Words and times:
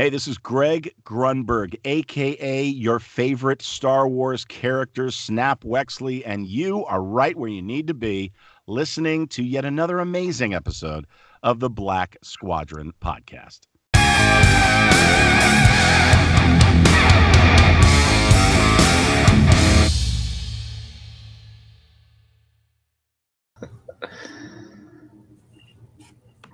Hey, 0.00 0.08
this 0.08 0.26
is 0.26 0.38
Greg 0.38 0.94
Grunberg, 1.04 1.78
aka 1.84 2.64
your 2.64 2.98
favorite 2.98 3.60
Star 3.60 4.08
Wars 4.08 4.46
character, 4.46 5.10
Snap 5.10 5.62
Wexley, 5.62 6.22
and 6.24 6.46
you 6.46 6.86
are 6.86 7.02
right 7.02 7.36
where 7.36 7.50
you 7.50 7.60
need 7.60 7.86
to 7.88 7.92
be, 7.92 8.32
listening 8.66 9.28
to 9.28 9.42
yet 9.42 9.66
another 9.66 9.98
amazing 9.98 10.54
episode 10.54 11.06
of 11.42 11.60
the 11.60 11.68
Black 11.68 12.16
Squadron 12.22 12.94
podcast. 13.02 13.66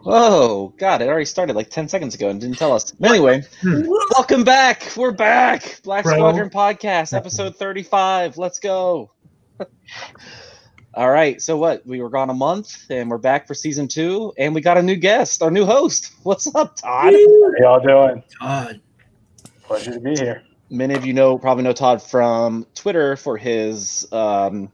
Whoa, 0.07 0.73
God, 0.79 1.02
it 1.02 1.09
already 1.09 1.25
started 1.25 1.57
like 1.57 1.68
10 1.68 1.89
seconds 1.89 2.14
ago 2.14 2.29
and 2.29 2.41
didn't 2.41 2.59
tell 2.59 2.72
us. 2.72 2.95
Anyway, 3.02 3.43
welcome 3.64 4.45
back. 4.45 4.93
We're 4.96 5.11
back. 5.11 5.81
Black 5.82 6.04
Bro. 6.04 6.14
Squadron 6.14 6.48
Podcast, 6.48 7.12
episode 7.12 7.57
35. 7.57 8.39
Let's 8.39 8.61
go. 8.61 9.11
All 10.95 11.11
right, 11.11 11.43
so 11.43 11.57
what? 11.57 11.84
We 11.84 12.00
were 12.00 12.08
gone 12.08 12.31
a 12.31 12.34
month 12.34 12.86
and 12.89 13.11
we're 13.11 13.18
back 13.18 13.48
for 13.48 13.54
season 13.54 13.89
two, 13.89 14.32
and 14.39 14.54
we 14.54 14.61
got 14.61 14.79
a 14.79 14.82
new 14.82 14.95
guest, 14.95 15.43
our 15.43 15.50
new 15.50 15.64
host. 15.64 16.12
What's 16.23 16.46
up, 16.54 16.76
Todd? 16.76 17.12
How 17.12 17.50
y'all 17.59 17.81
doing? 17.81 18.23
Todd. 18.40 18.81
Pleasure 19.64 19.93
to 19.93 19.98
be 19.98 20.14
here. 20.14 20.45
Many 20.70 20.95
of 20.95 21.04
you 21.04 21.14
know 21.14 21.36
probably 21.36 21.64
know 21.64 21.73
Todd 21.73 22.00
from 22.00 22.64
Twitter 22.76 23.17
for 23.17 23.36
his 23.36 24.07
um, 24.12 24.70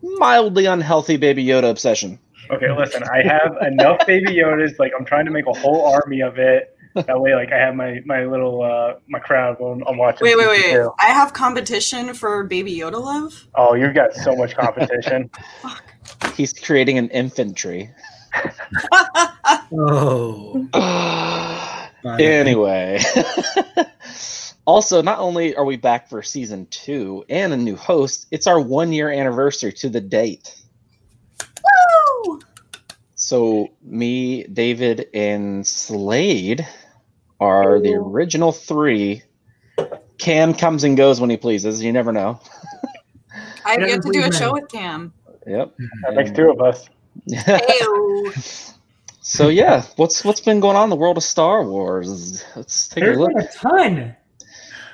mildly 0.00 0.66
unhealthy 0.66 1.16
Baby 1.16 1.44
Yoda 1.44 1.70
obsession. 1.70 2.20
Okay, 2.50 2.70
listen, 2.76 3.02
I 3.04 3.22
have 3.22 3.56
enough 3.66 4.06
baby 4.06 4.32
Yodas. 4.32 4.78
Like, 4.78 4.92
I'm 4.98 5.04
trying 5.04 5.24
to 5.26 5.30
make 5.30 5.46
a 5.46 5.52
whole 5.52 5.86
army 5.86 6.20
of 6.20 6.38
it. 6.38 6.76
That 6.94 7.20
way, 7.20 7.34
like, 7.34 7.52
I 7.52 7.58
have 7.58 7.74
my 7.74 8.00
my 8.06 8.24
little 8.24 8.62
uh 8.62 8.94
my 9.06 9.18
crowd 9.18 9.56
when 9.58 9.82
I'm 9.86 9.98
watching. 9.98 10.24
Wait, 10.24 10.36
wait, 10.38 10.48
wait. 10.48 10.72
two. 10.72 10.90
I 10.98 11.08
have 11.08 11.32
competition 11.32 12.14
for 12.14 12.44
Baby 12.44 12.74
Yoda 12.76 13.00
love. 13.02 13.46
Oh, 13.54 13.74
you've 13.74 13.94
got 13.94 14.14
so 14.14 14.34
much 14.34 14.56
competition. 14.56 15.30
He's 16.34 16.52
creating 16.52 16.98
an 16.98 17.10
infantry. 17.10 17.90
Oh. 19.72 20.68
anyway. 22.18 23.00
also, 24.66 25.02
not 25.02 25.18
only 25.18 25.54
are 25.56 25.64
we 25.64 25.76
back 25.76 26.08
for 26.08 26.22
season 26.22 26.66
two 26.66 27.24
and 27.28 27.52
a 27.52 27.56
new 27.56 27.76
host, 27.76 28.26
it's 28.30 28.46
our 28.46 28.60
one 28.60 28.92
year 28.92 29.10
anniversary 29.10 29.72
to 29.74 29.88
the 29.88 30.00
date. 30.00 30.54
Woo! 32.26 32.40
So, 33.14 33.70
me, 33.82 34.44
David, 34.44 35.08
and 35.14 35.66
Slade 35.66 36.66
are 37.40 37.80
the 37.80 37.94
original 37.94 38.52
three. 38.52 39.22
Cam 40.18 40.54
comes 40.54 40.84
and 40.84 40.96
goes 40.96 41.20
when 41.20 41.30
he 41.30 41.36
pleases. 41.36 41.82
You 41.82 41.92
never 41.92 42.12
know. 42.12 42.40
I've 43.64 43.80
yet 43.80 44.02
to 44.02 44.10
do 44.12 44.24
a 44.24 44.32
show 44.32 44.52
with 44.52 44.68
Cam. 44.68 45.12
Yep. 45.46 45.74
That 46.02 46.14
makes 46.14 46.30
two 46.30 46.50
of 46.50 46.60
us. 46.60 46.88
So 49.28 49.48
yeah, 49.48 49.82
what's 49.96 50.24
what's 50.24 50.40
been 50.40 50.60
going 50.60 50.76
on 50.76 50.84
in 50.84 50.90
the 50.90 50.94
world 50.94 51.16
of 51.16 51.24
Star 51.24 51.64
Wars? 51.64 52.44
Let's 52.54 52.86
take 52.86 53.02
a 53.02 53.06
There's 53.06 53.18
look. 53.18 53.34
been 53.34 53.42
a 53.42 53.48
ton. 53.48 54.16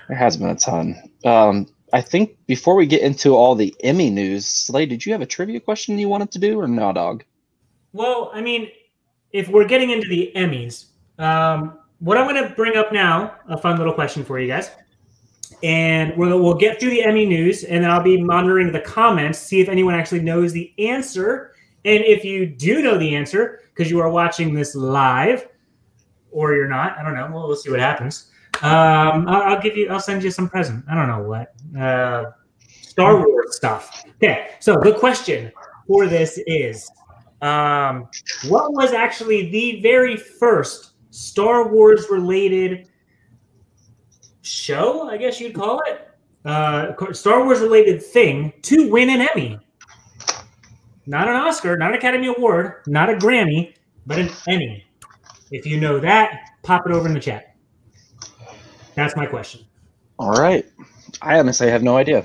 There 0.08 0.16
has 0.16 0.38
been 0.38 0.48
a 0.48 0.56
ton. 0.56 0.96
Um, 1.22 1.66
I 1.92 2.00
think 2.00 2.36
before 2.46 2.74
we 2.74 2.86
get 2.86 3.02
into 3.02 3.34
all 3.34 3.54
the 3.54 3.74
Emmy 3.84 4.08
news, 4.08 4.46
Slade, 4.46 4.88
did 4.88 5.04
you 5.04 5.12
have 5.12 5.20
a 5.20 5.26
trivia 5.26 5.60
question 5.60 5.98
you 5.98 6.08
wanted 6.08 6.30
to 6.32 6.38
do, 6.38 6.58
or 6.58 6.66
no, 6.66 6.92
dog? 6.92 7.22
Well, 7.92 8.30
I 8.32 8.40
mean, 8.40 8.70
if 9.32 9.48
we're 9.48 9.66
getting 9.66 9.90
into 9.90 10.08
the 10.08 10.32
Emmys, 10.34 10.86
um, 11.18 11.78
what 11.98 12.16
I'm 12.16 12.26
going 12.26 12.42
to 12.42 12.54
bring 12.54 12.76
up 12.76 12.92
now, 12.92 13.34
a 13.48 13.58
fun 13.58 13.76
little 13.76 13.92
question 13.92 14.24
for 14.24 14.40
you 14.40 14.48
guys. 14.48 14.70
And 15.62 16.16
we'll, 16.16 16.42
we'll 16.42 16.54
get 16.54 16.80
through 16.80 16.90
the 16.90 17.02
Emmy 17.02 17.26
news, 17.26 17.64
and 17.64 17.84
then 17.84 17.90
I'll 17.90 18.02
be 18.02 18.20
monitoring 18.20 18.72
the 18.72 18.80
comments, 18.80 19.38
see 19.38 19.60
if 19.60 19.68
anyone 19.68 19.94
actually 19.94 20.20
knows 20.20 20.52
the 20.52 20.72
answer. 20.78 21.54
And 21.84 22.02
if 22.04 22.24
you 22.24 22.46
do 22.46 22.82
know 22.82 22.96
the 22.96 23.14
answer, 23.14 23.60
because 23.74 23.90
you 23.90 24.00
are 24.00 24.10
watching 24.10 24.54
this 24.54 24.74
live, 24.74 25.46
or 26.30 26.54
you're 26.54 26.68
not, 26.68 26.96
I 26.98 27.02
don't 27.02 27.14
know. 27.14 27.28
We'll, 27.30 27.48
we'll 27.48 27.56
see 27.56 27.70
what 27.70 27.80
happens. 27.80 28.31
Um, 28.62 29.28
I'll, 29.28 29.42
I'll 29.54 29.60
give 29.60 29.76
you, 29.76 29.88
I'll 29.88 30.00
send 30.00 30.22
you 30.22 30.30
some 30.30 30.48
present. 30.48 30.84
I 30.88 30.94
don't 30.94 31.08
know 31.08 31.22
what. 31.28 31.52
Uh, 31.78 32.30
Star 32.68 33.26
Wars 33.26 33.56
stuff. 33.56 34.04
Okay, 34.16 34.50
so 34.60 34.76
the 34.82 34.92
question 34.92 35.50
for 35.86 36.06
this 36.06 36.38
is 36.46 36.90
um, 37.40 38.08
what 38.48 38.72
was 38.72 38.92
actually 38.92 39.50
the 39.50 39.80
very 39.80 40.16
first 40.16 40.92
Star 41.10 41.68
Wars 41.68 42.06
related 42.10 42.88
show, 44.42 45.08
I 45.08 45.16
guess 45.16 45.40
you'd 45.40 45.54
call 45.54 45.80
it? 45.86 46.08
Uh, 46.44 46.92
Star 47.12 47.44
Wars 47.44 47.60
related 47.60 48.02
thing 48.02 48.52
to 48.62 48.90
win 48.90 49.10
an 49.10 49.28
Emmy. 49.34 49.58
Not 51.06 51.28
an 51.28 51.34
Oscar, 51.34 51.76
not 51.76 51.90
an 51.90 51.96
Academy 51.96 52.28
Award, 52.28 52.82
not 52.86 53.10
a 53.10 53.14
Grammy, 53.14 53.74
but 54.06 54.18
an 54.18 54.30
Emmy. 54.46 54.84
If 55.50 55.66
you 55.66 55.80
know 55.80 55.98
that, 55.98 56.40
pop 56.62 56.86
it 56.86 56.92
over 56.92 57.08
in 57.08 57.14
the 57.14 57.20
chat. 57.20 57.51
That's 58.94 59.16
my 59.16 59.26
question. 59.26 59.62
All 60.18 60.32
right. 60.32 60.66
I 61.20 61.38
honestly 61.38 61.70
have 61.70 61.82
no 61.82 61.96
idea. 61.96 62.24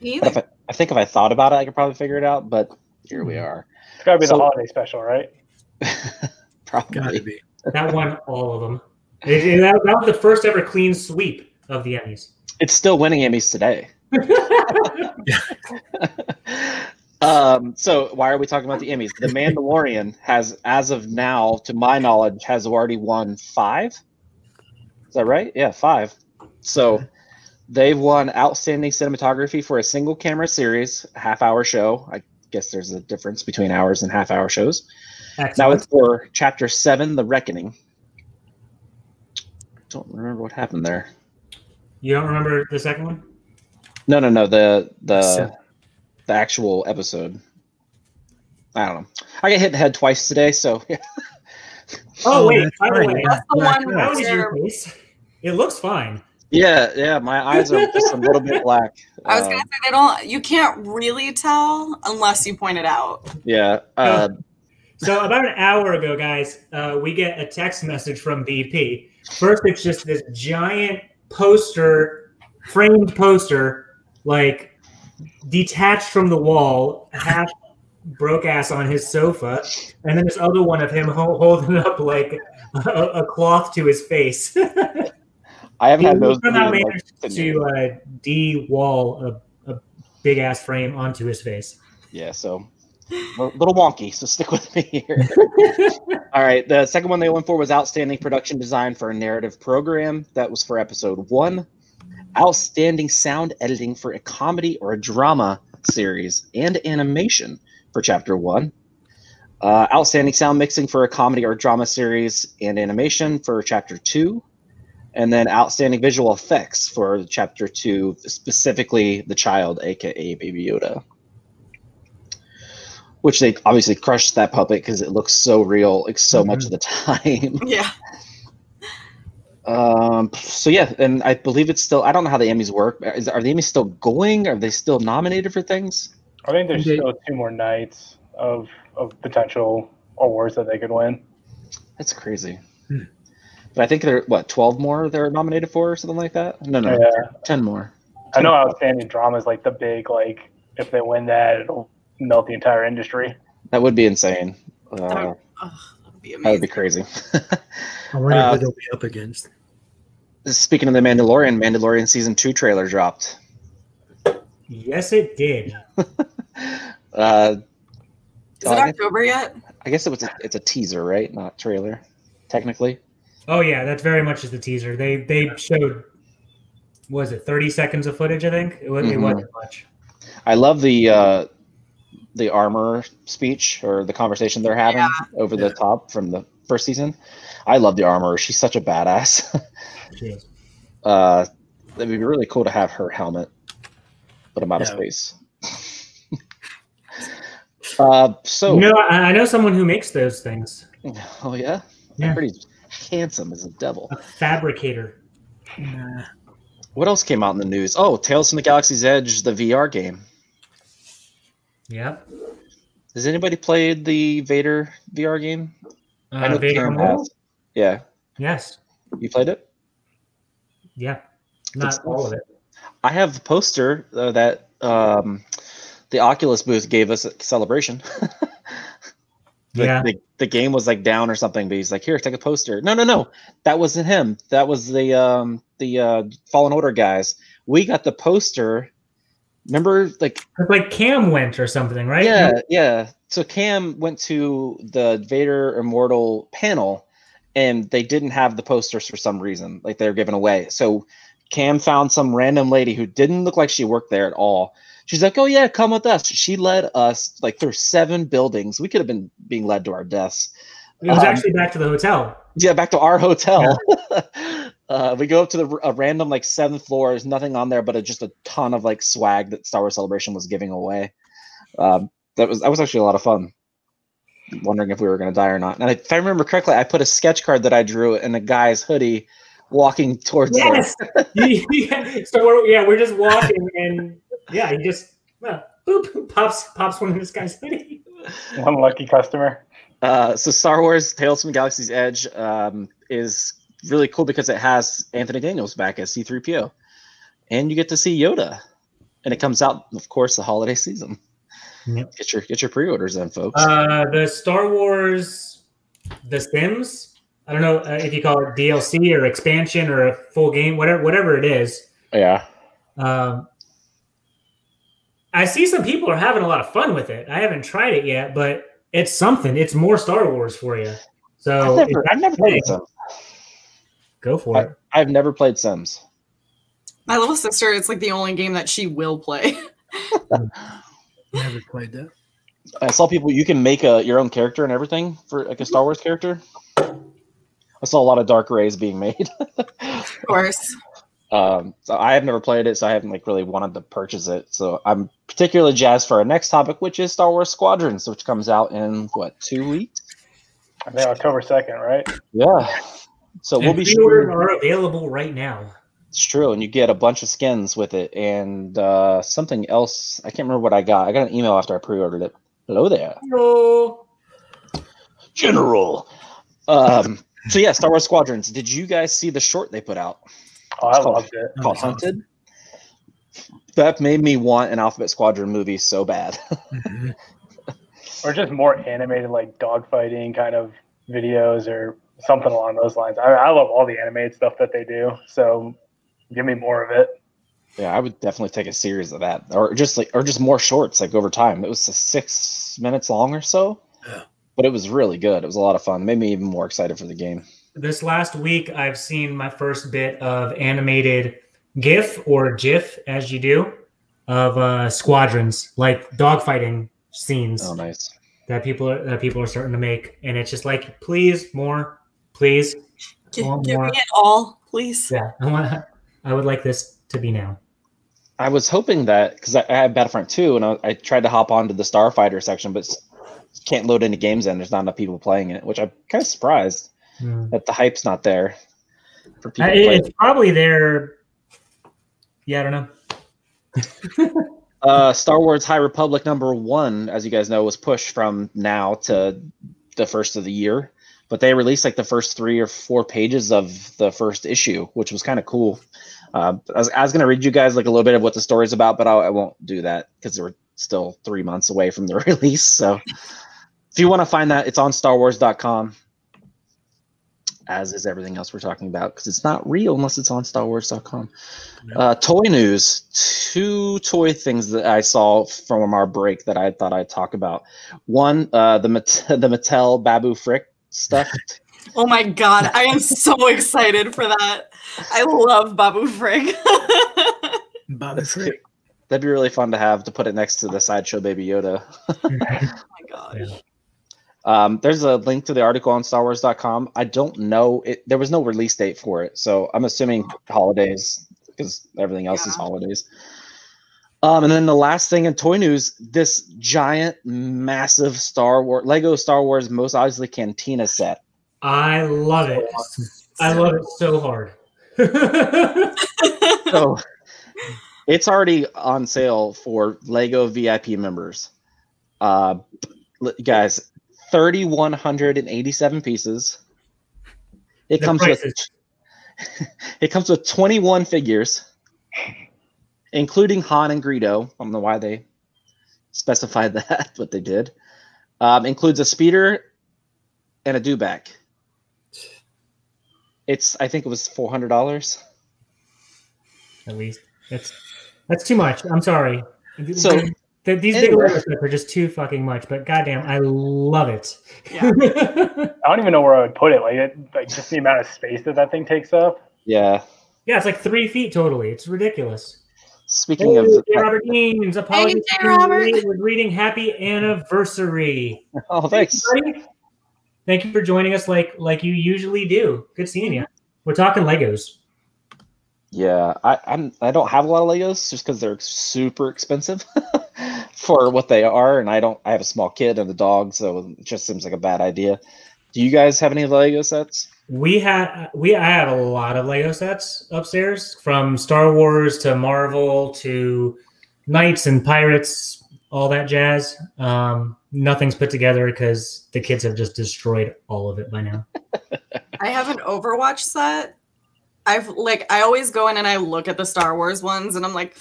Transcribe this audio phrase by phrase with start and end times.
[0.00, 0.46] Me But if either.
[0.46, 2.48] I, I think if I thought about it, I could probably figure it out.
[2.50, 2.70] But
[3.04, 3.66] here we are.
[3.96, 5.30] It's gotta be So- the holiday special, right?
[6.66, 7.20] probably.
[7.20, 7.40] be.
[7.72, 8.80] That won all of them.
[9.26, 12.30] It- it- that, that was the first ever clean sweep of the Emmys.
[12.60, 13.88] It's still winning Emmys today.
[17.22, 19.10] um, so why are we talking about the Emmys?
[19.18, 23.94] The Mandalorian has, as of now, to my knowledge, has already won five.
[25.10, 25.50] Is that right?
[25.56, 26.14] Yeah, five.
[26.60, 27.02] So
[27.68, 32.08] they've won outstanding cinematography for a single camera series, half hour show.
[32.12, 32.22] I
[32.52, 34.88] guess there's a difference between hours and half hour shows.
[35.58, 37.74] Now it's for chapter seven, The Reckoning.
[39.88, 41.08] Don't remember what happened there.
[42.00, 43.22] You don't remember the second one?
[44.06, 44.46] No, no, no.
[44.46, 45.56] The the Seven.
[46.26, 47.40] the actual episode.
[48.76, 49.06] I don't know.
[49.42, 50.82] I got hit in the head twice today, so
[52.24, 54.94] Oh, Oh, wait, that's by the way, That's the Black one that where your face.
[55.42, 56.22] It looks fine.
[56.50, 57.18] yeah, yeah.
[57.18, 58.96] My eyes are just a little bit black.
[59.24, 60.26] I was Uh, gonna say they don't.
[60.26, 63.28] You can't really tell unless you point it out.
[63.44, 63.80] yeah.
[63.96, 64.28] Uh,
[64.98, 69.08] So about an hour ago, guys, uh, we get a text message from BP.
[69.32, 72.34] First, it's just this giant poster,
[72.66, 73.86] framed poster,
[74.24, 74.78] like
[75.48, 77.48] detached from the wall, half
[78.18, 79.62] broke ass on his sofa,
[80.04, 82.38] and then this other one of him ho- holding up like
[82.86, 84.54] a, a cloth to his face.
[85.80, 86.38] I have He had those.
[86.44, 87.88] somehow be, like, to uh,
[88.22, 89.80] de-wall a, a
[90.22, 91.78] big ass frame onto his face.
[92.10, 92.68] Yeah, so
[93.38, 94.14] a little wonky.
[94.14, 95.28] So stick with me here.
[96.32, 96.68] All right.
[96.68, 100.26] The second one they went for was outstanding production design for a narrative program.
[100.34, 101.66] That was for episode one.
[102.38, 105.60] Outstanding sound editing for a comedy or a drama
[105.90, 107.58] series and animation
[107.92, 108.72] for chapter one.
[109.60, 114.42] Uh, outstanding sound mixing for a comedy or drama series and animation for chapter two.
[115.14, 121.02] And then outstanding visual effects for chapter two, specifically the child, aka Baby Yoda
[123.22, 126.70] which they obviously crushed that puppet because it looks so real like so much of
[126.70, 127.90] the time Yeah.
[129.66, 132.02] Um, so yeah, and I believe it's still.
[132.02, 132.98] I don't know how the Emmys work.
[133.14, 134.48] Is, are the Emmys still going?
[134.48, 136.14] Are they still nominated for things?
[136.46, 140.90] I think there's They- still two more nights of of potential awards that they could
[140.90, 141.22] win.
[141.98, 142.58] That's crazy.
[143.80, 146.60] But I think there are what twelve more they're nominated for or something like that.
[146.66, 147.90] No, no, Yeah, ten more.
[148.34, 151.88] I know outstanding drama is like the big like if they win that it'll
[152.20, 153.34] melt the entire industry.
[153.70, 154.54] That would be insane.
[154.92, 155.72] Uh, That would, ugh,
[156.04, 157.04] that would be that would be crazy.
[158.12, 159.48] I wonder Uh, who they'll be up against.
[160.44, 163.38] Speaking of the Mandalorian, Mandalorian season two trailer dropped.
[164.68, 165.74] Yes, it did.
[167.14, 167.56] Uh,
[168.60, 169.56] Is Oh, it I guess- October yet?
[169.86, 171.32] I guess it was a, it's a teaser, right?
[171.32, 172.02] Not trailer,
[172.50, 172.98] technically.
[173.48, 174.96] Oh yeah, that's very much just the teaser.
[174.96, 176.04] They they showed
[177.08, 178.78] was it 30 seconds of footage, I think?
[178.80, 179.22] It, was, it Mhm.
[179.22, 179.86] wasn't much.
[180.46, 181.46] I love the uh,
[182.36, 185.08] the armor speech or the conversation they're having Yeah.
[185.38, 187.16] over the top from the first season.
[187.66, 188.38] I love the armor.
[188.38, 189.60] She's such a badass.
[190.20, 190.44] Jeez.
[191.02, 191.46] uh,
[191.96, 193.48] it'd be really cool to have her helmet,
[194.54, 195.34] but I'm out of space.
[197.98, 200.86] uh, so You know, I, I know someone who makes those things.
[201.42, 201.80] oh yeah,
[202.16, 202.34] Yeah.
[202.34, 202.52] pretty
[202.90, 204.08] handsome as a devil.
[204.10, 205.22] A fabricator.
[205.78, 206.24] Nah.
[206.94, 207.94] What else came out in the news?
[207.96, 210.20] Oh, Tales from the Galaxy's Edge, the VR game.
[211.88, 212.28] Yep.
[213.14, 215.74] Has anybody played the Vader VR game?
[216.32, 217.18] Uh, Vader Cam Immortal?
[217.18, 217.30] has.
[217.74, 218.00] Yeah,
[218.38, 218.78] Yes.
[219.18, 219.68] you played it.
[220.96, 221.18] Yeah.
[221.76, 222.06] Not stuff.
[222.06, 222.40] all of it.
[223.02, 225.44] I have the poster uh, that um,
[226.10, 228.02] the Oculus booth gave us at Celebration.
[229.74, 230.02] the, Yeah.
[230.02, 232.80] the, the game was like down or something, but he's like, "Here, take a poster."
[232.80, 233.28] No, no, no,
[233.64, 234.36] that wasn't him.
[234.48, 237.36] That was the um, the uh, Fallen Order guys.
[237.66, 238.90] We got the poster.
[239.66, 242.24] Remember, like, like Cam went or something, right?
[242.24, 243.10] yeah, yeah.
[243.28, 247.06] So Cam went to the Vader Immortal panel,
[247.54, 249.80] and they didn't have the posters for some reason.
[249.84, 250.68] Like they were given away.
[250.70, 251.06] So
[251.50, 254.74] Cam found some random lady who didn't look like she worked there at all.
[255.10, 258.78] She's like, "Oh yeah, come with us." She led us like through seven buildings.
[258.78, 260.50] We could have been being led to our deaths.
[261.02, 262.40] It was Um, actually back to the hotel.
[262.54, 263.76] Yeah, back to our hotel.
[264.88, 267.10] uh, we go up to the a random like seventh floor.
[267.10, 269.96] There's nothing on there, but a, just a ton of like swag that Star Wars
[269.96, 271.12] Celebration was giving away.
[271.76, 273.52] Um, that was that was actually a lot of fun.
[274.62, 275.80] Wondering if we were going to die or not.
[275.80, 278.40] And if I remember correctly, I put a sketch card that I drew in a
[278.40, 279.26] guy's hoodie,
[279.70, 280.94] walking towards us.
[281.34, 281.64] Yes.
[281.72, 282.18] yeah.
[282.26, 284.20] So we're yeah, we're just walking and
[284.52, 288.02] yeah, he just well, boop, pops pops one in this guy's hoodie.
[288.58, 289.64] One lucky customer.
[290.02, 293.54] Uh, so Star Wars Tales from the Galaxy's Edge um, is
[293.88, 296.70] really cool because it has Anthony Daniels back as C3PO,
[297.50, 298.58] and you get to see Yoda,
[299.24, 301.18] and it comes out, of course, the holiday season.
[301.86, 302.14] Yep.
[302.16, 303.60] Get your get your pre-orders in, folks.
[303.60, 305.62] Uh, the Star Wars,
[306.28, 307.20] The Sims.
[307.46, 310.76] I don't know uh, if you call it DLC or expansion or a full game,
[310.76, 311.88] whatever whatever it is.
[312.12, 312.44] yeah,
[312.98, 313.48] Um,
[315.32, 317.28] I see some people are having a lot of fun with it.
[317.28, 319.56] I haven't tried it yet, but it's something.
[319.56, 320.92] It's more Star Wars for you.
[321.38, 322.88] So I've never, I've never played Sims.
[324.20, 324.70] go for it.
[324.92, 326.04] I've never played Sims.
[327.06, 329.58] My little sister, it's like the only game that she will play.
[331.32, 332.08] Never played that.
[332.82, 335.64] I saw people you can make a your own character and everything for like a
[335.64, 336.40] Star Wars character.
[336.76, 339.28] I saw a lot of Dark Reys being made.
[340.00, 340.76] Of course.
[341.32, 344.26] Um, so I have never played it, so I haven't like really wanted to purchase
[344.26, 344.52] it.
[344.52, 348.48] So I'm particularly jazzed for our next topic, which is Star Wars Squadrons, which comes
[348.48, 350.02] out in what two weeks?
[350.86, 352.06] I think October second, right?
[352.32, 352.66] Yeah.
[353.42, 354.42] So we'll be pre-orders sure.
[354.42, 355.72] are available right now.
[356.08, 360.20] It's true, and you get a bunch of skins with it, and uh, something else.
[360.24, 361.06] I can't remember what I got.
[361.06, 362.34] I got an email after I pre-ordered it.
[362.66, 364.06] Hello there, Hello.
[365.34, 366.08] General.
[366.66, 367.20] Um.
[367.48, 368.50] So yeah, Star Wars Squadrons.
[368.50, 370.20] Did you guys see the short they put out?
[370.82, 371.52] Oh, I It's called- loved it.
[371.56, 371.90] That called was awesome.
[371.90, 372.24] Hunted.
[373.76, 376.38] That made me want an Alphabet Squadron movie so bad.
[376.72, 377.14] Mhm.
[378.24, 380.72] Or just more animated, like dogfighting kind of
[381.08, 383.16] videos or something along those lines.
[383.18, 385.12] I, I love all the animated stuff that they do.
[385.26, 385.74] So
[386.34, 387.08] give me more of it.
[387.78, 390.58] yeah, I would definitely take a series of that, or just like, or just more
[390.58, 391.64] shorts, like over time.
[391.64, 394.22] It was six minutes long or so, Yeah.
[394.56, 395.42] but it was really good.
[395.42, 396.04] It was a lot of fun.
[396.04, 397.46] Made me even more excited for the game.
[397.74, 401.36] This last week, I've seen my first bit of animated
[401.78, 403.72] GIF or GIF, as you do,
[404.28, 408.10] of uh, squadrons, like dogfighting scenes Oh, nice.
[408.48, 412.00] that people are, that people are starting to make, and it's just like, please more,
[412.32, 412.74] please,
[413.30, 413.86] Gi- One give more.
[413.86, 415.10] me it all, please.
[415.10, 415.84] yeah, I want,
[416.24, 417.58] I would like this to be now.
[418.40, 421.28] I was hoping that because I, I have Battlefront 2 and I, I tried to
[421.28, 422.88] hop onto the Starfighter section, but
[423.66, 424.58] can't load any games in.
[424.58, 426.89] There's not enough people playing it, which I'm kind of surprised
[427.20, 427.48] Hmm.
[427.50, 428.56] that the hype's not there.
[429.40, 429.64] for Uh, people.
[429.72, 431.16] it- it's probably there.
[432.46, 432.88] Yeah, I don't know.
[434.82, 438.94] Uh, Star Wars High Republic number one, as you guys know, was pushed from now
[438.94, 439.38] to
[439.96, 440.90] the first of the year.
[441.28, 445.12] But they released like the first three or four pages of the first issue, which
[445.12, 445.80] was kind of cool.
[446.32, 448.32] Uh, I was, was going to read you guys like a little bit of what
[448.32, 451.90] the story's about, but I, I won't do that because we're still three months away
[451.90, 452.62] from the release.
[452.62, 453.00] So
[453.92, 455.94] if you want to find that, it's on StarWars.com,
[457.70, 461.30] as is everything else we're talking about, because it's not real unless it's on StarWars.com.
[461.96, 463.02] Uh, toy news.
[463.52, 467.62] Two toy things that I saw from our break that I thought I'd talk about.
[468.06, 471.30] One, uh, the Mat- the Mattel Babu Frick stuff.
[471.96, 474.64] Oh my god, I am so excited for that.
[475.12, 476.54] I love Babu Frick.
[477.88, 478.62] Bobby That's Frick.
[479.08, 481.82] That'd be really fun to have to put it next to the sideshow Baby Yoda.
[482.08, 483.36] oh my gosh.
[483.38, 483.56] Yeah.
[484.44, 486.90] Um, there's a link to the article on StarWars.com.
[486.96, 488.02] I don't know it.
[488.08, 492.54] There was no release date for it, so I'm assuming holidays because everything else is
[492.54, 493.04] holidays.
[494.22, 499.14] Um, and then the last thing in toy news: this giant, massive Star Wars Lego
[499.16, 501.22] Star Wars most obviously Cantina set.
[501.62, 502.64] I love it.
[503.40, 504.52] I love it so hard.
[506.70, 506.98] So
[508.06, 511.50] it's already on sale for Lego VIP members.
[512.20, 512.56] Uh,
[513.42, 513.89] guys,
[514.30, 516.58] thirty one hundred and eighty seven pieces.
[517.88, 518.42] It The comes with
[520.00, 521.64] it comes with 21 figures,
[523.12, 524.46] including Han and Greedo.
[524.46, 525.26] I don't know why they
[526.12, 527.72] specified that, but they did.
[528.40, 529.64] Um, includes a speeder
[530.64, 531.28] and a dewback.
[533.46, 535.22] It's I think it was four hundred dollars.
[536.86, 537.72] At least that's
[538.28, 538.84] that's too much.
[538.84, 539.42] I'm sorry.
[539.94, 540.20] So,
[540.64, 541.24] The- these big anyway.
[541.24, 542.68] Lego sets are just too fucking much.
[542.68, 544.36] But goddamn, I love it.
[544.70, 544.90] Yeah.
[545.00, 546.80] I don't even know where I would put it.
[546.82, 549.50] Like, it, like just the amount of space that that thing takes up.
[549.64, 550.02] Yeah.
[550.46, 551.70] yeah, it's like three feet totally.
[551.70, 552.58] It's ridiculous.
[553.06, 553.82] Speaking Hey, of, J.
[553.96, 555.36] Robert Deans, apologies J.
[555.40, 555.90] for Robert.
[556.04, 558.46] We're reading Happy Anniversary.
[558.70, 559.20] oh thanks.
[559.32, 559.64] Buddy.
[560.46, 562.86] Thank you for joining us, like like you usually do.
[562.94, 563.46] Good seeing you.
[563.84, 564.78] We're talking Legos.
[565.90, 569.84] Yeah, I I'm I don't have a lot of Legos just because they're super expensive
[570.80, 572.18] for what they are, and I don't.
[572.24, 574.80] I have a small kid and a dog, so it just seems like a bad
[574.80, 575.20] idea.
[575.72, 577.28] Do you guys have any Lego sets?
[577.50, 582.34] We had we I have a lot of Lego sets upstairs, from Star Wars to
[582.34, 583.78] Marvel to
[584.26, 586.78] Knights and Pirates, all that jazz.
[586.98, 591.46] Um, nothing's put together because the kids have just destroyed all of it by now.
[592.40, 593.98] I have an Overwatch set.
[594.64, 597.66] I've like I always go in and I look at the Star Wars ones and
[597.66, 597.98] I'm like,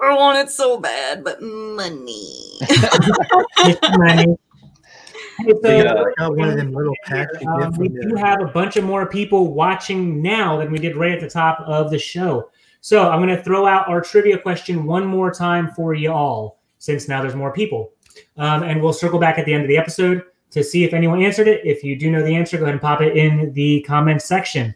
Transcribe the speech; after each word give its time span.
I 0.00 0.14
want 0.14 0.38
it 0.38 0.50
so 0.50 0.78
bad, 0.80 1.22
but 1.24 1.40
money. 1.42 2.58
Money. 3.96 4.36
Hey, 5.38 5.52
so- 5.62 5.70
Yeah. 5.70 6.04
Got 6.18 6.36
one 6.36 6.50
of 6.50 6.56
them 6.56 6.72
little 6.72 6.94
packs 7.06 7.38
you 7.40 7.48
Um, 7.48 7.72
we 7.76 7.88
do 7.88 8.14
have 8.16 8.42
a 8.42 8.46
bunch 8.46 8.76
of 8.76 8.84
more 8.84 9.06
people 9.06 9.52
watching 9.54 10.20
now 10.20 10.58
than 10.58 10.70
we 10.70 10.78
did 10.78 10.94
right 10.94 11.12
at 11.12 11.20
the 11.20 11.28
top 11.30 11.60
of 11.66 11.90
the 11.90 11.98
show. 11.98 12.50
So 12.82 13.10
I'm 13.10 13.18
going 13.20 13.34
to 13.34 13.42
throw 13.42 13.66
out 13.66 13.88
our 13.88 14.02
trivia 14.02 14.36
question 14.38 14.84
one 14.84 15.06
more 15.06 15.32
time 15.32 15.70
for 15.74 15.94
you 15.94 16.12
all, 16.12 16.60
since 16.78 17.08
now 17.08 17.22
there's 17.22 17.34
more 17.34 17.52
people. 17.52 17.92
Um, 18.36 18.62
and 18.62 18.82
we'll 18.82 18.92
circle 18.92 19.18
back 19.18 19.38
at 19.38 19.46
the 19.46 19.54
end 19.54 19.62
of 19.62 19.68
the 19.68 19.78
episode 19.78 20.22
to 20.50 20.62
see 20.62 20.84
if 20.84 20.92
anyone 20.92 21.22
answered 21.22 21.48
it. 21.48 21.62
If 21.64 21.82
you 21.82 21.98
do 21.98 22.10
know 22.10 22.22
the 22.22 22.36
answer, 22.36 22.58
go 22.58 22.64
ahead 22.64 22.74
and 22.74 22.82
pop 22.82 23.00
it 23.00 23.16
in 23.16 23.52
the 23.54 23.80
comments 23.88 24.26
section. 24.26 24.74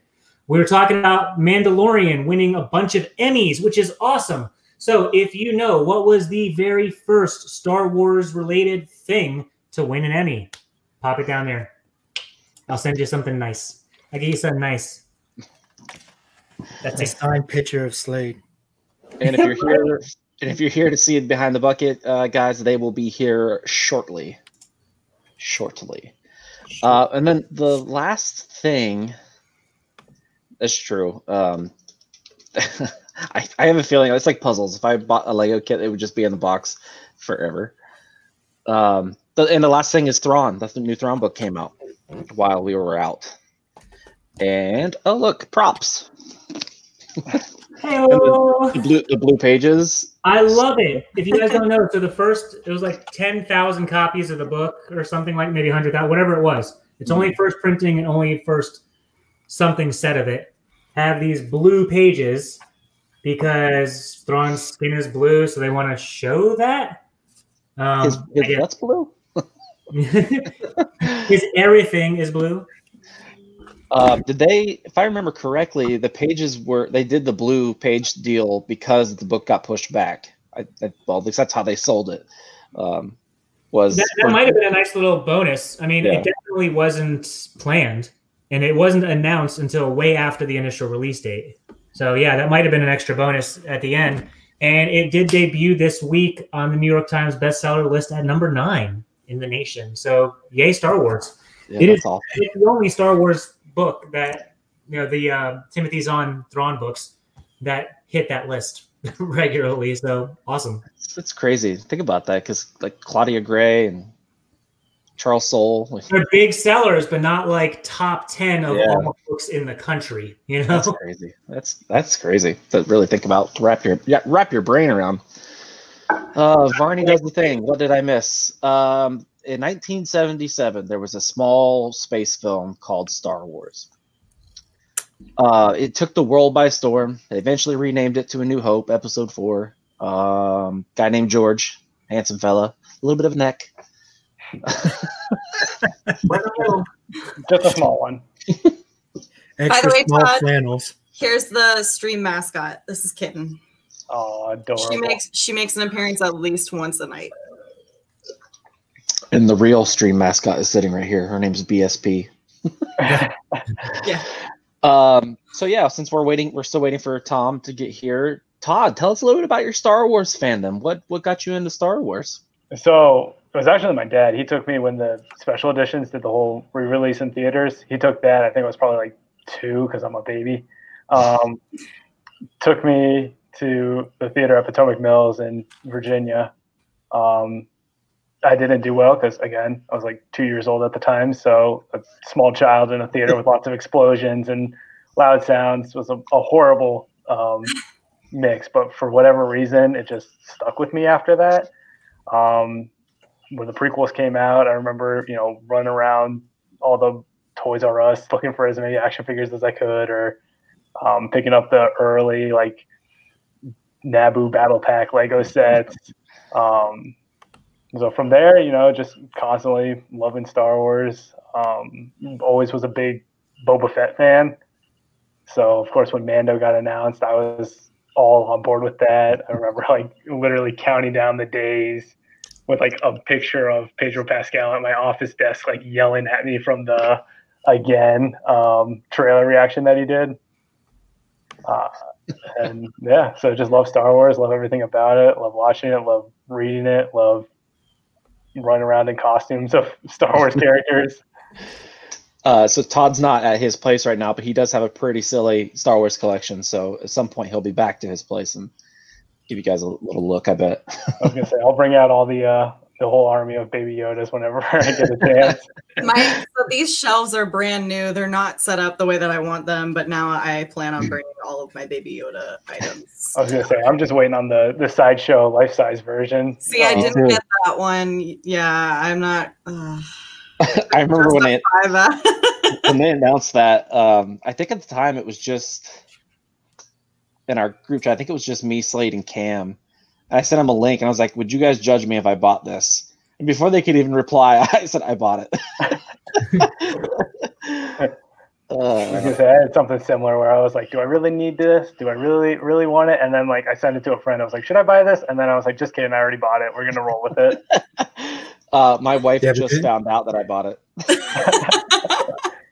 We 0.49 0.58
were 0.58 0.64
talking 0.64 0.99
about 0.99 1.38
Mandalorian 1.38 2.25
winning 2.25 2.54
a 2.54 2.62
bunch 2.62 2.94
of 2.94 3.06
Emmys, 3.18 3.62
which 3.62 3.76
is 3.76 3.94
awesome. 4.00 4.49
So 4.78 5.11
if 5.12 5.35
you 5.35 5.56
know 5.56 5.83
what 5.83 6.06
was 6.06 6.28
the 6.28 6.54
very 6.54 6.90
first 6.90 7.49
Star 7.49 7.88
Wars 7.88 8.35
related 8.35 8.88
thing 8.88 9.49
to 9.73 9.85
win 9.85 10.04
an 10.04 10.12
Emmy, 10.12 10.50
pop 11.00 11.18
it 11.18 11.26
down 11.26 11.47
there. 11.47 11.71
I'll 12.68 12.78
send 12.78 12.99
you 12.99 13.06
something 13.06 13.38
nice. 13.38 13.85
I 14.12 14.18
get 14.18 14.28
you 14.28 14.37
something 14.37 14.61
nice. 14.61 15.04
That's 16.83 17.00
a 17.00 17.04
it. 17.04 17.09
signed 17.09 17.49
picture 17.49 17.85
of 17.85 17.95
Slade. 17.95 18.42
And 19.21 19.37
if 19.37 19.45
you're 19.45 19.54
here, 19.54 20.02
and 20.42 20.50
if 20.50 20.61
you're 20.61 20.71
here 20.71 20.90
to 20.90 20.97
see 20.97 21.16
it 21.16 21.28
behind 21.28 21.54
the 21.54 21.61
bucket, 21.61 22.04
uh, 22.04 22.26
guys, 22.28 22.62
they 22.62 22.76
will 22.76 22.92
be 22.92 23.09
here 23.09 23.62
shortly. 23.66 24.38
Shortly. 25.37 26.12
Uh, 26.83 27.09
and 27.12 27.26
then 27.26 27.47
the 27.50 27.78
last 27.78 28.50
thing. 28.50 29.14
That's 30.59 30.76
true. 30.76 31.23
Um, 31.28 31.71
I, 33.35 33.49
I 33.58 33.66
have 33.66 33.76
a 33.76 33.82
feeling 33.82 34.12
it's 34.12 34.26
like 34.26 34.40
puzzles. 34.40 34.76
If 34.76 34.85
I 34.85 34.96
bought 34.96 35.26
a 35.26 35.32
Lego 35.32 35.61
kit, 35.61 35.80
it 35.80 35.88
would 35.88 36.00
just 36.00 36.16
be 36.16 36.25
in 36.25 36.30
the 36.30 36.37
box 36.37 36.78
forever. 37.16 37.75
Um, 38.66 39.16
the, 39.35 39.44
and 39.44 39.62
the 39.62 39.68
last 39.68 39.92
thing 39.92 40.06
is 40.06 40.18
Thrawn. 40.18 40.58
That's 40.58 40.75
the 40.75 40.80
new 40.80 40.94
Thrawn 40.94 41.18
book 41.18 41.35
came 41.35 41.56
out 41.56 41.73
while 42.35 42.62
we 42.62 42.75
were 42.75 42.99
out. 42.99 43.32
And 44.40 44.94
oh 45.06 45.16
look, 45.16 45.50
props. 45.50 46.11
Hey-o. 47.80 48.70
The 48.73 48.80
blue, 48.80 49.02
the 49.08 49.16
blue 49.16 49.37
pages. 49.37 50.16
I 50.25 50.40
love 50.40 50.76
it. 50.78 51.06
If 51.16 51.26
you 51.26 51.38
guys 51.38 51.50
don't 51.50 51.68
know, 51.68 51.88
so 51.92 52.00
the 52.00 52.11
first 52.11 52.56
it 52.66 52.70
was 52.70 52.82
like 52.82 53.06
ten 53.12 53.44
thousand 53.44 53.87
copies 53.87 54.30
of 54.30 54.38
the 54.38 54.44
book 54.44 54.76
or 54.90 55.04
something 55.04 55.37
like 55.37 55.52
maybe 55.52 55.70
hundred 55.70 55.92
thousand, 55.92 56.11
whatever 56.11 56.38
it 56.38 56.42
was. 56.42 56.80
It's 57.00 57.11
only 57.11 57.35
first 57.35 57.58
printing 57.61 57.99
and 57.99 58.06
only 58.06 58.42
first 58.44 58.82
something 59.46 59.92
set 59.92 60.16
of 60.16 60.28
it. 60.28 60.54
Have 60.94 61.20
these 61.20 61.42
blue 61.42 61.87
pages 61.88 62.58
because 63.26 64.23
Thrawn's 64.25 64.62
skin 64.62 64.92
is 64.92 65.09
blue, 65.09 65.49
so 65.49 65.59
they 65.59 65.68
want 65.68 65.90
to 65.90 65.97
show 66.00 66.54
that. 66.54 67.06
Um, 67.76 68.04
His, 68.04 68.18
his 68.37 68.56
guess- 68.56 68.75
blue. 68.75 69.12
his 71.26 71.45
everything 71.56 72.18
is 72.18 72.30
blue. 72.30 72.64
Uh, 73.90 74.16
did 74.26 74.38
they, 74.38 74.80
if 74.85 74.97
I 74.97 75.04
remember 75.04 75.33
correctly, 75.33 75.97
the 75.97 76.09
pages 76.09 76.56
were 76.59 76.88
they 76.88 77.02
did 77.02 77.25
the 77.25 77.33
blue 77.33 77.75
page 77.75 78.14
deal 78.14 78.61
because 78.68 79.16
the 79.16 79.25
book 79.25 79.47
got 79.47 79.64
pushed 79.64 79.92
back. 79.92 80.33
I, 80.56 80.61
I, 80.83 80.92
well, 81.09 81.18
at 81.18 81.25
least 81.25 81.37
that's 81.37 81.52
how 81.52 81.64
they 81.64 81.76
sold 81.76 82.11
it. 82.11 82.26
Um, 82.76 83.16
was 83.73 83.97
That, 83.97 84.09
that 84.23 84.30
might 84.30 84.47
have 84.47 84.54
been 84.54 84.64
a 84.68 84.71
nice 84.71 84.95
little 84.95 85.18
bonus. 85.18 85.80
I 85.83 85.88
mean, 85.88 86.04
Yeah. 86.04 86.12
it 86.21 86.25
definitely 86.25 86.71
wasn't 86.71 87.49
planned, 87.59 88.11
and 88.52 88.62
it 88.62 88.75
wasn't 88.76 89.04
announced 89.04 89.59
until 89.59 89.90
way 89.90 90.16
after 90.16 90.47
the 90.47 90.56
initial 90.56 90.88
release 90.88 91.21
date. 91.21 91.56
So 91.97 92.12
yeah, 92.12 92.37
that 92.37 92.50
might 92.50 92.62
have 92.62 92.71
been 92.71 92.83
an 92.83 92.91
extra 92.91 93.17
bonus 93.17 93.59
at 93.67 93.81
the 93.81 93.95
end. 93.95 94.29
And 94.61 94.91
it 94.91 95.11
did 95.11 95.29
debut 95.29 95.75
this 95.75 96.03
week 96.03 96.47
on 96.53 96.71
the 96.71 96.76
New 96.76 96.91
York 96.91 97.09
Times 97.09 97.35
bestseller 97.35 97.91
list 97.91 98.12
at 98.12 98.26
number 98.26 98.53
nine 98.53 99.03
in 99.29 99.38
the 99.38 99.47
nation. 99.47 99.97
So 99.97 100.37
yay, 100.50 100.75
Star 100.75 101.00
Wars! 101.00 101.38
yeah, 101.71 101.81
it 101.81 101.88
is- 101.88 102.05
all. 102.05 102.21
It's 102.35 102.55
the 102.55 102.67
only 102.69 102.91
Star 102.91 103.19
Wars 103.19 103.55
book 103.75 104.12
that 104.12 104.57
you 104.91 105.00
know 105.00 105.07
the 105.09 105.31
uh, 105.31 105.61
Timothy 105.71 106.03
Zahn 106.03 106.45
Thrawn 106.50 106.79
books 106.79 107.15
that 107.62 108.03
hit 108.09 108.29
that 108.29 108.47
list 108.47 108.88
regularly. 109.19 109.95
So 109.95 110.37
awesome. 110.47 110.83
It's, 110.97 111.17
it's 111.17 111.33
crazy. 111.33 111.76
Think 111.76 112.03
about 112.03 112.26
that 112.26 112.43
because 112.43 112.75
like 112.83 113.00
Claudia 113.00 113.41
Gray 113.41 113.87
and 113.87 114.12
Charles 115.16 115.49
Soule. 115.49 116.00
They're 116.11 116.25
big 116.30 116.52
sellers, 116.52 117.06
but 117.06 117.20
not 117.20 117.49
like 117.49 117.82
top 117.82 118.28
ten 118.28 118.64
of 118.64 118.76
Yeah. 118.76 118.94
all 118.94 119.16
books 119.28 119.49
in 119.49 119.66
the 119.66 119.75
country. 119.75 120.37
You 120.46 120.61
know, 120.61 120.66
That's 120.68 120.88
crazy. 120.92 121.35
That's 121.49 121.75
that's 121.88 122.16
crazy 122.16 122.56
to 122.70 122.82
really 122.85 123.06
think 123.06 123.25
about. 123.25 123.54
To 123.56 123.62
wrap 123.62 123.85
your 123.85 123.99
yeah, 124.06 124.20
wrap 124.26 124.52
your 124.52 124.62
brain 124.62 124.90
around. 124.90 125.20
Uh, 126.11 126.68
Varney 126.78 127.04
does 127.04 127.20
the 127.20 127.30
thing. 127.30 127.62
What 127.62 127.78
did 127.78 127.90
I 127.90 128.00
miss? 128.00 128.52
Um, 128.62 129.26
in 129.44 129.61
1977, 129.61 130.87
there 130.87 130.99
was 131.00 131.14
a 131.14 131.20
small 131.20 131.92
space 131.92 132.37
film 132.37 132.76
called 132.80 133.11
Star 133.11 133.44
Wars. 133.44 133.88
Uh, 135.38 135.75
it 135.76 135.94
took 135.94 136.14
the 136.14 136.23
world 136.23 136.52
by 136.54 136.68
storm. 136.68 137.18
They 137.30 137.38
eventually 137.38 137.76
renamed 137.76 138.16
it 138.18 138.28
to 138.30 138.40
A 138.42 138.44
New 138.44 138.61
Hope, 138.61 138.90
Episode 138.90 139.32
Four. 139.32 139.75
Um, 139.99 140.85
guy 140.94 141.08
named 141.08 141.30
George, 141.30 141.78
handsome 142.11 142.38
fella, 142.38 142.75
a 143.02 143.06
little 143.06 143.16
bit 143.16 143.25
of 143.26 143.35
neck. 143.35 143.73
Just 147.50 147.65
a 147.65 147.71
small 147.71 148.00
one. 148.00 148.23
Extra 149.59 149.91
way, 149.93 150.05
small 150.07 150.21
Todd- 150.21 150.41
flannels. 150.41 150.95
Here's 151.12 151.47
the 151.47 151.83
stream 151.83 152.23
mascot. 152.23 152.83
This 152.87 153.05
is 153.05 153.12
Kitten. 153.12 153.59
Oh, 154.11 154.50
adorable. 154.50 154.91
She 154.91 154.99
makes 154.99 155.31
she 155.33 155.53
makes 155.53 155.76
an 155.76 155.83
appearance 155.88 156.21
at 156.21 156.35
least 156.35 156.73
once 156.73 157.00
a 157.00 157.07
night. 157.07 157.33
And 159.33 159.49
the 159.49 159.57
real 159.57 159.85
stream 159.85 160.19
mascot 160.19 160.59
is 160.59 160.69
sitting 160.69 160.93
right 160.93 161.05
here. 161.05 161.26
Her 161.26 161.38
name's 161.38 161.62
BSP. 161.62 162.29
Yeah. 163.00 163.33
Um, 164.83 165.37
so 165.53 165.67
yeah, 165.67 165.88
since 165.88 166.12
we're 166.12 166.23
waiting, 166.23 166.53
we're 166.53 166.62
still 166.62 166.81
waiting 166.81 167.00
for 167.00 167.19
Tom 167.19 167.59
to 167.61 167.73
get 167.73 167.91
here. 167.91 168.45
Todd, 168.61 168.97
tell 168.97 169.11
us 169.11 169.23
a 169.23 169.26
little 169.26 169.41
bit 169.41 169.45
about 169.45 169.65
your 169.65 169.73
Star 169.73 170.07
Wars 170.07 170.38
fandom. 170.38 170.81
What 170.81 171.03
what 171.09 171.23
got 171.23 171.45
you 171.45 171.55
into 171.55 171.71
Star 171.71 172.00
Wars? 172.00 172.41
So 172.76 173.35
it 173.57 173.61
was 173.61 173.69
actually 173.69 173.95
my 173.95 174.05
dad. 174.05 174.35
He 174.35 174.45
took 174.45 174.69
me 174.69 174.79
when 174.79 174.99
the 174.99 175.19
special 175.39 175.71
editions 175.71 176.11
did 176.11 176.21
the 176.21 176.29
whole 176.29 176.67
re-release 176.75 177.23
in 177.23 177.33
theaters. 177.33 177.87
He 177.89 177.97
took 177.97 178.21
that. 178.21 178.45
I 178.45 178.51
think 178.51 178.65
it 178.65 178.67
was 178.67 178.77
probably 178.77 178.99
like 178.99 179.19
two 179.47 179.87
because 179.87 180.03
I'm 180.03 180.15
a 180.15 180.21
baby. 180.21 180.67
Um, 181.09 181.59
took 182.61 182.85
me 182.85 183.35
to 183.59 184.13
the 184.19 184.29
theater 184.29 184.59
at 184.59 184.67
Potomac 184.67 185.01
Mills 185.01 185.41
in 185.41 185.65
Virginia. 185.87 186.53
Um, 187.13 187.67
I 188.45 188.57
didn't 188.57 188.83
do 188.83 188.93
well 188.93 189.15
because 189.15 189.39
again 189.39 189.81
I 189.91 189.95
was 189.95 190.05
like 190.05 190.23
two 190.33 190.45
years 190.45 190.69
old 190.69 190.83
at 190.83 190.93
the 190.93 191.01
time. 191.01 191.33
So 191.33 191.85
a 191.95 192.01
small 192.27 192.53
child 192.53 192.93
in 192.93 193.01
a 193.01 193.09
theater 193.09 193.35
with 193.35 193.47
lots 193.47 193.67
of 193.67 193.73
explosions 193.73 194.51
and 194.51 194.75
loud 195.17 195.43
sounds 195.43 195.95
was 195.95 196.11
a, 196.11 196.17
a 196.31 196.43
horrible 196.43 197.09
um, 197.27 197.65
mix. 198.33 198.69
But 198.69 198.95
for 198.95 199.11
whatever 199.11 199.47
reason, 199.49 199.97
it 199.97 200.07
just 200.07 200.29
stuck 200.47 200.79
with 200.79 200.93
me 200.93 201.07
after 201.07 201.37
that. 201.37 201.71
Um, 202.31 202.91
when 203.50 203.67
the 203.67 203.73
prequels 203.73 204.12
came 204.12 204.37
out, 204.37 204.67
I 204.67 204.73
remember, 204.73 205.25
you 205.29 205.37
know, 205.37 205.61
running 205.67 205.88
around 205.88 206.43
all 206.81 206.99
the 206.99 207.25
Toys 207.61 207.85
R 207.85 208.00
Us 208.00 208.26
looking 208.33 208.53
for 208.53 208.67
as 208.67 208.79
many 208.79 208.97
action 208.97 209.25
figures 209.25 209.53
as 209.53 209.62
I 209.62 209.71
could, 209.71 210.11
or 210.11 210.41
um, 211.05 211.31
picking 211.31 211.53
up 211.53 211.71
the 211.71 211.88
early 211.99 212.53
like 212.53 212.87
Naboo 214.05 214.50
Battle 214.50 214.81
Pack 214.81 215.12
Lego 215.12 215.43
sets. 215.43 215.97
Um, 216.55 217.15
so 217.99 218.11
from 218.11 218.29
there, 218.29 218.59
you 218.59 218.73
know, 218.73 218.93
just 218.93 219.17
constantly 219.37 220.03
loving 220.12 220.47
Star 220.47 220.79
Wars. 220.79 221.35
Um, 221.55 222.12
always 222.41 222.73
was 222.73 222.85
a 222.85 222.88
big 222.88 223.25
Boba 223.67 223.93
Fett 223.93 224.17
fan. 224.17 224.57
So 225.47 225.81
of 225.81 225.91
course, 225.91 226.12
when 226.12 226.26
Mando 226.26 226.59
got 226.59 226.75
announced, 226.75 227.23
I 227.23 227.35
was 227.35 227.91
all 228.17 228.45
on 228.50 228.62
board 228.62 228.83
with 228.83 228.99
that. 228.99 229.43
I 229.49 229.53
remember 229.53 229.85
like 229.88 230.11
literally 230.26 230.73
counting 230.77 231.12
down 231.12 231.37
the 231.37 231.47
days 231.47 232.16
with 232.66 232.81
like 232.81 232.98
a 233.02 233.18
picture 233.20 233.70
of 233.70 233.88
Pedro 233.96 234.24
Pascal 234.24 234.74
at 234.74 234.83
my 234.83 234.94
office 234.94 235.35
desk, 235.35 235.66
like 235.66 235.83
yelling 235.85 236.26
at 236.26 236.44
me 236.44 236.59
from 236.59 236.85
the 236.85 237.22
again 237.66 238.35
um, 238.48 239.02
trailer 239.11 239.46
reaction 239.46 239.85
that 239.85 239.96
he 239.96 240.05
did. 240.05 240.38
Uh, 241.64 241.88
and 242.61 242.88
yeah, 243.00 243.35
so 243.37 243.55
just 243.55 243.70
love 243.70 243.88
Star 243.88 244.12
Wars, 244.12 244.38
love 244.38 244.52
everything 244.52 244.83
about 244.83 245.18
it, 245.18 245.40
love 245.40 245.55
watching 245.55 245.90
it, 245.90 245.98
love 245.98 246.31
reading 246.48 246.87
it, 246.87 247.11
love 247.14 247.46
running 248.57 248.83
around 248.83 249.09
in 249.09 249.16
costumes 249.16 249.74
of 249.74 249.92
Star 250.09 250.33
Wars 250.37 250.55
characters. 250.59 251.22
Uh, 252.44 252.68
so 252.68 252.83
Todd's 252.83 253.18
not 253.18 253.42
at 253.42 253.59
his 253.59 253.76
place 253.76 254.07
right 254.07 254.18
now, 254.18 254.33
but 254.33 254.44
he 254.44 254.52
does 254.52 254.70
have 254.70 254.83
a 254.83 254.88
pretty 254.88 255.20
silly 255.20 255.72
Star 255.74 255.96
Wars 255.96 256.16
collection. 256.16 256.62
So 256.62 256.98
at 257.02 257.11
some 257.11 257.29
point 257.29 257.50
he'll 257.50 257.61
be 257.61 257.72
back 257.72 258.00
to 258.00 258.07
his 258.07 258.22
place 258.22 258.55
and 258.55 258.70
give 259.48 259.59
you 259.59 259.64
guys 259.64 259.82
a 259.82 259.88
little 259.88 260.26
look. 260.26 260.48
I 260.48 260.54
bet. 260.54 260.85
I 260.88 261.12
was 261.22 261.32
gonna 261.35 261.46
say 261.46 261.56
I'll 261.62 261.76
bring 261.76 261.94
out 261.94 262.11
all 262.11 262.26
the 262.26 262.44
uh, 262.44 262.72
the 263.00 263.09
whole 263.09 263.26
army 263.26 263.56
of 263.56 263.70
Baby 263.70 263.96
Yodas 263.96 264.32
whenever 264.32 264.62
I 264.72 264.80
get 264.80 265.00
a 265.11 265.16
chance. 265.20 265.61
My 266.02 266.44
so 266.56 266.64
these 266.70 266.96
shelves 266.96 267.35
are 267.35 267.46
brand 267.46 267.88
new. 267.88 268.12
They're 268.12 268.26
not 268.28 268.61
set 268.61 268.78
up 268.78 268.98
the 268.98 269.06
way 269.06 269.18
that 269.18 269.30
I 269.30 269.38
want 269.38 269.66
them, 269.66 269.92
but 269.94 270.09
now 270.09 270.30
I 270.30 270.64
plan 270.64 270.94
on 270.94 271.09
bringing 271.09 271.30
all 271.44 271.62
of 271.62 271.74
my 271.74 271.87
Baby 271.87 272.22
Yoda 272.22 272.56
items. 272.68 273.35
I 273.37 273.42
was 273.42 273.52
gonna 273.52 273.64
say 273.64 273.76
I'm 273.87 273.98
just 273.98 274.12
waiting 274.12 274.35
on 274.35 274.48
the 274.48 274.74
the 274.78 274.88
sideshow 274.88 275.48
life 275.48 275.72
size 275.74 276.00
version. 276.00 276.59
See, 276.61 276.82
I 276.82 276.92
Um, 276.92 277.00
didn't 277.02 277.22
too. 277.22 277.28
get 277.28 277.42
that 277.64 277.78
one. 277.78 278.20
Yeah, 278.42 279.00
I'm 279.02 279.20
not. 279.20 279.54
Uh, 279.66 280.00
I 280.94 281.02
remember 281.02 281.35
when 281.35 281.42
they 281.42 281.61
when 282.88 282.98
they 282.98 283.11
announced 283.11 283.52
that. 283.52 283.92
Um, 283.94 284.40
I 284.44 284.52
think 284.52 284.70
at 284.70 284.80
the 284.80 284.88
time 284.88 285.16
it 285.18 285.26
was 285.26 285.38
just 285.38 285.87
in 287.48 287.59
our 287.59 287.70
group 287.87 288.02
chat. 288.02 288.12
I 288.12 288.16
think 288.16 288.30
it 288.30 288.32
was 288.32 288.44
just 288.44 288.64
me, 288.64 288.82
Slade, 288.82 289.14
and 289.14 289.26
Cam. 289.26 289.76
And 290.30 290.38
I 290.38 290.42
sent 290.42 290.61
him 290.61 290.68
a 290.68 290.72
link, 290.72 291.00
and 291.00 291.06
I 291.06 291.11
was 291.11 291.18
like, 291.18 291.37
"Would 291.37 291.52
you 291.52 291.59
guys 291.59 291.78
judge 291.78 292.06
me 292.06 292.16
if 292.16 292.26
I 292.26 292.35
bought 292.35 292.64
this?" 292.64 293.12
And 293.38 293.46
before 293.46 293.70
they 293.70 293.82
could 293.82 293.96
even 293.96 294.14
reply, 294.14 294.66
I 294.72 294.87
said, 294.87 295.02
"I 295.02 295.14
bought 295.14 295.40
it." 295.40 295.54
I 298.68 298.74
uh, 298.74 299.37
say 299.37 299.48
I 299.48 299.62
had 299.62 299.74
something 299.74 300.00
similar 300.00 300.40
where 300.40 300.50
I 300.50 300.61
was 300.61 300.74
like, 300.74 300.90
"Do 300.90 300.98
I 300.98 301.04
really 301.04 301.30
need 301.30 301.56
this? 301.56 301.92
Do 301.98 302.09
I 302.09 302.12
really, 302.12 302.56
really 302.56 302.87
want 302.87 303.11
it?" 303.11 303.20
And 303.22 303.32
then 303.32 303.48
like 303.48 303.68
I 303.68 303.74
sent 303.74 303.96
it 303.96 304.02
to 304.04 304.14
a 304.14 304.20
friend. 304.20 304.42
I 304.42 304.44
was 304.44 304.52
like, 304.52 304.64
"Should 304.64 304.76
I 304.76 304.82
buy 304.82 305.04
this?" 305.04 305.22
And 305.28 305.38
then 305.38 305.48
I 305.48 305.54
was 305.54 305.66
like, 305.66 305.78
"Just 305.78 305.94
kidding. 305.94 306.12
I 306.12 306.16
already 306.16 306.37
bought 306.37 306.62
it. 306.62 306.72
We're 306.74 306.90
gonna 306.90 307.06
roll 307.06 307.22
with 307.22 307.38
it." 307.38 307.64
uh, 308.72 308.98
my 309.00 309.16
wife 309.16 309.44
Yeah, 309.44 309.52
just 309.52 309.80
found 309.82 310.09
out 310.09 310.26
that 310.26 310.35
I 310.35 310.42
bought 310.42 310.66
it. 310.66 310.80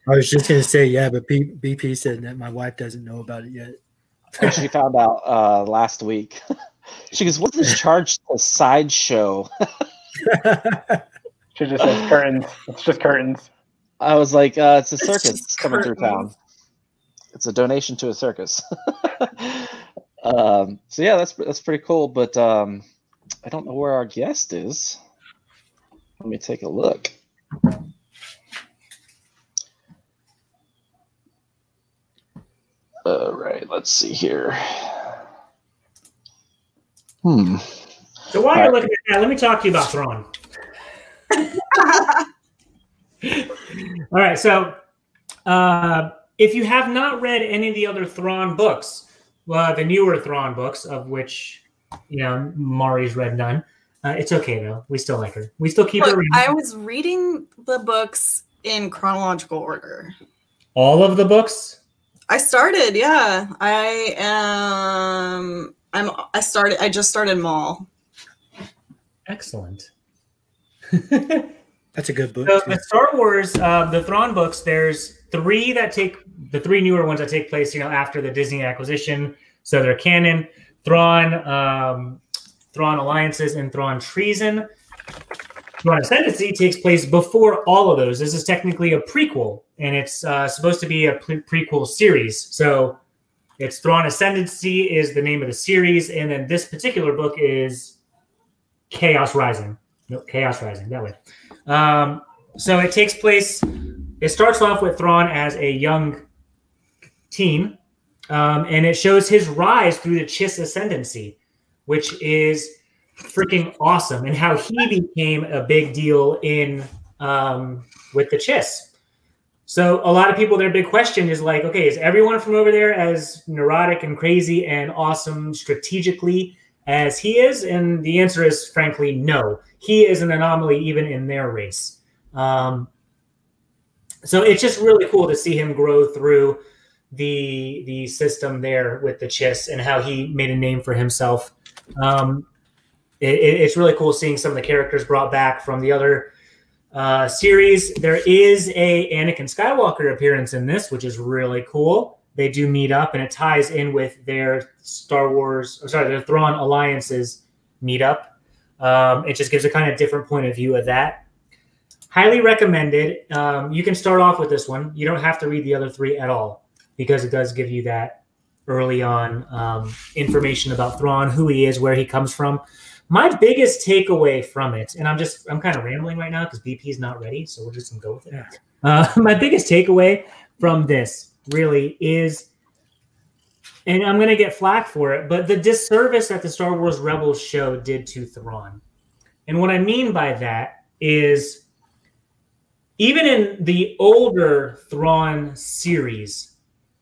I 0.06 0.16
was 0.16 0.28
just 0.28 0.48
gonna 0.48 0.62
say, 0.62 0.84
yeah, 0.84 1.08
but 1.08 1.26
BP 1.28 1.96
said 1.96 2.22
that 2.22 2.36
my 2.36 2.50
wife 2.50 2.76
doesn't 2.76 3.04
know 3.04 3.20
about 3.20 3.44
it 3.44 3.52
yet. 3.52 3.74
She 4.52 4.68
found 4.68 4.96
out 4.96 5.20
uh, 5.26 5.64
last 5.64 6.02
week. 6.02 6.40
she 7.12 7.24
goes, 7.24 7.38
"What's 7.38 7.56
this 7.56 7.78
charge 7.78 8.18
to 8.30 8.38
sideshow?" 8.38 9.48
She 11.54 11.66
just 11.66 11.84
says 11.84 12.08
curtains. 12.08 12.46
It's 12.66 12.82
just 12.82 13.00
curtains. 13.00 13.50
I 14.00 14.16
was 14.16 14.34
like, 14.34 14.58
uh, 14.58 14.78
"It's 14.80 14.92
a 14.92 14.96
It's 14.96 15.06
circus 15.06 15.40
just 15.40 15.58
coming 15.58 15.82
through 15.82 15.94
town. 15.94 16.34
It's 17.32 17.46
a 17.46 17.52
donation 17.52 17.96
to 17.96 18.08
a 18.08 18.14
circus." 18.14 18.60
um, 20.24 20.80
so 20.88 21.02
yeah, 21.02 21.16
that's 21.16 21.32
that's 21.34 21.60
pretty 21.60 21.84
cool. 21.84 22.08
But 22.08 22.36
um, 22.36 22.82
I 23.44 23.50
don't 23.50 23.66
know 23.66 23.74
where 23.74 23.92
our 23.92 24.04
guest 24.04 24.52
is. 24.52 24.98
Let 26.18 26.28
me 26.28 26.38
take 26.38 26.62
a 26.62 26.68
look. 26.68 27.12
All 33.06 33.32
right, 33.54 33.68
let's 33.70 33.90
see 33.90 34.12
here. 34.12 34.52
Hmm. 37.22 37.56
So 38.28 38.40
while 38.40 38.56
you're 38.56 38.72
looking 38.72 38.90
at 38.90 38.98
that, 39.08 39.20
let 39.20 39.30
me 39.30 39.36
talk 39.36 39.60
to 39.62 39.68
you 39.68 39.72
about 39.72 39.90
Thrawn. 39.90 40.24
All 44.12 44.20
right, 44.20 44.38
so 44.38 44.74
uh, 45.46 46.10
if 46.38 46.54
you 46.54 46.64
have 46.64 46.90
not 46.90 47.20
read 47.20 47.42
any 47.42 47.68
of 47.68 47.74
the 47.74 47.86
other 47.86 48.04
Thrawn 48.04 48.56
books, 48.56 49.12
well, 49.46 49.74
the 49.74 49.84
newer 49.84 50.20
Thrawn 50.20 50.54
books, 50.54 50.84
of 50.84 51.08
which 51.08 51.62
you 52.08 52.18
know 52.18 52.52
Mari's 52.56 53.14
read 53.14 53.36
none, 53.36 53.64
uh, 54.02 54.14
it's 54.18 54.32
okay 54.32 54.58
though. 54.62 54.84
We 54.88 54.98
still 54.98 55.18
like 55.18 55.34
her. 55.34 55.52
We 55.58 55.70
still 55.70 55.86
keep 55.86 56.02
her. 56.04 56.10
Look, 56.10 56.18
around. 56.18 56.28
I 56.34 56.52
was 56.52 56.76
reading 56.76 57.46
the 57.66 57.78
books 57.78 58.42
in 58.64 58.90
chronological 58.90 59.58
order. 59.58 60.12
All 60.74 61.04
of 61.04 61.16
the 61.16 61.24
books. 61.24 61.80
I 62.28 62.38
started, 62.38 62.94
yeah. 62.94 63.48
I 63.60 64.14
am. 64.16 65.74
I'm. 65.92 66.10
I 66.32 66.40
started. 66.40 66.82
I 66.82 66.88
just 66.88 67.10
started 67.10 67.38
Maul. 67.38 67.86
Excellent. 69.26 69.90
That's 70.90 72.08
a 72.08 72.12
good 72.12 72.32
book. 72.32 72.48
So 72.48 72.60
the 72.66 72.80
Star 72.80 73.10
Wars, 73.14 73.54
uh, 73.56 73.86
the 73.90 74.02
Thrawn 74.02 74.34
books, 74.34 74.62
there's 74.62 75.18
three 75.30 75.72
that 75.72 75.92
take 75.92 76.16
the 76.50 76.60
three 76.60 76.80
newer 76.80 77.06
ones 77.06 77.20
that 77.20 77.28
take 77.28 77.48
place, 77.48 77.74
you 77.74 77.80
know, 77.80 77.88
after 77.88 78.20
the 78.20 78.30
Disney 78.30 78.62
acquisition. 78.62 79.36
So 79.62 79.82
they're 79.82 79.96
canon, 79.96 80.48
Thrawn, 80.84 81.34
um, 81.46 82.20
Thrawn 82.72 82.98
alliances, 82.98 83.54
and 83.54 83.72
Thrawn 83.72 84.00
treason. 84.00 84.68
Thrawn 85.84 86.00
Ascendancy 86.00 86.50
takes 86.50 86.78
place 86.78 87.04
before 87.04 87.62
all 87.64 87.90
of 87.90 87.98
those. 87.98 88.18
This 88.18 88.32
is 88.32 88.42
technically 88.42 88.94
a 88.94 89.00
prequel, 89.02 89.64
and 89.78 89.94
it's 89.94 90.24
uh, 90.24 90.48
supposed 90.48 90.80
to 90.80 90.86
be 90.86 91.06
a 91.06 91.16
pre- 91.16 91.42
prequel 91.42 91.86
series. 91.86 92.40
So 92.40 92.98
it's 93.58 93.80
Thrawn 93.80 94.06
Ascendancy 94.06 94.96
is 94.96 95.12
the 95.12 95.20
name 95.20 95.42
of 95.42 95.48
the 95.48 95.52
series, 95.52 96.08
and 96.08 96.30
then 96.30 96.46
this 96.46 96.64
particular 96.64 97.12
book 97.12 97.34
is 97.38 97.98
Chaos 98.88 99.34
Rising. 99.34 99.76
No, 100.08 100.20
Chaos 100.20 100.62
Rising 100.62 100.88
that 100.88 101.02
way. 101.02 101.12
Um, 101.66 102.22
so 102.56 102.78
it 102.78 102.90
takes 102.90 103.12
place. 103.12 103.62
It 104.22 104.30
starts 104.30 104.62
off 104.62 104.80
with 104.80 104.96
Thrawn 104.96 105.28
as 105.28 105.54
a 105.56 105.70
young 105.70 106.22
teen, 107.28 107.76
um, 108.30 108.64
and 108.70 108.86
it 108.86 108.94
shows 108.94 109.28
his 109.28 109.48
rise 109.48 109.98
through 109.98 110.14
the 110.14 110.24
Chiss 110.24 110.58
Ascendancy, 110.58 111.36
which 111.84 112.22
is 112.22 112.70
freaking 113.16 113.74
awesome, 113.80 114.24
and 114.26 114.36
how 114.36 114.56
he 114.56 115.00
became 115.00 115.44
a 115.44 115.62
big 115.64 115.92
deal 115.92 116.38
in 116.42 116.84
um, 117.20 117.84
with 118.14 118.30
the 118.30 118.36
Chiss. 118.36 118.94
So 119.66 120.00
a 120.04 120.12
lot 120.12 120.30
of 120.30 120.36
people, 120.36 120.58
their 120.58 120.70
big 120.70 120.86
question 120.86 121.28
is 121.28 121.40
like, 121.40 121.64
okay, 121.64 121.88
is 121.88 121.96
everyone 121.96 122.38
from 122.38 122.54
over 122.54 122.70
there 122.70 122.92
as 122.92 123.42
neurotic 123.48 124.02
and 124.02 124.16
crazy 124.16 124.66
and 124.66 124.90
awesome 124.90 125.54
strategically 125.54 126.56
as 126.86 127.18
he 127.18 127.38
is? 127.38 127.64
And 127.64 128.02
the 128.04 128.20
answer 128.20 128.44
is 128.44 128.68
frankly 128.68 129.16
no. 129.16 129.60
He 129.78 130.06
is 130.06 130.22
an 130.22 130.30
anomaly 130.30 130.78
even 130.78 131.06
in 131.06 131.26
their 131.26 131.50
race. 131.50 132.00
Um, 132.34 132.88
so 134.24 134.42
it's 134.42 134.60
just 134.60 134.80
really 134.80 135.06
cool 135.08 135.28
to 135.28 135.36
see 135.36 135.58
him 135.58 135.72
grow 135.72 136.06
through 136.08 136.58
the 137.12 137.84
the 137.86 138.06
system 138.06 138.60
there 138.60 139.00
with 139.02 139.20
the 139.20 139.26
Chiss 139.26 139.68
and 139.68 139.80
how 139.80 140.02
he 140.02 140.28
made 140.28 140.50
a 140.50 140.56
name 140.56 140.82
for 140.82 140.94
himself. 140.94 141.54
Um, 142.02 142.46
it, 143.30 143.60
it's 143.60 143.76
really 143.76 143.94
cool 143.94 144.12
seeing 144.12 144.36
some 144.36 144.50
of 144.50 144.56
the 144.56 144.62
characters 144.62 145.04
brought 145.04 145.32
back 145.32 145.64
from 145.64 145.80
the 145.80 145.92
other 145.92 146.32
uh, 146.92 147.28
series. 147.28 147.92
There 147.94 148.20
is 148.26 148.70
a 148.74 149.10
Anakin 149.12 149.42
Skywalker 149.42 150.12
appearance 150.12 150.54
in 150.54 150.66
this, 150.66 150.90
which 150.90 151.04
is 151.04 151.18
really 151.18 151.64
cool. 151.68 152.20
They 152.36 152.48
do 152.48 152.68
meet 152.68 152.90
up, 152.90 153.14
and 153.14 153.22
it 153.22 153.30
ties 153.30 153.70
in 153.70 153.92
with 153.92 154.24
their 154.26 154.70
Star 154.82 155.32
Wars, 155.32 155.80
or 155.82 155.88
sorry, 155.88 156.08
their 156.08 156.20
Thrawn 156.20 156.54
Alliances 156.54 157.42
meetup. 157.82 158.26
Um, 158.80 159.26
it 159.26 159.34
just 159.34 159.50
gives 159.50 159.64
a 159.64 159.70
kind 159.70 159.90
of 159.90 159.96
different 159.98 160.26
point 160.26 160.46
of 160.46 160.54
view 160.56 160.76
of 160.76 160.84
that. 160.86 161.26
Highly 162.10 162.40
recommended. 162.40 163.30
Um, 163.32 163.72
you 163.72 163.82
can 163.82 163.94
start 163.94 164.20
off 164.20 164.38
with 164.38 164.50
this 164.50 164.68
one. 164.68 164.92
You 164.94 165.06
don't 165.06 165.20
have 165.20 165.38
to 165.40 165.48
read 165.48 165.64
the 165.64 165.74
other 165.74 165.90
three 165.90 166.16
at 166.18 166.30
all 166.30 166.68
because 166.96 167.24
it 167.24 167.30
does 167.30 167.52
give 167.52 167.70
you 167.70 167.82
that 167.84 168.24
early 168.66 169.02
on 169.02 169.46
um, 169.52 169.94
information 170.14 170.72
about 170.72 170.98
Thrawn, 170.98 171.30
who 171.30 171.48
he 171.48 171.66
is, 171.66 171.80
where 171.80 171.94
he 171.94 172.04
comes 172.04 172.34
from. 172.34 172.60
My 173.08 173.34
biggest 173.36 173.86
takeaway 173.86 174.44
from 174.44 174.74
it, 174.74 174.94
and 174.94 175.06
I'm 175.06 175.18
just 175.18 175.48
I'm 175.50 175.60
kind 175.60 175.76
of 175.76 175.84
rambling 175.84 176.16
right 176.16 176.30
now 176.30 176.44
because 176.44 176.60
BP 176.60 176.86
is 176.86 176.98
not 176.98 177.20
ready, 177.20 177.44
so 177.44 177.64
we're 177.64 177.72
just 177.72 177.90
gonna 177.90 178.00
go 178.00 178.14
with 178.14 178.26
it. 178.26 178.60
Uh, 178.82 179.06
my 179.16 179.34
biggest 179.34 179.70
takeaway 179.70 180.26
from 180.58 180.86
this 180.86 181.32
really 181.50 181.96
is, 182.00 182.50
and 183.86 184.02
I'm 184.02 184.18
gonna 184.18 184.36
get 184.36 184.54
flack 184.54 184.88
for 184.88 185.14
it, 185.14 185.28
but 185.28 185.46
the 185.46 185.56
disservice 185.56 186.28
that 186.28 186.40
the 186.40 186.48
Star 186.48 186.78
Wars 186.78 186.98
Rebels 186.98 187.40
show 187.40 187.76
did 187.78 188.06
to 188.08 188.24
Thrawn, 188.24 188.80
and 189.48 189.60
what 189.60 189.70
I 189.70 189.78
mean 189.78 190.12
by 190.12 190.32
that 190.34 190.84
is, 191.00 191.66
even 192.96 193.26
in 193.26 193.62
the 193.64 193.96
older 193.98 194.80
Thrawn 194.88 195.54
series, 195.54 196.56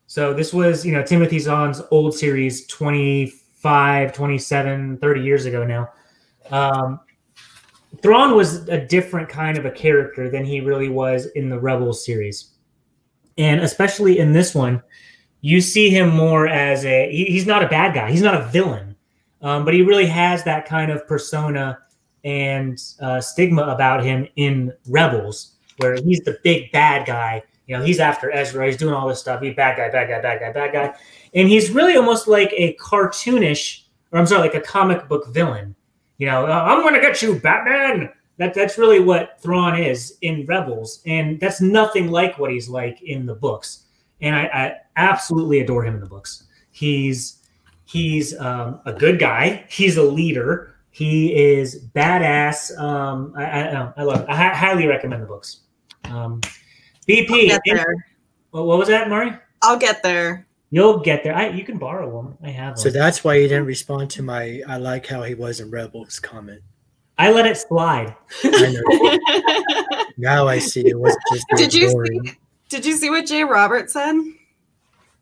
so 0.07 0.33
this 0.33 0.53
was 0.53 0.85
you 0.85 0.91
know 0.91 1.01
Timothy 1.01 1.39
Zahn's 1.39 1.81
old 1.91 2.13
series 2.13 2.67
20 2.67 3.27
25, 3.27 3.42
27, 3.63 4.97
30 4.97 5.21
years 5.21 5.45
ago 5.45 5.65
now. 5.65 5.89
Um, 6.51 6.99
Thrawn 8.01 8.35
was 8.35 8.67
a 8.69 8.85
different 8.85 9.29
kind 9.29 9.57
of 9.57 9.65
a 9.65 9.71
character 9.71 10.29
than 10.29 10.45
he 10.45 10.61
really 10.61 10.89
was 10.89 11.27
in 11.27 11.49
the 11.49 11.59
Rebels 11.59 12.03
series. 12.03 12.51
And 13.37 13.61
especially 13.61 14.19
in 14.19 14.33
this 14.33 14.53
one, 14.53 14.81
you 15.41 15.61
see 15.61 15.89
him 15.89 16.09
more 16.09 16.47
as 16.47 16.85
a 16.85 17.11
he, 17.11 17.25
he's 17.25 17.45
not 17.45 17.63
a 17.63 17.67
bad 17.67 17.93
guy, 17.93 18.09
he's 18.09 18.21
not 18.21 18.35
a 18.35 18.45
villain, 18.47 18.95
um, 19.41 19.65
but 19.65 19.73
he 19.73 19.81
really 19.81 20.05
has 20.05 20.43
that 20.43 20.65
kind 20.65 20.91
of 20.91 21.07
persona 21.07 21.79
and 22.23 22.81
uh, 23.01 23.19
stigma 23.19 23.63
about 23.63 24.03
him 24.03 24.27
in 24.37 24.71
Rebels, 24.87 25.55
where 25.77 25.95
he's 25.95 26.21
the 26.21 26.37
big 26.43 26.71
bad 26.71 27.05
guy. 27.05 27.43
You 27.67 27.77
know, 27.77 27.83
he's 27.83 27.99
after 27.99 28.31
Ezra, 28.31 28.65
he's 28.65 28.77
doing 28.77 28.93
all 28.93 29.07
this 29.07 29.19
stuff. 29.19 29.41
He's 29.41 29.55
bad 29.55 29.77
guy, 29.77 29.89
bad 29.89 30.09
guy, 30.09 30.21
bad 30.21 30.39
guy, 30.39 30.51
bad 30.51 30.73
guy 30.73 30.97
and 31.33 31.47
he's 31.47 31.71
really 31.71 31.95
almost 31.95 32.27
like 32.27 32.53
a 32.55 32.75
cartoonish, 32.75 33.83
or 34.11 34.19
I'm 34.19 34.27
sorry, 34.27 34.41
like 34.41 34.55
a 34.55 34.61
comic 34.61 35.07
book 35.07 35.27
villain. 35.33 35.75
You 36.17 36.27
know, 36.27 36.45
uh, 36.45 36.65
I'm 36.67 36.81
going 36.81 36.93
to 36.93 37.01
get 37.01 37.21
you, 37.21 37.39
Batman. 37.39 38.11
That 38.37 38.53
that's 38.53 38.77
really 38.77 38.99
what 38.99 39.41
Thrawn 39.41 39.79
is 39.79 40.17
in 40.21 40.45
Rebels, 40.45 41.01
and 41.05 41.39
that's 41.39 41.61
nothing 41.61 42.09
like 42.09 42.37
what 42.39 42.51
he's 42.51 42.69
like 42.69 43.01
in 43.01 43.25
the 43.25 43.35
books. 43.35 43.85
And 44.21 44.35
I, 44.35 44.43
I 44.45 44.75
absolutely 44.95 45.59
adore 45.59 45.85
him 45.85 45.95
in 45.95 45.99
the 45.99 46.07
books. 46.07 46.45
He's 46.71 47.43
he's 47.85 48.37
um, 48.39 48.79
a 48.85 48.93
good 48.93 49.19
guy. 49.19 49.65
He's 49.69 49.97
a 49.97 50.03
leader. 50.03 50.75
He 50.91 51.35
is 51.35 51.85
badass. 51.95 52.77
Um, 52.79 53.33
I, 53.35 53.43
I, 53.43 53.93
I 53.97 54.03
love. 54.03 54.21
It. 54.21 54.29
I 54.29 54.53
highly 54.53 54.87
recommend 54.87 55.21
the 55.21 55.27
books. 55.27 55.61
Um, 56.05 56.41
BP. 57.07 57.57
What, 58.51 58.65
what 58.65 58.77
was 58.77 58.87
that, 58.87 59.09
Mari? 59.09 59.33
I'll 59.61 59.77
get 59.77 60.03
there. 60.03 60.47
You'll 60.73 60.97
get 60.97 61.23
there. 61.23 61.35
I, 61.35 61.49
you 61.49 61.63
can 61.63 61.77
borrow 61.77 62.09
them. 62.19 62.35
I 62.41 62.49
have 62.49 62.75
them. 62.75 62.81
So 62.81 62.89
that's 62.89 63.23
why 63.23 63.35
you 63.35 63.47
didn't 63.47 63.67
respond 63.67 64.09
to 64.09 64.23
my 64.23 64.63
"I 64.67 64.77
like 64.77 65.05
how 65.05 65.21
he 65.21 65.35
was 65.35 65.59
in 65.59 65.69
Rebels" 65.69 66.19
comment. 66.19 66.63
I 67.15 67.31
let 67.31 67.45
it 67.45 67.57
slide. 67.57 68.15
I 68.43 69.99
now 70.17 70.47
I 70.47 70.57
see 70.57 70.87
it 70.87 70.99
was 70.99 71.15
just. 71.31 71.45
Did 71.57 71.75
you 71.75 71.91
see? 71.91 72.31
Did 72.69 72.87
you 72.87 72.97
see 72.97 73.11
what 73.11 73.27
Jay 73.27 73.43
Roberts 73.43 73.93
said? 73.93 74.15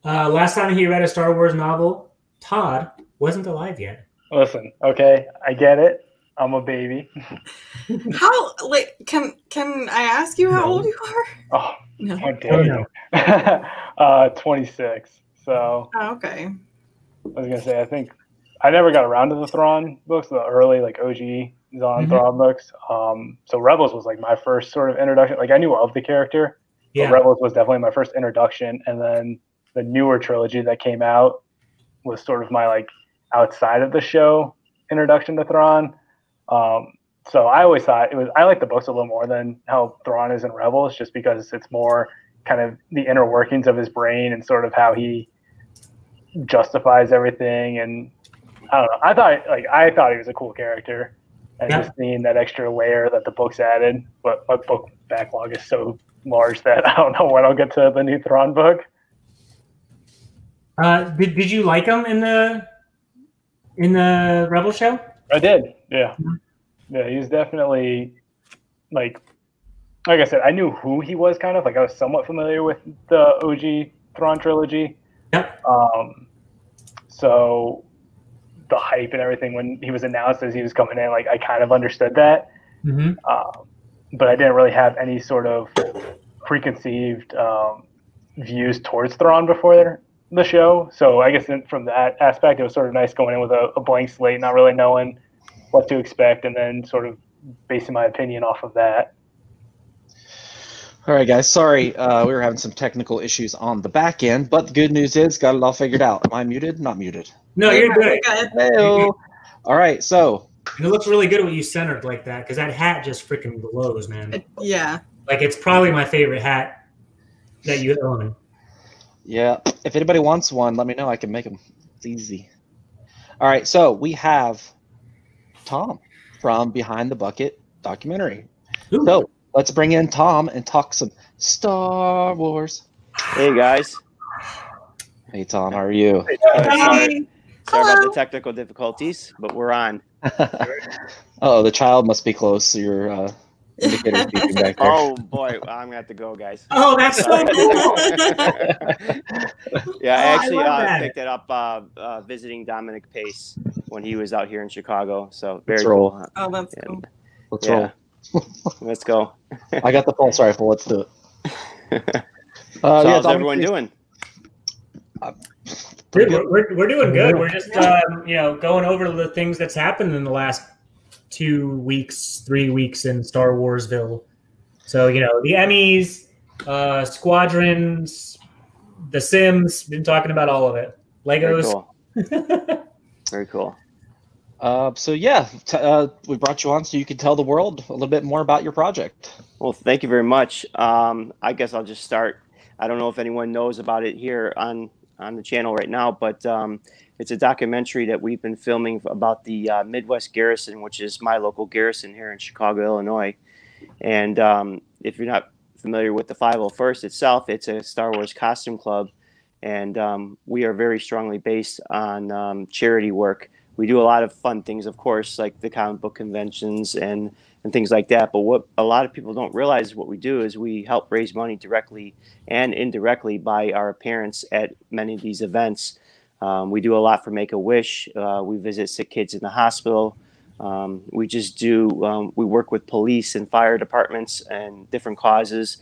Uh, 0.05 0.29
last 0.29 0.55
time 0.55 0.73
he 0.73 0.87
read 0.87 1.01
a 1.01 1.07
Star 1.09 1.35
Wars 1.35 1.53
novel, 1.53 2.13
Todd 2.39 2.89
wasn't 3.19 3.45
alive 3.45 3.77
yet. 3.77 4.05
Listen, 4.31 4.71
okay, 4.81 5.27
I 5.45 5.53
get 5.53 5.79
it. 5.79 6.05
I'm 6.37 6.53
a 6.53 6.61
baby. 6.61 7.09
how 8.13 8.55
like 8.69 8.95
can 9.05 9.33
can 9.49 9.89
I 9.89 10.03
ask 10.03 10.39
you 10.39 10.49
how 10.49 10.61
no. 10.61 10.65
old 10.67 10.85
you 10.85 10.97
are? 11.09 11.59
Oh, 11.59 11.75
no. 11.99 12.15
how 12.15 12.31
dare 12.31 12.63
you? 12.63 12.85
uh, 13.97 14.29
26. 14.29 15.21
So 15.43 15.89
oh, 15.95 16.11
okay. 16.13 16.49
I 17.25 17.39
was 17.39 17.47
gonna 17.47 17.61
say 17.61 17.81
I 17.81 17.85
think 17.85 18.11
I 18.61 18.69
never 18.69 18.91
got 18.91 19.05
around 19.05 19.29
to 19.29 19.35
the 19.35 19.47
Thrawn 19.47 19.99
books, 20.07 20.27
the 20.27 20.43
early 20.43 20.81
like 20.81 20.99
OG 20.99 21.17
Zahn 21.17 21.51
mm-hmm. 21.79 22.09
Thrawn 22.09 22.37
books. 22.37 22.71
Um, 22.89 23.37
so 23.45 23.59
Rebels 23.59 23.93
was 23.93 24.05
like 24.05 24.19
my 24.19 24.35
first 24.35 24.71
sort 24.71 24.91
of 24.91 24.97
introduction. 24.97 25.37
Like 25.37 25.51
I 25.51 25.57
knew 25.57 25.73
of 25.73 25.93
the 25.93 26.01
character, 26.01 26.59
yeah. 26.93 27.09
but 27.09 27.13
Rebels 27.13 27.37
was 27.41 27.53
definitely 27.53 27.79
my 27.79 27.91
first 27.91 28.11
introduction. 28.15 28.81
And 28.85 29.01
then 29.01 29.39
the 29.73 29.83
newer 29.83 30.19
trilogy 30.19 30.61
that 30.61 30.79
came 30.79 31.01
out 31.01 31.43
was 32.03 32.21
sort 32.21 32.43
of 32.43 32.51
my 32.51 32.67
like 32.67 32.87
outside 33.33 33.81
of 33.81 33.91
the 33.91 34.01
show 34.01 34.55
introduction 34.91 35.35
to 35.37 35.45
Thrawn. 35.45 35.93
Um, 36.49 36.93
so 37.31 37.47
I 37.47 37.63
always 37.63 37.83
thought 37.83 38.11
it 38.11 38.15
was 38.15 38.27
I 38.35 38.43
like 38.43 38.59
the 38.59 38.65
books 38.65 38.87
a 38.87 38.91
little 38.91 39.07
more 39.07 39.25
than 39.25 39.59
how 39.67 39.97
Thrawn 40.05 40.31
is 40.31 40.43
in 40.43 40.51
Rebels, 40.51 40.97
just 40.97 41.13
because 41.13 41.51
it's 41.53 41.71
more 41.71 42.09
kind 42.45 42.59
of 42.59 42.77
the 42.91 43.03
inner 43.03 43.25
workings 43.25 43.67
of 43.67 43.77
his 43.77 43.87
brain 43.87 44.33
and 44.33 44.45
sort 44.45 44.65
of 44.65 44.73
how 44.73 44.93
he 44.93 45.29
justifies 46.45 47.11
everything. 47.11 47.79
And 47.79 48.11
I 48.71 48.77
don't 48.77 48.85
know. 48.85 48.99
I 49.03 49.13
thought 49.13 49.47
like 49.49 49.65
I 49.67 49.91
thought 49.91 50.11
he 50.11 50.17
was 50.17 50.27
a 50.27 50.33
cool 50.33 50.53
character, 50.53 51.15
and 51.59 51.69
yeah. 51.69 51.81
just 51.81 51.97
seeing 51.97 52.21
that 52.23 52.37
extra 52.37 52.73
layer 52.73 53.09
that 53.11 53.25
the 53.25 53.31
books 53.31 53.59
added. 53.59 54.05
But 54.23 54.45
my 54.47 54.55
book 54.55 54.89
backlog 55.09 55.55
is 55.55 55.63
so 55.65 55.97
large 56.25 56.61
that 56.63 56.87
I 56.87 56.95
don't 56.95 57.13
know 57.13 57.29
when 57.31 57.45
I'll 57.45 57.55
get 57.55 57.73
to 57.73 57.91
the 57.93 58.03
new 58.03 58.19
Thrawn 58.19 58.53
book. 58.53 58.85
Uh, 60.81 61.03
did, 61.03 61.35
did 61.35 61.51
you 61.51 61.63
like 61.63 61.85
him 61.85 62.05
in 62.05 62.21
the 62.21 62.67
in 63.77 63.93
the 63.93 64.47
Rebel 64.49 64.71
show? 64.71 64.99
I 65.31 65.39
did. 65.39 65.73
Yeah, 65.89 66.15
mm-hmm. 66.19 66.35
yeah. 66.89 67.09
He's 67.09 67.29
definitely 67.29 68.13
like 68.91 69.21
like 70.07 70.19
I 70.19 70.23
said, 70.23 70.41
I 70.41 70.51
knew 70.51 70.71
who 70.71 71.01
he 71.01 71.15
was 71.15 71.37
kind 71.37 71.57
of 71.57 71.65
like 71.65 71.77
I 71.77 71.81
was 71.81 71.95
somewhat 71.95 72.25
familiar 72.25 72.63
with 72.63 72.79
the 73.09 73.35
OG 73.43 73.91
Thrawn 74.15 74.39
trilogy. 74.39 74.97
Yep. 75.33 75.63
Um, 75.65 76.27
so 77.07 77.83
the 78.69 78.77
hype 78.77 79.13
and 79.13 79.21
everything 79.21 79.53
when 79.53 79.79
he 79.81 79.91
was 79.91 80.03
announced 80.03 80.43
as 80.43 80.53
he 80.53 80.61
was 80.61 80.73
coming 80.73 80.97
in, 80.97 81.09
like 81.11 81.27
I 81.27 81.37
kind 81.37 81.63
of 81.63 81.71
understood 81.71 82.15
that. 82.15 82.49
Mm-hmm. 82.85 83.13
Um, 83.29 83.67
but 84.13 84.27
I 84.27 84.35
didn't 84.35 84.53
really 84.53 84.71
have 84.71 84.97
any 84.97 85.19
sort 85.19 85.45
of 85.45 85.69
preconceived 86.45 87.35
um, 87.35 87.83
views 88.37 88.79
towards 88.79 89.15
Thrawn 89.15 89.45
before 89.45 90.01
the 90.31 90.43
show. 90.43 90.89
So 90.93 91.21
I 91.21 91.31
guess 91.31 91.49
in, 91.49 91.63
from 91.63 91.85
that 91.85 92.17
aspect, 92.19 92.59
it 92.59 92.63
was 92.63 92.73
sort 92.73 92.87
of 92.87 92.93
nice 92.93 93.13
going 93.13 93.35
in 93.35 93.41
with 93.41 93.51
a, 93.51 93.71
a 93.75 93.81
blank 93.81 94.09
slate, 94.09 94.39
not 94.39 94.53
really 94.53 94.73
knowing 94.73 95.19
what 95.71 95.87
to 95.89 95.97
expect, 95.97 96.45
and 96.45 96.55
then 96.55 96.83
sort 96.85 97.05
of 97.05 97.17
basing 97.67 97.93
my 97.93 98.05
opinion 98.05 98.43
off 98.43 98.63
of 98.63 98.73
that. 98.73 99.13
All 101.11 101.17
right, 101.17 101.27
guys. 101.27 101.49
Sorry, 101.49 101.93
uh, 101.97 102.25
we 102.25 102.31
were 102.31 102.41
having 102.41 102.57
some 102.57 102.71
technical 102.71 103.19
issues 103.19 103.53
on 103.53 103.81
the 103.81 103.89
back 103.89 104.23
end, 104.23 104.49
but 104.49 104.67
the 104.67 104.73
good 104.73 104.93
news 104.93 105.17
is 105.17 105.37
got 105.37 105.55
it 105.55 105.61
all 105.61 105.73
figured 105.73 106.01
out. 106.01 106.25
Am 106.25 106.33
I 106.33 106.45
muted? 106.45 106.79
Not 106.79 106.97
muted. 106.97 107.29
No, 107.57 107.69
you're 107.69 107.93
good. 107.93 108.21
Hey. 108.23 109.09
All 109.65 109.75
right. 109.75 110.01
So 110.01 110.49
And 110.77 110.85
it 110.85 110.89
looks 110.89 111.07
really 111.07 111.27
good 111.27 111.43
when 111.43 111.53
you 111.53 111.63
centered 111.63 112.05
like 112.05 112.23
that 112.23 112.45
because 112.45 112.55
that 112.55 112.71
hat 112.71 113.03
just 113.03 113.27
freaking 113.27 113.61
blows, 113.61 114.07
man. 114.07 114.35
It- 114.35 114.47
yeah. 114.61 114.99
Like 115.27 115.41
it's 115.41 115.57
probably 115.57 115.91
my 115.91 116.05
favorite 116.05 116.41
hat 116.41 116.87
that 117.65 117.79
you 117.79 117.97
own. 118.01 118.33
Yeah. 119.25 119.57
If 119.83 119.97
anybody 119.97 120.19
wants 120.19 120.49
one, 120.49 120.75
let 120.75 120.87
me 120.87 120.93
know. 120.93 121.09
I 121.09 121.17
can 121.17 121.29
make 121.29 121.43
them. 121.43 121.59
It's 121.97 122.05
easy. 122.05 122.49
All 123.41 123.49
right. 123.49 123.67
So 123.67 123.91
we 123.91 124.13
have 124.13 124.63
Tom 125.65 125.99
from 126.39 126.71
Behind 126.71 127.11
the 127.11 127.15
Bucket 127.17 127.59
documentary. 127.81 128.45
Ooh. 128.93 129.05
So 129.05 129.29
let's 129.53 129.71
bring 129.71 129.91
in 129.93 130.07
Tom 130.07 130.49
and 130.49 130.65
talk 130.65 130.93
some 130.93 131.11
Star 131.37 132.35
Wars. 132.35 132.83
Hey 133.35 133.55
guys, 133.55 133.95
Hey, 135.31 135.43
Tom. 135.45 135.71
How 135.71 135.79
are 135.79 135.91
you? 135.91 136.25
Uh, 136.53 136.77
sorry, 136.77 137.27
sorry 137.69 137.83
about 137.83 138.01
the 138.01 138.09
technical 138.09 138.51
difficulties, 138.51 139.33
but 139.39 139.55
we're 139.55 139.71
on. 139.71 140.01
oh, 141.41 141.63
the 141.63 141.71
child 141.71 142.05
must 142.05 142.25
be 142.25 142.33
close. 142.33 142.65
So 142.65 142.79
your 142.79 143.09
uh, 143.09 143.31
indicator 143.81 144.17
beeping 144.17 144.59
back 144.59 144.77
there. 144.77 144.91
Oh 144.91 145.15
boy, 145.17 145.59
I'm 145.67 145.87
gonna 145.87 145.95
have 145.95 146.07
to 146.07 146.13
go, 146.13 146.35
guys. 146.35 146.65
Oh, 146.71 146.97
that's 146.97 147.21
so 147.21 147.47
cool. 147.47 147.71
yeah, 150.01 150.17
I 150.17 150.23
Oh, 150.23 150.27
I 150.27 150.35
actually 150.35 150.63
uh, 150.65 150.77
that. 150.79 151.01
picked 151.01 151.17
it 151.17 151.27
up 151.27 151.45
uh, 151.49 151.81
uh, 151.95 152.21
visiting 152.21 152.65
Dominic 152.65 153.09
Pace 153.13 153.57
when 153.87 154.03
he 154.03 154.17
was 154.17 154.33
out 154.33 154.49
here 154.49 154.63
in 154.63 154.69
Chicago. 154.69 155.29
So 155.31 155.63
very 155.65 155.79
Let's 155.79 155.87
roll. 155.89 156.11
cool. 156.11 156.25
Oh, 156.35 156.51
that's 156.51 156.75
Yeah. 156.75 156.83
cool. 156.87 157.01
Let's 157.51 157.67
Yeah. 157.67 157.73
roll. 157.73 157.91
Let's 158.81 159.03
go. 159.03 159.33
I 159.83 159.91
got 159.91 160.05
the 160.05 160.13
pulse 160.13 160.39
rifle. 160.39 160.67
Let's 160.67 160.85
do 160.85 161.01
it. 161.01 161.07
so 161.91 162.87
Uh, 162.87 163.03
yeah, 163.03 163.11
how's 163.11 163.23
Dominic 163.23 163.27
everyone 163.27 163.57
Pace- 163.59 163.67
doing? 163.67 163.91
Dude, 166.11 166.29
we're, 166.29 166.49
we're, 166.49 166.75
we're 166.75 166.87
doing 166.87 167.13
good. 167.13 167.35
We're 167.37 167.49
just 167.49 167.75
um, 167.77 168.27
you 168.27 168.35
know 168.35 168.57
going 168.57 168.85
over 168.85 169.09
the 169.11 169.29
things 169.29 169.57
that's 169.57 169.75
happened 169.75 170.13
in 170.15 170.23
the 170.23 170.31
last 170.31 170.63
two 171.29 171.69
weeks, 171.77 172.43
three 172.45 172.69
weeks 172.69 173.05
in 173.05 173.23
Star 173.23 173.53
Warsville. 173.53 174.23
So 174.85 175.07
you 175.07 175.21
know 175.21 175.41
the 175.43 175.53
Emmys, 175.53 176.27
uh, 176.67 177.05
Squadrons, 177.05 178.37
The 179.11 179.21
Sims. 179.21 179.83
Been 179.83 180.03
talking 180.03 180.31
about 180.31 180.49
all 180.49 180.67
of 180.67 180.75
it. 180.75 180.97
Very 181.25 181.61
Legos. 181.63 181.63
cool. 181.71 182.87
Very 183.31 183.45
cool. 183.45 183.75
Uh, 184.61 184.93
so 184.95 185.11
yeah, 185.11 185.49
t- 185.65 185.77
uh, 185.77 186.07
we 186.27 186.37
brought 186.37 186.63
you 186.63 186.71
on 186.71 186.85
so 186.85 186.95
you 186.95 187.05
can 187.05 187.17
tell 187.17 187.35
the 187.35 187.41
world 187.41 187.83
a 187.89 187.93
little 187.93 188.07
bit 188.07 188.23
more 188.23 188.41
about 188.41 188.61
your 188.61 188.71
project. 188.71 189.33
Well, 189.57 189.73
thank 189.73 190.03
you 190.03 190.09
very 190.09 190.23
much. 190.23 190.67
Um, 190.75 191.33
I 191.41 191.53
guess 191.53 191.73
I'll 191.73 191.83
just 191.83 192.03
start. 192.03 192.39
I 192.77 192.87
don't 192.87 192.99
know 192.99 193.09
if 193.09 193.17
anyone 193.17 193.51
knows 193.51 193.79
about 193.79 194.05
it 194.05 194.15
here 194.15 194.53
on 194.55 194.91
on 195.17 195.35
the 195.35 195.43
channel 195.43 195.73
right 195.73 195.89
now, 195.89 196.11
but 196.11 196.45
um, 196.45 196.79
it's 197.19 197.31
a 197.31 197.37
documentary 197.37 198.05
that 198.07 198.21
we've 198.21 198.41
been 198.41 198.55
filming 198.55 199.01
about 199.05 199.43
the 199.43 199.69
uh, 199.69 199.83
Midwest 199.83 200.33
Garrison, 200.33 200.81
which 200.81 200.99
is 200.99 201.21
my 201.21 201.37
local 201.37 201.65
garrison 201.65 202.13
here 202.13 202.31
in 202.31 202.39
Chicago, 202.39 202.83
Illinois. 202.85 203.35
And 203.99 204.39
um, 204.39 204.81
if 205.03 205.17
you're 205.17 205.27
not 205.27 205.51
familiar 205.77 206.13
with 206.13 206.27
the 206.27 206.35
501st 206.35 207.03
itself, 207.03 207.49
it's 207.49 207.67
a 207.67 207.83
Star 207.83 208.11
Wars 208.11 208.33
costume 208.33 208.77
club, 208.79 209.09
and 209.61 209.97
um, 209.97 210.37
we 210.47 210.63
are 210.63 210.73
very 210.73 210.99
strongly 210.99 211.37
based 211.37 211.79
on 211.89 212.31
um, 212.31 212.67
charity 212.67 213.11
work. 213.11 213.51
We 213.81 213.87
do 213.87 213.99
a 213.99 214.03
lot 214.03 214.21
of 214.21 214.31
fun 214.31 214.61
things, 214.61 214.85
of 214.85 214.95
course, 214.95 215.39
like 215.39 215.59
the 215.59 215.67
comic 215.71 216.01
book 216.01 216.13
conventions 216.13 216.93
and 216.93 217.35
and 217.63 217.73
things 217.73 217.89
like 217.89 218.09
that. 218.09 218.31
But 218.31 218.41
what 218.41 218.67
a 218.77 218.83
lot 218.83 219.05
of 219.05 219.11
people 219.11 219.33
don't 219.33 219.55
realize 219.55 219.95
what 219.95 220.07
we 220.07 220.17
do 220.17 220.41
is 220.41 220.55
we 220.55 220.83
help 220.83 221.07
raise 221.09 221.33
money 221.33 221.55
directly 221.55 222.13
and 222.47 222.75
indirectly 222.75 223.39
by 223.39 223.71
our 223.71 223.89
appearance 223.89 224.45
at 224.51 224.75
many 224.91 225.15
of 225.15 225.21
these 225.21 225.41
events. 225.41 225.97
Um, 226.43 226.69
we 226.69 226.79
do 226.79 226.95
a 226.95 226.99
lot 226.99 227.23
for 227.23 227.31
Make 227.31 227.53
a 227.53 227.57
Wish. 227.57 228.07
Uh, 228.15 228.43
we 228.45 228.57
visit 228.57 228.87
sick 228.87 229.09
kids 229.09 229.33
in 229.33 229.39
the 229.39 229.49
hospital. 229.49 230.15
Um, 230.59 231.01
we 231.09 231.25
just 231.25 231.57
do. 231.57 232.05
Um, 232.05 232.33
we 232.35 232.45
work 232.45 232.71
with 232.71 232.85
police 232.85 233.33
and 233.33 233.49
fire 233.49 233.79
departments 233.79 234.41
and 234.41 234.91
different 234.91 235.17
causes 235.17 235.77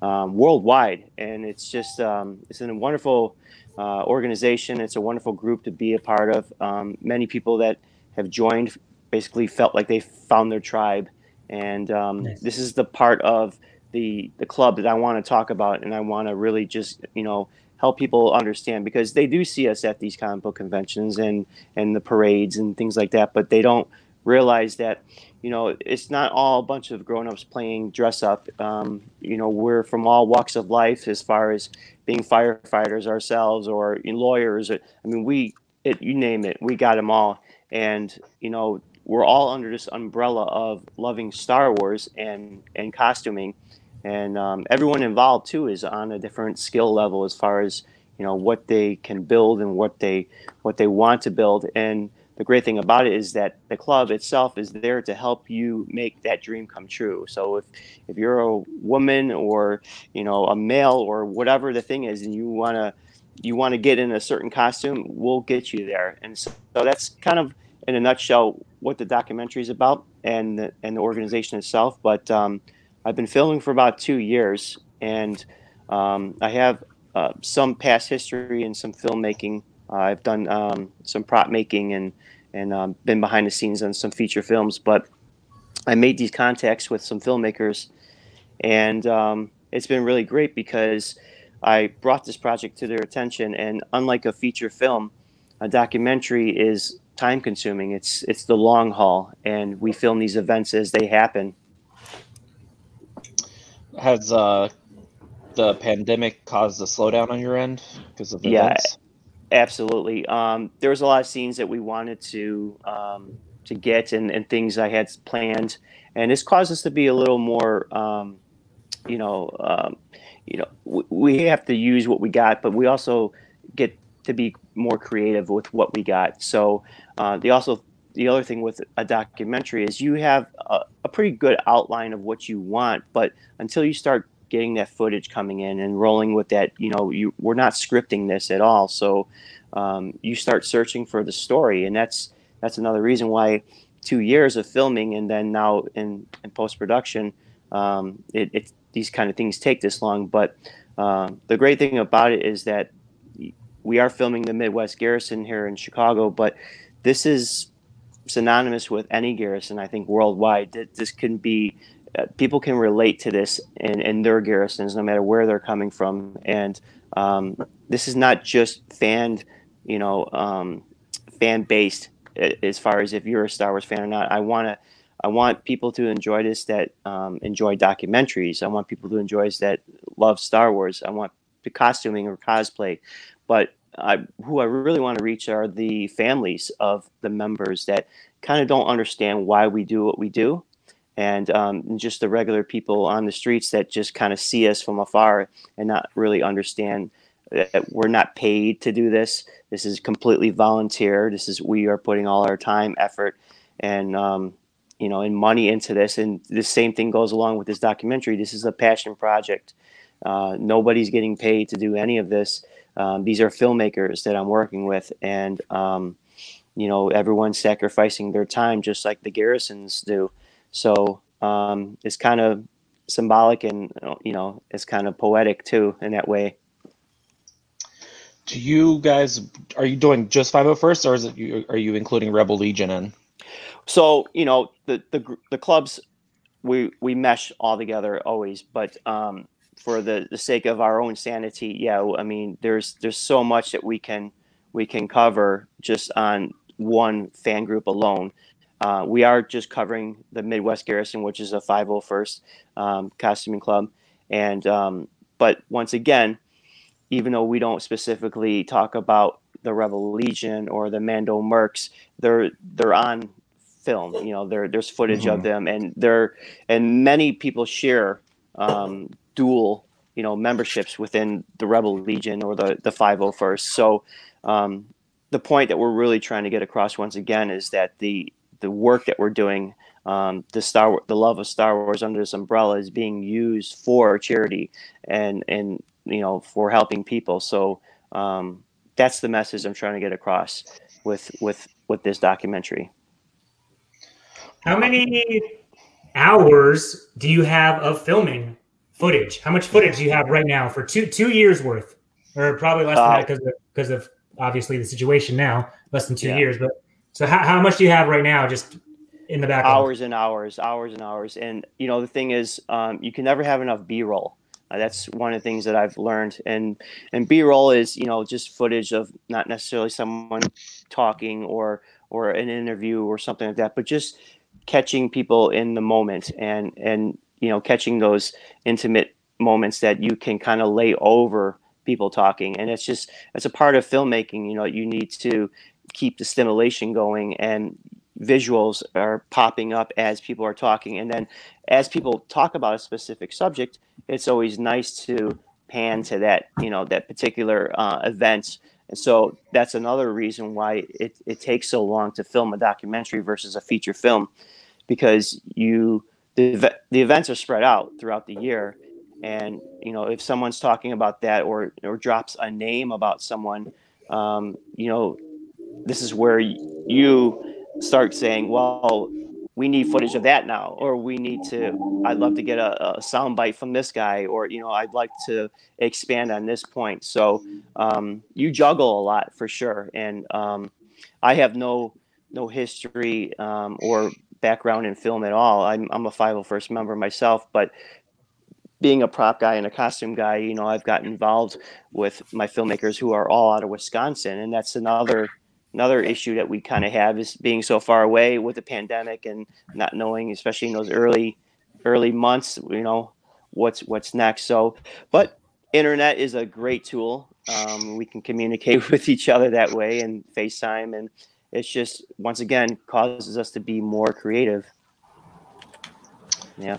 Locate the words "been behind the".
83.04-83.50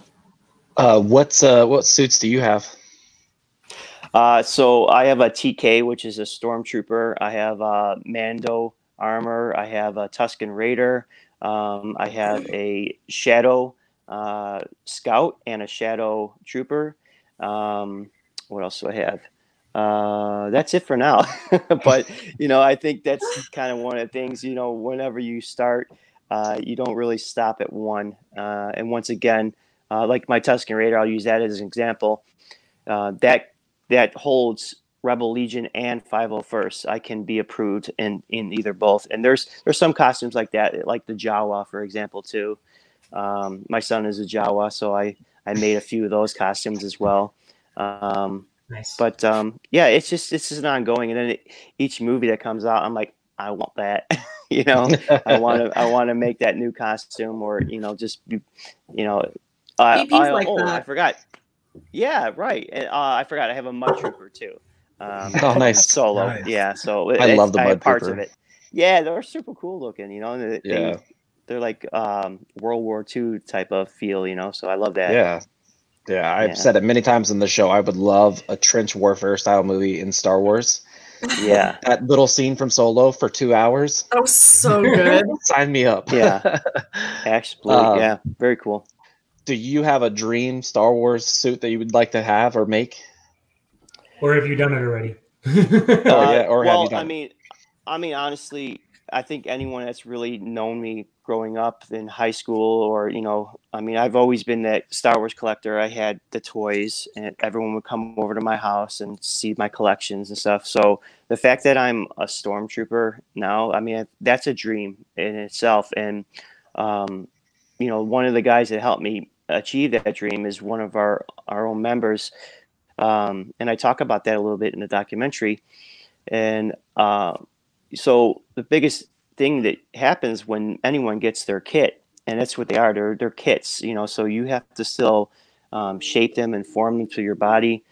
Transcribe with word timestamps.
Uh, 0.77 0.99
what's 0.99 1.43
uh, 1.43 1.65
what 1.65 1.85
suits 1.85 2.17
do 2.17 2.27
you 2.27 2.41
have? 2.41 2.65
Uh, 4.13 4.43
so 4.43 4.87
I 4.87 5.05
have 5.05 5.19
a 5.21 5.29
TK, 5.29 5.85
which 5.85 6.05
is 6.05 6.19
a 6.19 6.23
stormtrooper. 6.23 7.15
I 7.19 7.31
have 7.31 7.61
a 7.61 7.97
Mando 8.05 8.75
armor. 8.97 9.53
I 9.57 9.65
have 9.65 9.97
a 9.97 10.09
Tusken 10.09 10.55
Raider. 10.55 11.07
Um, 11.41 11.95
I 11.99 12.09
have 12.09 12.45
a 12.47 12.97
Shadow 13.09 13.75
uh, 14.07 14.61
Scout 14.85 15.37
and 15.45 15.61
a 15.61 15.67
Shadow 15.67 16.35
Trooper. 16.45 16.95
Um, 17.39 18.09
what 18.47 18.63
else 18.63 18.79
do 18.79 18.89
I 18.89 18.95
have? 18.95 19.21
Uh, 19.73 20.49
that's 20.51 20.73
it 20.73 20.83
for 20.83 20.97
now. 20.97 21.23
but 21.83 22.09
you 22.37 22.47
know, 22.47 22.61
I 22.61 22.75
think 22.75 23.03
that's 23.03 23.49
kind 23.49 23.71
of 23.71 23.79
one 23.79 23.97
of 23.97 24.07
the 24.07 24.11
things. 24.11 24.43
You 24.43 24.53
know, 24.53 24.71
whenever 24.71 25.19
you 25.19 25.41
start, 25.41 25.91
uh, 26.29 26.59
you 26.61 26.75
don't 26.75 26.95
really 26.95 27.17
stop 27.17 27.61
at 27.61 27.73
one. 27.73 28.15
Uh, 28.37 28.71
and 28.75 28.91
once 28.91 29.09
again, 29.09 29.55
uh, 29.89 30.05
like 30.05 30.29
my 30.29 30.39
Tusken 30.39 30.75
Raider, 30.75 30.97
I'll 30.97 31.07
use 31.07 31.23
that 31.23 31.41
as 31.41 31.59
an 31.59 31.67
example. 31.67 32.23
Uh, 32.85 33.11
that 33.21 33.53
that 33.89 34.15
holds 34.15 34.75
Rebel 35.03 35.31
Legion 35.31 35.67
and 35.75 36.03
501st. 36.03 36.87
I 36.87 36.97
can 36.97 37.23
be 37.23 37.39
approved 37.39 37.91
in 37.99 38.23
in 38.29 38.53
either 38.53 38.73
both. 38.73 39.05
And 39.11 39.23
there's 39.23 39.49
there's 39.63 39.77
some 39.77 39.93
costumes 39.93 40.33
like 40.33 40.51
that, 40.51 40.87
like 40.87 41.05
the 41.05 41.13
Jawa, 41.13 41.67
for 41.67 41.83
example, 41.83 42.23
too. 42.23 42.57
Um, 43.11 43.65
my 43.69 43.79
son 43.79 44.05
is 44.05 44.19
a 44.19 44.25
Jawa, 44.25 44.71
so 44.71 44.95
I 44.95 45.15
I 45.45 45.53
made 45.53 45.75
a 45.75 45.81
few 45.81 46.05
of 46.05 46.09
those 46.09 46.33
costumes 46.33 46.83
as 46.83 46.99
well. 46.99 47.35
Um, 47.77 48.47
Nice. 48.69 48.95
but 48.97 49.23
um, 49.23 49.59
yeah, 49.71 49.87
it's 49.87 50.09
just 50.09 50.31
it's 50.33 50.49
just 50.49 50.63
ongoing. 50.63 51.11
And 51.11 51.19
then 51.19 51.29
it, 51.31 51.51
each 51.77 52.01
movie 52.01 52.29
that 52.29 52.39
comes 52.39 52.65
out, 52.65 52.83
I'm 52.83 52.93
like, 52.93 53.13
I 53.37 53.51
want 53.51 53.75
that. 53.75 54.07
you 54.49 54.63
know, 54.63 54.89
I 55.25 55.37
want 55.37 55.61
to 55.61 55.77
I 55.77 55.85
want 55.85 56.09
to 56.09 56.15
make 56.15 56.39
that 56.39 56.57
new 56.57 56.71
costume, 56.71 57.41
or 57.41 57.61
you 57.61 57.79
know, 57.79 57.93
just 57.93 58.27
be, 58.27 58.41
you 58.93 59.03
know, 59.03 59.19
uh, 59.79 60.05
I, 60.11 60.31
like 60.31 60.47
oh, 60.47 60.65
I 60.65 60.81
forgot. 60.81 61.17
Yeah, 61.91 62.31
right. 62.35 62.69
And, 62.71 62.85
uh, 62.85 62.91
I 62.93 63.23
forgot. 63.25 63.49
I 63.49 63.53
have 63.53 63.65
a 63.65 63.73
mud 63.73 63.97
trooper 63.97 64.29
too. 64.29 64.59
Um, 64.99 65.33
Oh, 65.41 65.53
nice. 65.55 65.87
Solo. 65.89 66.27
Nice. 66.27 66.45
Yeah. 66.47 66.73
So 66.73 67.11
I 67.11 67.35
love 67.35 67.53
the 67.53 67.59
have 67.59 67.67
Mud 67.69 67.81
parts 67.81 68.03
Trooper. 68.05 68.19
of 68.21 68.25
it. 68.27 68.31
Yeah, 68.71 69.01
they're 69.01 69.21
super 69.21 69.53
cool 69.53 69.79
looking. 69.79 70.11
You 70.11 70.21
know, 70.21 70.37
they, 70.37 70.61
Yeah. 70.63 70.79
they, 70.93 70.97
they're 71.47 71.59
like 71.59 71.85
um, 71.93 72.45
World 72.59 72.83
War 72.83 73.05
II 73.15 73.39
type 73.39 73.71
of 73.71 73.91
feel. 73.91 74.25
You 74.27 74.35
know, 74.35 74.51
so 74.51 74.67
I 74.69 74.75
love 74.75 74.95
that. 74.95 75.11
Yeah. 75.13 75.41
Yeah, 76.07 76.35
I've 76.35 76.49
Yeah. 76.49 76.55
said 76.55 76.75
it 76.75 76.83
many 76.83 77.01
times 77.01 77.31
in 77.31 77.39
the 77.39 77.47
show. 77.47 77.69
I 77.69 77.79
would 77.79 77.95
love 77.95 78.43
a 78.49 78.57
trench 78.57 78.95
warfare 78.95 79.37
style 79.37 79.63
movie 79.63 79.99
in 79.99 80.11
Star 80.11 80.41
Wars. 80.41 80.81
Yeah. 81.39 81.77
That 81.85 82.03
little 82.05 82.27
scene 82.27 82.55
from 82.57 82.69
Solo 82.69 83.11
for 83.13 83.29
two 83.29 83.53
hours. 83.53 84.03
Oh, 84.11 84.25
so 84.25 84.81
good. 84.81 85.23
Sign 85.43 85.71
me 85.71 85.85
up. 85.85 86.11
Yeah. 86.11 86.59
actually, 87.25 87.75
Um, 87.75 87.97
yeah. 87.99 88.17
Very 88.39 88.57
cool. 88.57 88.85
Do 89.45 89.55
you 89.55 89.83
have 89.83 90.01
a 90.03 90.09
dream 90.09 90.61
Star 90.61 90.93
Wars 90.93 91.25
suit 91.25 91.61
that 91.61 91.69
you 91.69 91.79
would 91.79 91.93
like 91.93 92.11
to 92.11 92.21
have 92.21 92.55
or 92.57 92.65
make? 92.65 93.01
Or 94.23 94.35
have 94.35 94.47
you 94.47 94.55
done 94.55 94.71
it 94.71 94.77
already? 94.77 95.15
Oh, 95.45 96.31
yeah, 96.31 96.45
or 96.47 96.63
have 96.63 96.75
you 96.75 96.79
well, 96.79 96.87
done 96.87 96.99
I 96.99 97.01
it? 97.01 97.07
mean, 97.07 97.29
I 97.85 97.97
mean, 97.97 98.13
honestly, 98.13 98.79
I 99.11 99.21
think 99.21 99.47
anyone 99.47 99.85
that's 99.85 100.05
really 100.05 100.37
known 100.37 100.79
me 100.79 101.07
growing 101.23 101.57
up 101.57 101.83
in 101.91 102.07
high 102.07 102.31
school, 102.31 102.83
or 102.83 103.09
you 103.09 103.21
know, 103.21 103.59
I 103.73 103.81
mean, 103.81 103.97
I've 103.97 104.15
always 104.15 104.45
been 104.45 104.61
that 104.61 104.85
Star 104.93 105.17
Wars 105.17 105.33
collector. 105.33 105.77
I 105.77 105.89
had 105.89 106.21
the 106.31 106.39
toys, 106.39 107.05
and 107.17 107.35
everyone 107.41 107.75
would 107.75 107.83
come 107.83 108.17
over 108.17 108.33
to 108.33 108.39
my 108.39 108.55
house 108.55 109.01
and 109.01 109.21
see 109.21 109.55
my 109.57 109.67
collections 109.67 110.29
and 110.29 110.37
stuff. 110.37 110.65
So 110.65 111.01
the 111.27 111.35
fact 111.35 111.65
that 111.65 111.77
I'm 111.77 112.07
a 112.17 112.23
stormtrooper 112.23 113.19
now, 113.35 113.73
I 113.73 113.81
mean, 113.81 114.07
that's 114.21 114.47
a 114.47 114.53
dream 114.53 115.03
in 115.17 115.35
itself. 115.35 115.89
And 115.97 116.23
um, 116.75 117.27
you 117.77 117.87
know, 117.87 118.01
one 118.01 118.25
of 118.25 118.33
the 118.33 118.41
guys 118.41 118.69
that 118.69 118.79
helped 118.79 119.03
me 119.03 119.31
achieve 119.49 119.91
that 119.91 120.15
dream 120.15 120.45
is 120.45 120.61
one 120.61 120.79
of 120.79 120.95
our 120.95 121.25
our 121.49 121.67
own 121.67 121.81
members. 121.81 122.31
Um, 122.97 123.53
and 123.59 123.69
I 123.69 123.75
talk 123.75 124.01
about 124.01 124.23
that 124.25 124.35
a 124.35 124.41
little 124.41 124.57
bit 124.57 124.73
in 124.73 124.79
the 124.79 124.87
documentary. 124.87 125.61
And 126.27 126.73
uh, 126.95 127.37
so 127.95 128.41
the 128.55 128.63
biggest 128.63 129.05
thing 129.35 129.63
that 129.63 129.77
happens 129.93 130.47
when 130.47 130.79
anyone 130.83 131.19
gets 131.19 131.45
their 131.45 131.59
kit, 131.59 132.03
and 132.27 132.39
that's 132.39 132.57
what 132.57 132.69
they 132.69 132.77
are, 132.77 132.93
they're, 132.93 133.15
they're 133.15 133.29
kits, 133.29 133.81
you 133.81 133.93
know, 133.93 134.05
so 134.05 134.25
you 134.25 134.45
have 134.45 134.63
to 134.75 134.85
still 134.85 135.31
um, 135.71 135.99
shape 135.99 136.35
them 136.35 136.53
and 136.53 136.65
form 136.65 136.99
them 136.99 137.07
to 137.07 137.21
your 137.21 137.35
body. 137.35 137.83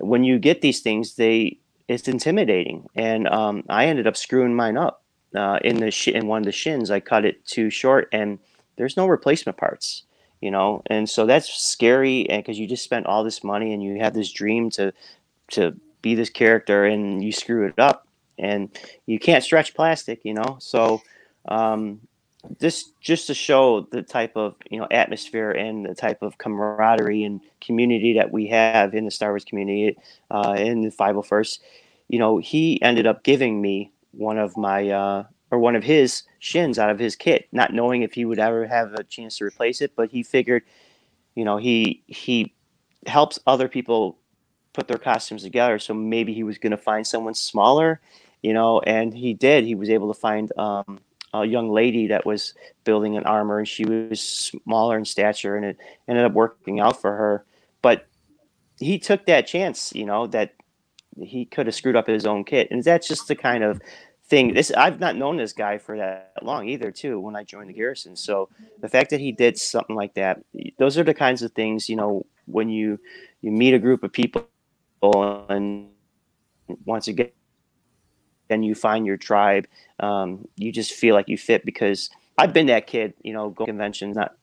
When 0.00 0.24
you 0.24 0.38
get 0.38 0.62
these 0.62 0.80
things, 0.80 1.14
they 1.14 1.58
it's 1.88 2.08
intimidating. 2.08 2.88
And 2.94 3.28
um, 3.28 3.62
I 3.68 3.86
ended 3.86 4.06
up 4.06 4.16
screwing 4.16 4.54
mine 4.54 4.76
up 4.76 5.04
uh, 5.34 5.60
in 5.62 5.78
the 5.78 5.90
sh- 5.90 6.08
in 6.08 6.26
one 6.26 6.42
of 6.42 6.46
the 6.46 6.52
shins. 6.52 6.90
I 6.90 7.00
cut 7.00 7.24
it 7.24 7.44
too 7.46 7.70
short, 7.70 8.08
and 8.12 8.38
there's 8.76 8.96
no 8.96 9.06
replacement 9.06 9.56
parts 9.56 10.02
you 10.40 10.50
know 10.50 10.82
and 10.86 11.08
so 11.08 11.26
that's 11.26 11.52
scary 11.52 12.28
and 12.28 12.42
because 12.42 12.58
you 12.58 12.66
just 12.66 12.84
spent 12.84 13.06
all 13.06 13.24
this 13.24 13.42
money 13.42 13.72
and 13.72 13.82
you 13.82 13.98
have 13.98 14.14
this 14.14 14.30
dream 14.32 14.70
to 14.70 14.92
to 15.50 15.74
be 16.02 16.14
this 16.14 16.30
character 16.30 16.84
and 16.84 17.24
you 17.24 17.32
screw 17.32 17.66
it 17.66 17.78
up 17.78 18.06
and 18.38 18.68
you 19.06 19.18
can't 19.18 19.44
stretch 19.44 19.74
plastic 19.74 20.20
you 20.24 20.34
know 20.34 20.56
so 20.60 21.00
um 21.48 22.00
this 22.58 22.92
just 23.00 23.26
to 23.26 23.34
show 23.34 23.82
the 23.90 24.02
type 24.02 24.36
of 24.36 24.54
you 24.70 24.78
know 24.78 24.86
atmosphere 24.90 25.50
and 25.50 25.86
the 25.86 25.94
type 25.94 26.22
of 26.22 26.38
camaraderie 26.38 27.24
and 27.24 27.40
community 27.60 28.14
that 28.14 28.30
we 28.32 28.46
have 28.46 28.94
in 28.94 29.04
the 29.04 29.10
Star 29.10 29.30
Wars 29.30 29.44
community 29.44 29.96
uh, 30.30 30.54
in 30.58 30.82
the 30.82 30.90
501st. 30.90 31.60
You 32.08 32.18
know, 32.18 32.38
he 32.38 32.80
ended 32.82 33.06
up 33.06 33.22
giving 33.24 33.60
me 33.60 33.90
one 34.12 34.38
of 34.38 34.56
my 34.56 34.88
uh, 34.90 35.24
or 35.50 35.58
one 35.58 35.76
of 35.76 35.84
his 35.84 36.22
shins 36.38 36.78
out 36.78 36.90
of 36.90 36.98
his 36.98 37.16
kit, 37.16 37.48
not 37.52 37.72
knowing 37.72 38.02
if 38.02 38.12
he 38.12 38.24
would 38.24 38.38
ever 38.38 38.66
have 38.66 38.92
a 38.94 39.04
chance 39.04 39.38
to 39.38 39.44
replace 39.44 39.80
it. 39.80 39.92
But 39.96 40.10
he 40.10 40.22
figured, 40.22 40.62
you 41.34 41.44
know, 41.44 41.56
he 41.56 42.02
he 42.06 42.54
helps 43.06 43.38
other 43.46 43.68
people 43.68 44.18
put 44.72 44.88
their 44.88 44.98
costumes 44.98 45.42
together, 45.42 45.78
so 45.78 45.94
maybe 45.94 46.34
he 46.34 46.42
was 46.42 46.58
going 46.58 46.72
to 46.72 46.76
find 46.76 47.06
someone 47.06 47.34
smaller, 47.34 48.00
you 48.42 48.52
know, 48.52 48.80
and 48.80 49.14
he 49.14 49.32
did. 49.32 49.64
He 49.64 49.74
was 49.74 49.88
able 49.88 50.12
to 50.12 50.20
find 50.20 50.52
um, 50.58 50.98
a 51.32 51.46
young 51.46 51.70
lady 51.70 52.08
that 52.08 52.26
was 52.26 52.54
building 52.84 53.16
an 53.16 53.24
armor, 53.24 53.58
and 53.58 53.68
she 53.68 53.84
was 53.84 54.20
smaller 54.20 54.98
in 54.98 55.04
stature, 55.04 55.56
and 55.56 55.64
it 55.64 55.78
ended 56.08 56.24
up 56.24 56.32
working 56.32 56.80
out 56.80 57.00
for 57.00 57.12
her. 57.12 57.44
But 57.82 58.06
he 58.78 58.98
took 58.98 59.26
that 59.26 59.46
chance, 59.46 59.94
you 59.94 60.04
know, 60.04 60.26
that 60.26 60.54
he 61.22 61.46
could 61.46 61.66
have 61.66 61.74
screwed 61.74 61.96
up 61.96 62.06
his 62.06 62.26
own 62.26 62.44
kit, 62.44 62.68
and 62.70 62.82
that's 62.84 63.08
just 63.08 63.28
the 63.28 63.36
kind 63.36 63.64
of 63.64 63.80
thing. 64.28 64.54
This 64.54 64.70
I've 64.72 65.00
not 65.00 65.16
known 65.16 65.36
this 65.36 65.52
guy 65.52 65.78
for 65.78 65.96
that 65.98 66.32
long 66.42 66.68
either, 66.68 66.90
too. 66.90 67.20
When 67.20 67.36
I 67.36 67.44
joined 67.44 67.70
the 67.70 67.74
garrison, 67.74 68.16
so 68.16 68.48
the 68.80 68.88
fact 68.88 69.10
that 69.10 69.20
he 69.20 69.32
did 69.32 69.58
something 69.58 69.96
like 69.96 70.14
that, 70.14 70.42
those 70.78 70.98
are 70.98 71.04
the 71.04 71.14
kinds 71.14 71.42
of 71.42 71.52
things, 71.52 71.88
you 71.88 71.96
know, 71.96 72.26
when 72.46 72.68
you 72.68 72.98
you 73.42 73.50
meet 73.50 73.74
a 73.74 73.78
group 73.78 74.02
of 74.02 74.12
people 74.12 74.48
and 75.48 75.88
once 76.84 77.08
again 77.08 77.30
then 78.48 78.62
you 78.62 78.74
find 78.74 79.06
your 79.06 79.16
tribe 79.16 79.66
um, 80.00 80.46
you 80.56 80.72
just 80.72 80.92
feel 80.92 81.14
like 81.14 81.28
you 81.28 81.36
fit 81.36 81.64
because 81.64 82.10
i've 82.38 82.52
been 82.52 82.66
that 82.66 82.86
kid 82.86 83.12
you 83.22 83.32
know 83.32 83.50
go 83.50 83.64
to 83.64 83.70
conventions 83.70 84.16
not 84.16 84.36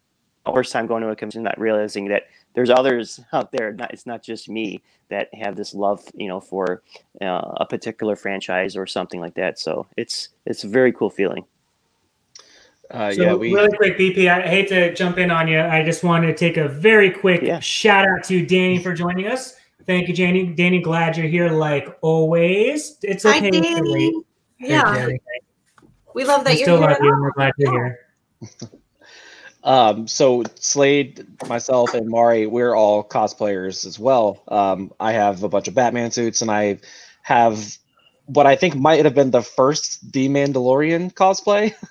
first 0.54 0.72
time 0.72 0.88
going 0.88 1.02
to 1.02 1.10
a 1.10 1.16
convention 1.16 1.44
not 1.44 1.60
realizing 1.60 2.10
that 2.10 2.24
there's 2.54 2.70
others 2.70 3.20
out 3.34 3.52
there 3.52 3.74
not, 3.74 3.92
it's 3.94 4.06
not 4.06 4.22
just 4.24 4.48
me 4.50 4.82
that 5.10 5.34
have 5.34 5.56
this 5.56 5.74
love 5.74 6.02
you 6.16 6.28
know 6.28 6.40
for 6.40 6.82
uh, 7.22 7.54
a 7.58 7.66
particular 7.66 8.16
franchise 8.16 8.76
or 8.76 8.86
something 8.88 9.20
like 9.20 9.34
that 9.36 9.58
so 9.60 9.86
it's 9.98 10.30
it's 10.46 10.64
a 10.64 10.68
very 10.68 10.92
cool 10.94 11.10
feeling 11.10 11.46
Uh, 12.92 13.12
So 13.14 13.22
yeah, 13.24 13.34
we. 13.34 13.54
really 13.54 13.76
quick, 13.78 13.98
BP. 13.98 14.28
I 14.30 14.42
hate 14.48 14.68
to 14.70 14.94
jump 14.94 15.18
in 15.18 15.32
on 15.32 15.48
you. 15.48 15.60
I 15.60 15.84
just 15.84 16.04
wanted 16.04 16.28
to 16.28 16.36
take 16.36 16.58
a 16.58 16.68
very 16.68 17.10
quick 17.10 17.42
Yeah. 17.42 17.60
shout 17.60 18.06
out 18.08 18.24
to 18.26 18.46
Danny 18.46 18.78
for 18.84 18.94
joining 18.94 19.26
us. 19.28 19.56
Thank 19.88 20.08
you, 20.10 20.14
Danny. 20.14 20.46
Danny, 20.54 20.80
glad 20.82 21.18
you're 21.18 21.28
here 21.32 21.50
like 21.50 21.88
always. 22.02 22.98
It's 23.02 23.24
Hi, 23.24 23.38
okay 23.38 23.50
to 23.52 23.58
wait. 23.60 23.74
Danny. 23.74 24.22
Hey, 24.58 24.70
Yeah, 24.70 24.94
Danny. 24.96 25.20
we 26.14 26.24
love 26.26 26.44
that 26.44 26.58
still 26.58 26.80
you're 26.80 26.92
still 26.92 26.98
here. 26.98 26.98
you, 27.02 27.14
and 27.14 27.22
we're 27.24 27.32
glad 27.32 27.54
you're 27.58 27.72
here. 27.72 28.00
Um, 29.64 30.08
so 30.08 30.44
Slade, 30.56 31.26
myself, 31.48 31.94
and 31.94 32.08
Mari, 32.10 32.48
we're 32.48 32.76
all 32.76 33.04
cosplayers 33.04 33.86
as 33.86 33.98
well. 33.98 34.44
Um, 34.50 34.92
I 35.00 35.14
have 35.14 35.44
a 35.44 35.50
bunch 35.50 35.68
of 35.68 35.74
Batman 35.74 36.12
suits, 36.12 36.42
and 36.42 36.52
I 36.52 36.80
have 37.22 37.78
what 38.26 38.46
I 38.46 38.56
think 38.56 38.76
might 38.76 39.04
have 39.06 39.16
been 39.16 39.32
the 39.32 39.42
first 39.42 40.12
The 40.12 40.28
Mandalorian 40.30 41.14
cosplay. 41.14 41.74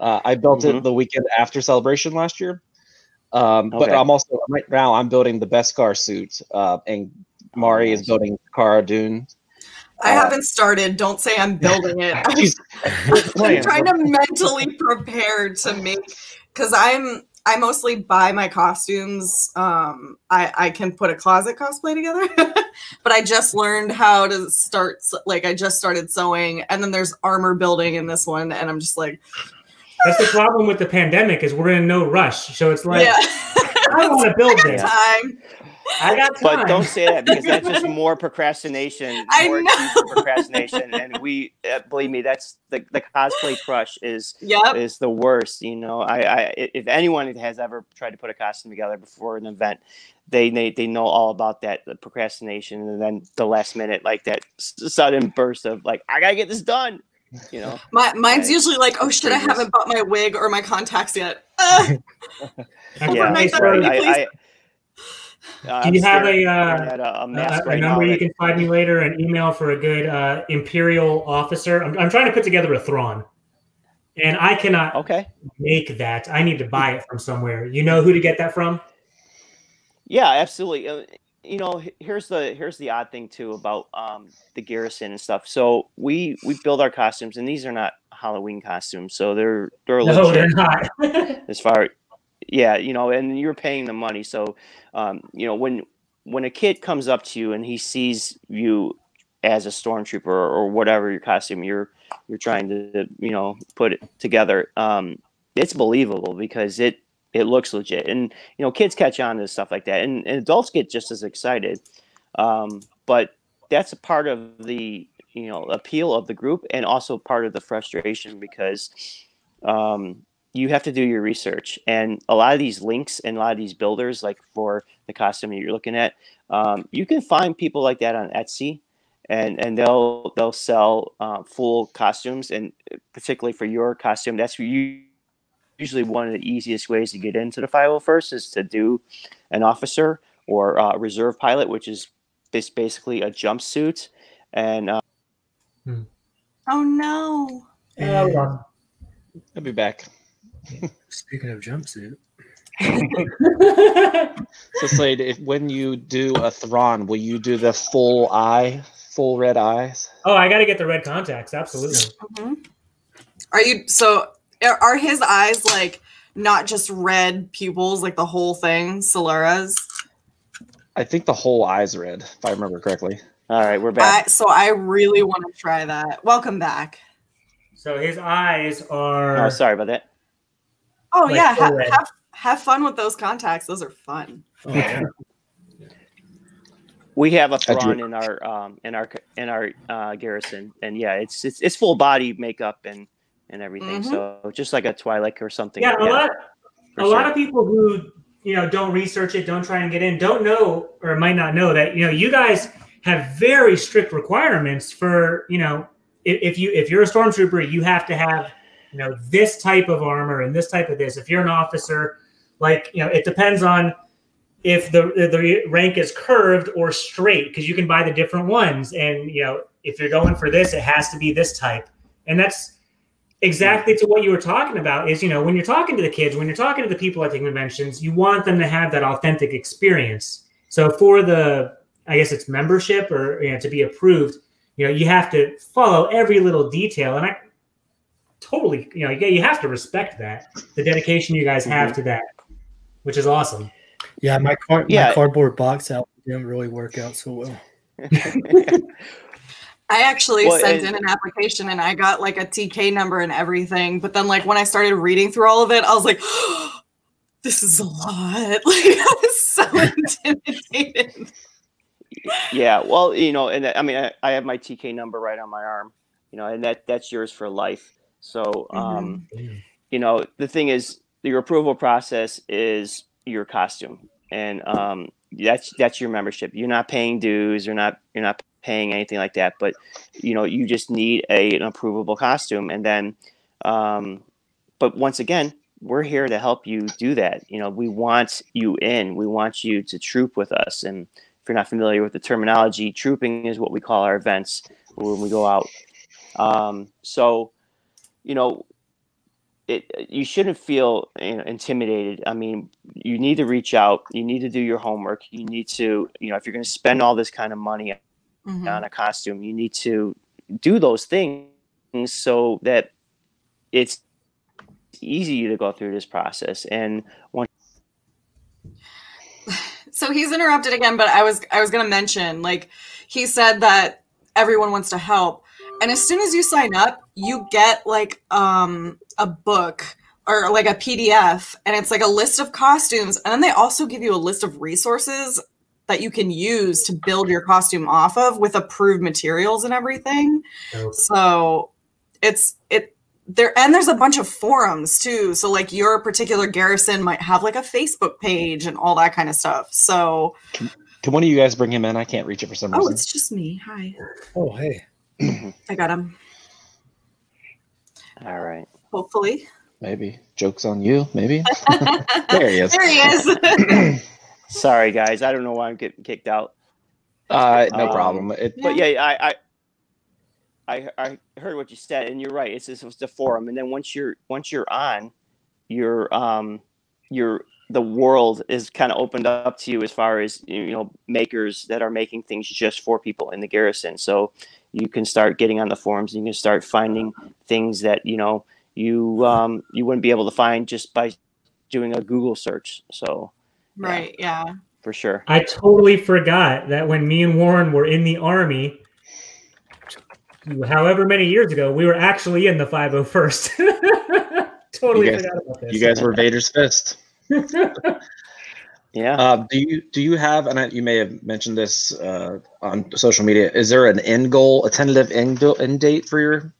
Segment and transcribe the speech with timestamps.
[0.00, 0.76] Uh, I built Mhm.
[0.76, 2.62] it the weekend after Celebration last year.
[3.32, 7.10] Um, But I'm also right now I'm building the Beskar suit, uh, and
[7.56, 9.26] Mari is building Cara Dune.
[10.00, 10.96] I Uh, haven't started.
[10.96, 12.14] Don't say I'm building it.
[12.24, 15.98] I'm I'm trying to mentally prepare to make
[16.58, 19.50] because I'm I mostly buy my costumes.
[19.56, 22.28] Um, I I can put a closet cosplay together,
[23.02, 24.98] but I just learned how to start.
[25.24, 28.80] Like I just started sewing, and then there's armor building in this one, and I'm
[28.80, 29.20] just like,
[30.04, 32.56] That's the problem with the pandemic is we're in no rush.
[32.56, 33.16] So it's like yeah,
[33.92, 34.82] I want to build this.
[34.82, 35.38] time.
[36.00, 36.58] I got time.
[36.58, 39.88] but don't say that because that's just more procrastination I more know.
[40.08, 44.76] procrastination and we uh, believe me that's the, the cosplay crush is Yep.
[44.76, 45.62] is the worst.
[45.62, 49.36] You know, I, I if anyone has ever tried to put a costume together before
[49.36, 49.80] an event,
[50.28, 54.24] they they, they know all about that the procrastination and then the last minute like
[54.24, 57.02] that s- sudden burst of like I gotta get this done.
[57.52, 60.62] You know, My, mine's usually like, oh shit, I haven't bought my wig or my
[60.62, 61.44] contacts yet.
[61.58, 62.00] That's yeah,
[63.08, 63.84] Overnight nice, that right?
[63.84, 64.22] I.
[64.22, 64.26] I,
[65.68, 68.32] uh, Do you have a, uh, a, a a, mask a right number you can
[68.38, 71.82] find me later, an email for a good uh, Imperial officer.
[71.82, 73.24] I'm, I'm trying to put together a Thrawn,
[74.22, 75.26] and I cannot okay.
[75.58, 76.28] make that.
[76.28, 77.66] I need to buy it from somewhere.
[77.66, 78.80] You know who to get that from?
[80.06, 80.88] Yeah, absolutely.
[80.88, 81.04] Uh,
[81.44, 85.46] you know, here's the here's the odd thing too about um, the garrison and stuff.
[85.46, 90.00] So we we build our costumes, and these are not Halloween costumes, so they're they're
[90.00, 90.90] No, legit they're not.
[91.48, 91.88] as far
[92.48, 94.56] yeah you know and you're paying the money so
[94.94, 95.82] um, you know when
[96.24, 98.98] when a kid comes up to you and he sees you
[99.44, 101.90] as a stormtrooper or, whatever your costume you're
[102.28, 105.18] you're trying to you know put it together um,
[105.54, 106.98] it's believable because it
[107.34, 108.08] it looks legit.
[108.08, 111.10] And you know kids catch on to stuff like that and, and adults get just
[111.10, 111.80] as excited
[112.36, 113.36] um, but
[113.70, 117.52] that's a part of the you know appeal of the group and also part of
[117.52, 118.90] the frustration because
[119.64, 123.40] um, you have to do your research and a lot of these links and a
[123.40, 126.14] lot of these builders like for the costume that you're looking at
[126.50, 128.80] um, you can find people like that on etsy
[129.28, 132.72] and and they'll they'll sell uh, full costumes and
[133.12, 135.02] particularly for your costume that's you
[135.78, 139.00] usually one of the easiest ways to get into the 501st is to do
[139.52, 142.08] an officer or uh, reserve pilot which is
[142.50, 144.08] this basically a jumpsuit
[144.54, 145.00] and uh,
[146.70, 147.66] Oh no.
[147.98, 148.58] Uh.
[149.56, 150.04] I'll be back.
[151.08, 152.16] Speaking of jumpsuit,
[154.80, 159.38] So Slade, if when you do a Thrawn, will you do the full eye, full
[159.38, 160.08] red eyes?
[160.24, 161.54] oh, I got to get the red contacts.
[161.54, 161.98] Absolutely.
[162.34, 162.66] Mhm.
[163.52, 164.32] Are you so?
[164.62, 166.00] Are, are his eyes like
[166.34, 169.76] not just red pupils, like the whole thing, Solara's?
[170.96, 173.20] I think the whole eye's red, if I remember correctly.
[173.50, 176.24] all right we're back I, so I really want to try that.
[176.24, 176.98] Welcome back.
[177.74, 179.46] So his eyes are.
[179.46, 180.10] oh sorry about that
[181.20, 181.90] Oh Like yeah, ha- full red.
[181.90, 183.66] have have fun with those contacts.
[183.66, 184.44] Those are fun.
[184.66, 185.02] oh yeah,
[187.14, 191.14] We have a drew- in our um in our in our uh, garrison, and yeah,
[191.14, 193.08] it's it's it's full body makeup and
[193.50, 194.02] and everything.
[194.02, 194.10] Mhm.
[194.10, 195.82] So just like a Twilight or something.
[195.82, 196.30] yeah, a lot.
[196.94, 198.12] for A lot of people who
[198.44, 201.54] you know don't research it, don't try and get in, don't know or might not
[201.56, 202.68] know that you know you guys
[203.02, 205.86] have very strict requirements for you know
[206.24, 208.52] if, if you if you're a stormtrooper, you have to have
[208.92, 211.16] you know this type of armor and this type of this.
[211.16, 212.18] If you're an officer,
[212.60, 213.94] like you know, it depends on
[214.64, 218.92] if the the rank is curved or straight because you can buy the different ones.
[218.92, 221.88] And you know if you're going for this it has to be this type.
[222.26, 222.74] And that's
[223.40, 226.10] exactly to what you were talking about is you know when you're talking to the
[226.10, 228.90] kids when you're talking to the people at the conventions you want them to have
[228.92, 230.44] that authentic experience.
[230.68, 231.76] So for the
[232.06, 234.36] i guess it's membership or you know to be approved
[234.76, 237.16] you know you have to follow every little detail.
[237.16, 237.36] And i
[238.40, 241.96] totally you know yeah you have to respect that the dedication you guys have mm-hmm.
[241.96, 242.22] to that
[243.02, 243.70] which is awesome
[244.20, 244.38] yeah.
[244.38, 245.08] My car, Yeah.
[245.08, 247.60] my cardboard box out didn't really work out so well.
[249.90, 253.32] I actually Well, sent in an application and I got like a TK number and
[253.32, 254.00] everything.
[254.00, 256.20] But then, like, when I started reading through all of it, I was like,
[257.42, 258.60] this is a lot.
[258.64, 259.64] Like, I was so
[260.26, 261.32] intimidated.
[262.52, 265.48] yeah, well, you know, and I mean, I, I have my TK number right on
[265.48, 265.92] my arm,
[266.32, 267.94] you know, and that that's yours for life.
[268.20, 269.26] So, um,
[269.90, 276.00] you know, the thing is, your approval process is your costume, and um, that's that's
[276.00, 276.52] your membership.
[276.54, 277.66] You're not paying dues.
[277.66, 279.54] You're not you're not paying anything like that.
[279.58, 279.74] But
[280.14, 283.16] you know, you just need a an approvable costume, and then,
[283.64, 284.22] um,
[284.78, 287.44] but once again, we're here to help you do that.
[287.48, 289.14] You know, we want you in.
[289.14, 290.82] We want you to troop with us.
[290.82, 294.62] And if you're not familiar with the terminology, trooping is what we call our events
[294.94, 295.68] when we go out.
[296.36, 297.52] Um, so,
[298.28, 298.66] you know,
[299.66, 302.22] it, you shouldn't feel you know, intimidated.
[302.26, 304.04] I mean, you need to reach out.
[304.12, 305.22] You need to do your homework.
[305.30, 307.98] You need to, you know, if you're going to spend all this kind of money
[308.46, 308.70] Mhm.
[308.70, 310.14] on a costume, you need to
[310.60, 311.48] do those things
[312.06, 312.92] so that
[313.72, 314.00] it's
[315.00, 316.64] easy to go through this process.
[316.66, 317.02] And
[317.32, 317.48] once
[319.90, 322.68] So he's interrupted again, but I was I was gonna mention like
[323.08, 324.04] he said that
[324.36, 325.44] everyone wants to help,
[325.80, 329.84] and as soon as you sign up, you get like um a book
[330.26, 333.86] or like a PDF, and it's like a list of costumes, and then they also
[333.86, 335.40] give you a list of resources
[335.88, 340.42] that you can use to build your costume off of with approved materials and everything.
[340.72, 340.94] Dope.
[340.94, 341.70] So
[342.22, 342.94] it's it
[343.26, 345.34] there and there's a bunch of forums too.
[345.34, 349.28] So like your particular garrison might have like a Facebook page and all that kind
[349.28, 349.68] of stuff.
[349.70, 350.70] So Can
[351.12, 351.96] one of you guys bring him in?
[351.96, 352.92] I can't reach it for some oh, reason.
[352.92, 353.60] Oh, it's just me.
[353.64, 353.94] Hi,
[354.36, 354.84] Oh hey,
[355.20, 356.16] I got him.
[358.24, 358.66] all right.
[358.92, 359.48] Hopefully,
[359.80, 360.18] Maybe.
[360.34, 361.44] Joke's on you, maybe.
[362.30, 362.72] there he is.
[362.72, 364.02] there he is.
[364.48, 365.22] Sorry, guys.
[365.22, 366.54] I don't know why I'm getting kicked out.
[367.30, 368.32] Uh, no Um, problem.
[368.32, 369.34] It, But yeah, I, I
[370.68, 372.52] I I heard what you said, and you're right.
[372.52, 375.12] It's just it's the forum, and then once you're once you're on,
[375.68, 376.60] you're um
[377.10, 380.90] you're the world is kind of opened up to you as far as you know
[381.06, 383.96] makers that are making things just for people in the garrison.
[383.98, 384.32] So
[384.72, 387.12] you can start getting on the forums and you can start finding
[387.46, 388.44] things that you know
[388.74, 391.12] you um, you wouldn't be able to find just by
[391.70, 392.82] doing a Google search.
[392.92, 393.32] So
[393.76, 394.14] Right.
[394.18, 394.44] Yeah.
[394.82, 395.24] for sure.
[395.28, 398.80] I totally forgot that when me and Warren were in the army,
[400.66, 404.50] however many years ago, we were actually in the 501st.
[404.72, 405.72] totally You guys- forgot about this.
[405.72, 406.96] You guys were Vader's fist.
[408.98, 409.14] Yeah.
[409.16, 410.48] Uh, do you do you have?
[410.48, 413.48] And I, you may have mentioned this uh, on social media.
[413.52, 416.52] Is there an end goal, a tentative end, go- end date for your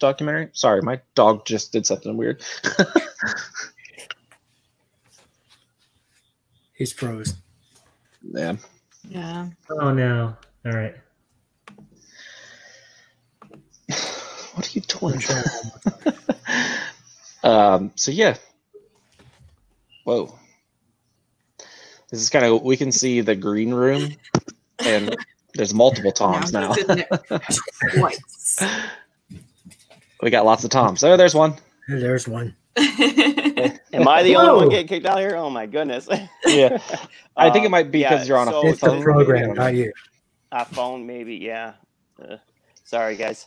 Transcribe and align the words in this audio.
documentary? 0.00 0.48
Sorry, 0.52 0.82
my 0.82 1.00
dog 1.14 1.46
just 1.46 1.70
did 1.72 1.86
something 1.86 2.16
weird. 2.16 2.42
He's 6.74 6.92
froze. 6.92 7.34
yeah. 8.22 8.56
Yeah. 9.08 9.50
oh 9.70 9.92
no! 9.92 10.36
All 10.66 10.72
right. 10.72 10.96
What 14.54 14.66
are 14.66 14.72
you 14.72 14.80
doing? 14.80 15.22
um. 17.44 17.92
So 17.94 18.10
yeah. 18.10 18.36
Whoa. 20.02 20.39
This 22.10 22.20
is 22.20 22.30
kind 22.30 22.44
of. 22.44 22.62
We 22.62 22.76
can 22.76 22.90
see 22.92 23.20
the 23.20 23.36
green 23.36 23.72
room, 23.72 24.10
and 24.84 25.16
there's 25.54 25.74
multiple 25.74 26.12
toms 26.12 26.52
now. 26.52 26.72
he's 26.72 26.88
in 26.88 27.04
there 27.28 27.40
we 30.22 30.30
got 30.30 30.44
lots 30.44 30.64
of 30.64 30.70
toms. 30.70 31.02
Oh, 31.04 31.16
there's 31.16 31.34
one. 31.34 31.54
There's 31.88 32.28
one. 32.28 32.54
Am 32.76 34.06
I 34.06 34.22
the 34.22 34.36
only 34.36 34.52
one 34.54 34.68
getting 34.68 34.86
kicked 34.86 35.06
out 35.06 35.18
here? 35.18 35.34
Oh 35.36 35.50
my 35.50 35.66
goodness. 35.66 36.08
Yeah. 36.46 36.78
I 37.36 37.50
think 37.50 37.64
it 37.64 37.70
might 37.70 37.90
be 37.92 38.00
yeah, 38.00 38.10
because 38.10 38.28
you're 38.28 38.36
on 38.38 38.48
a 38.48 38.50
so 38.50 38.66
It's 38.66 38.80
the 38.80 38.88
phone. 38.88 39.02
program, 39.02 39.54
not 39.54 39.74
you. 39.74 39.92
a 40.52 40.64
phone, 40.64 41.06
maybe. 41.06 41.36
Yeah. 41.36 41.74
Uh, 42.20 42.36
sorry, 42.84 43.16
guys. 43.16 43.46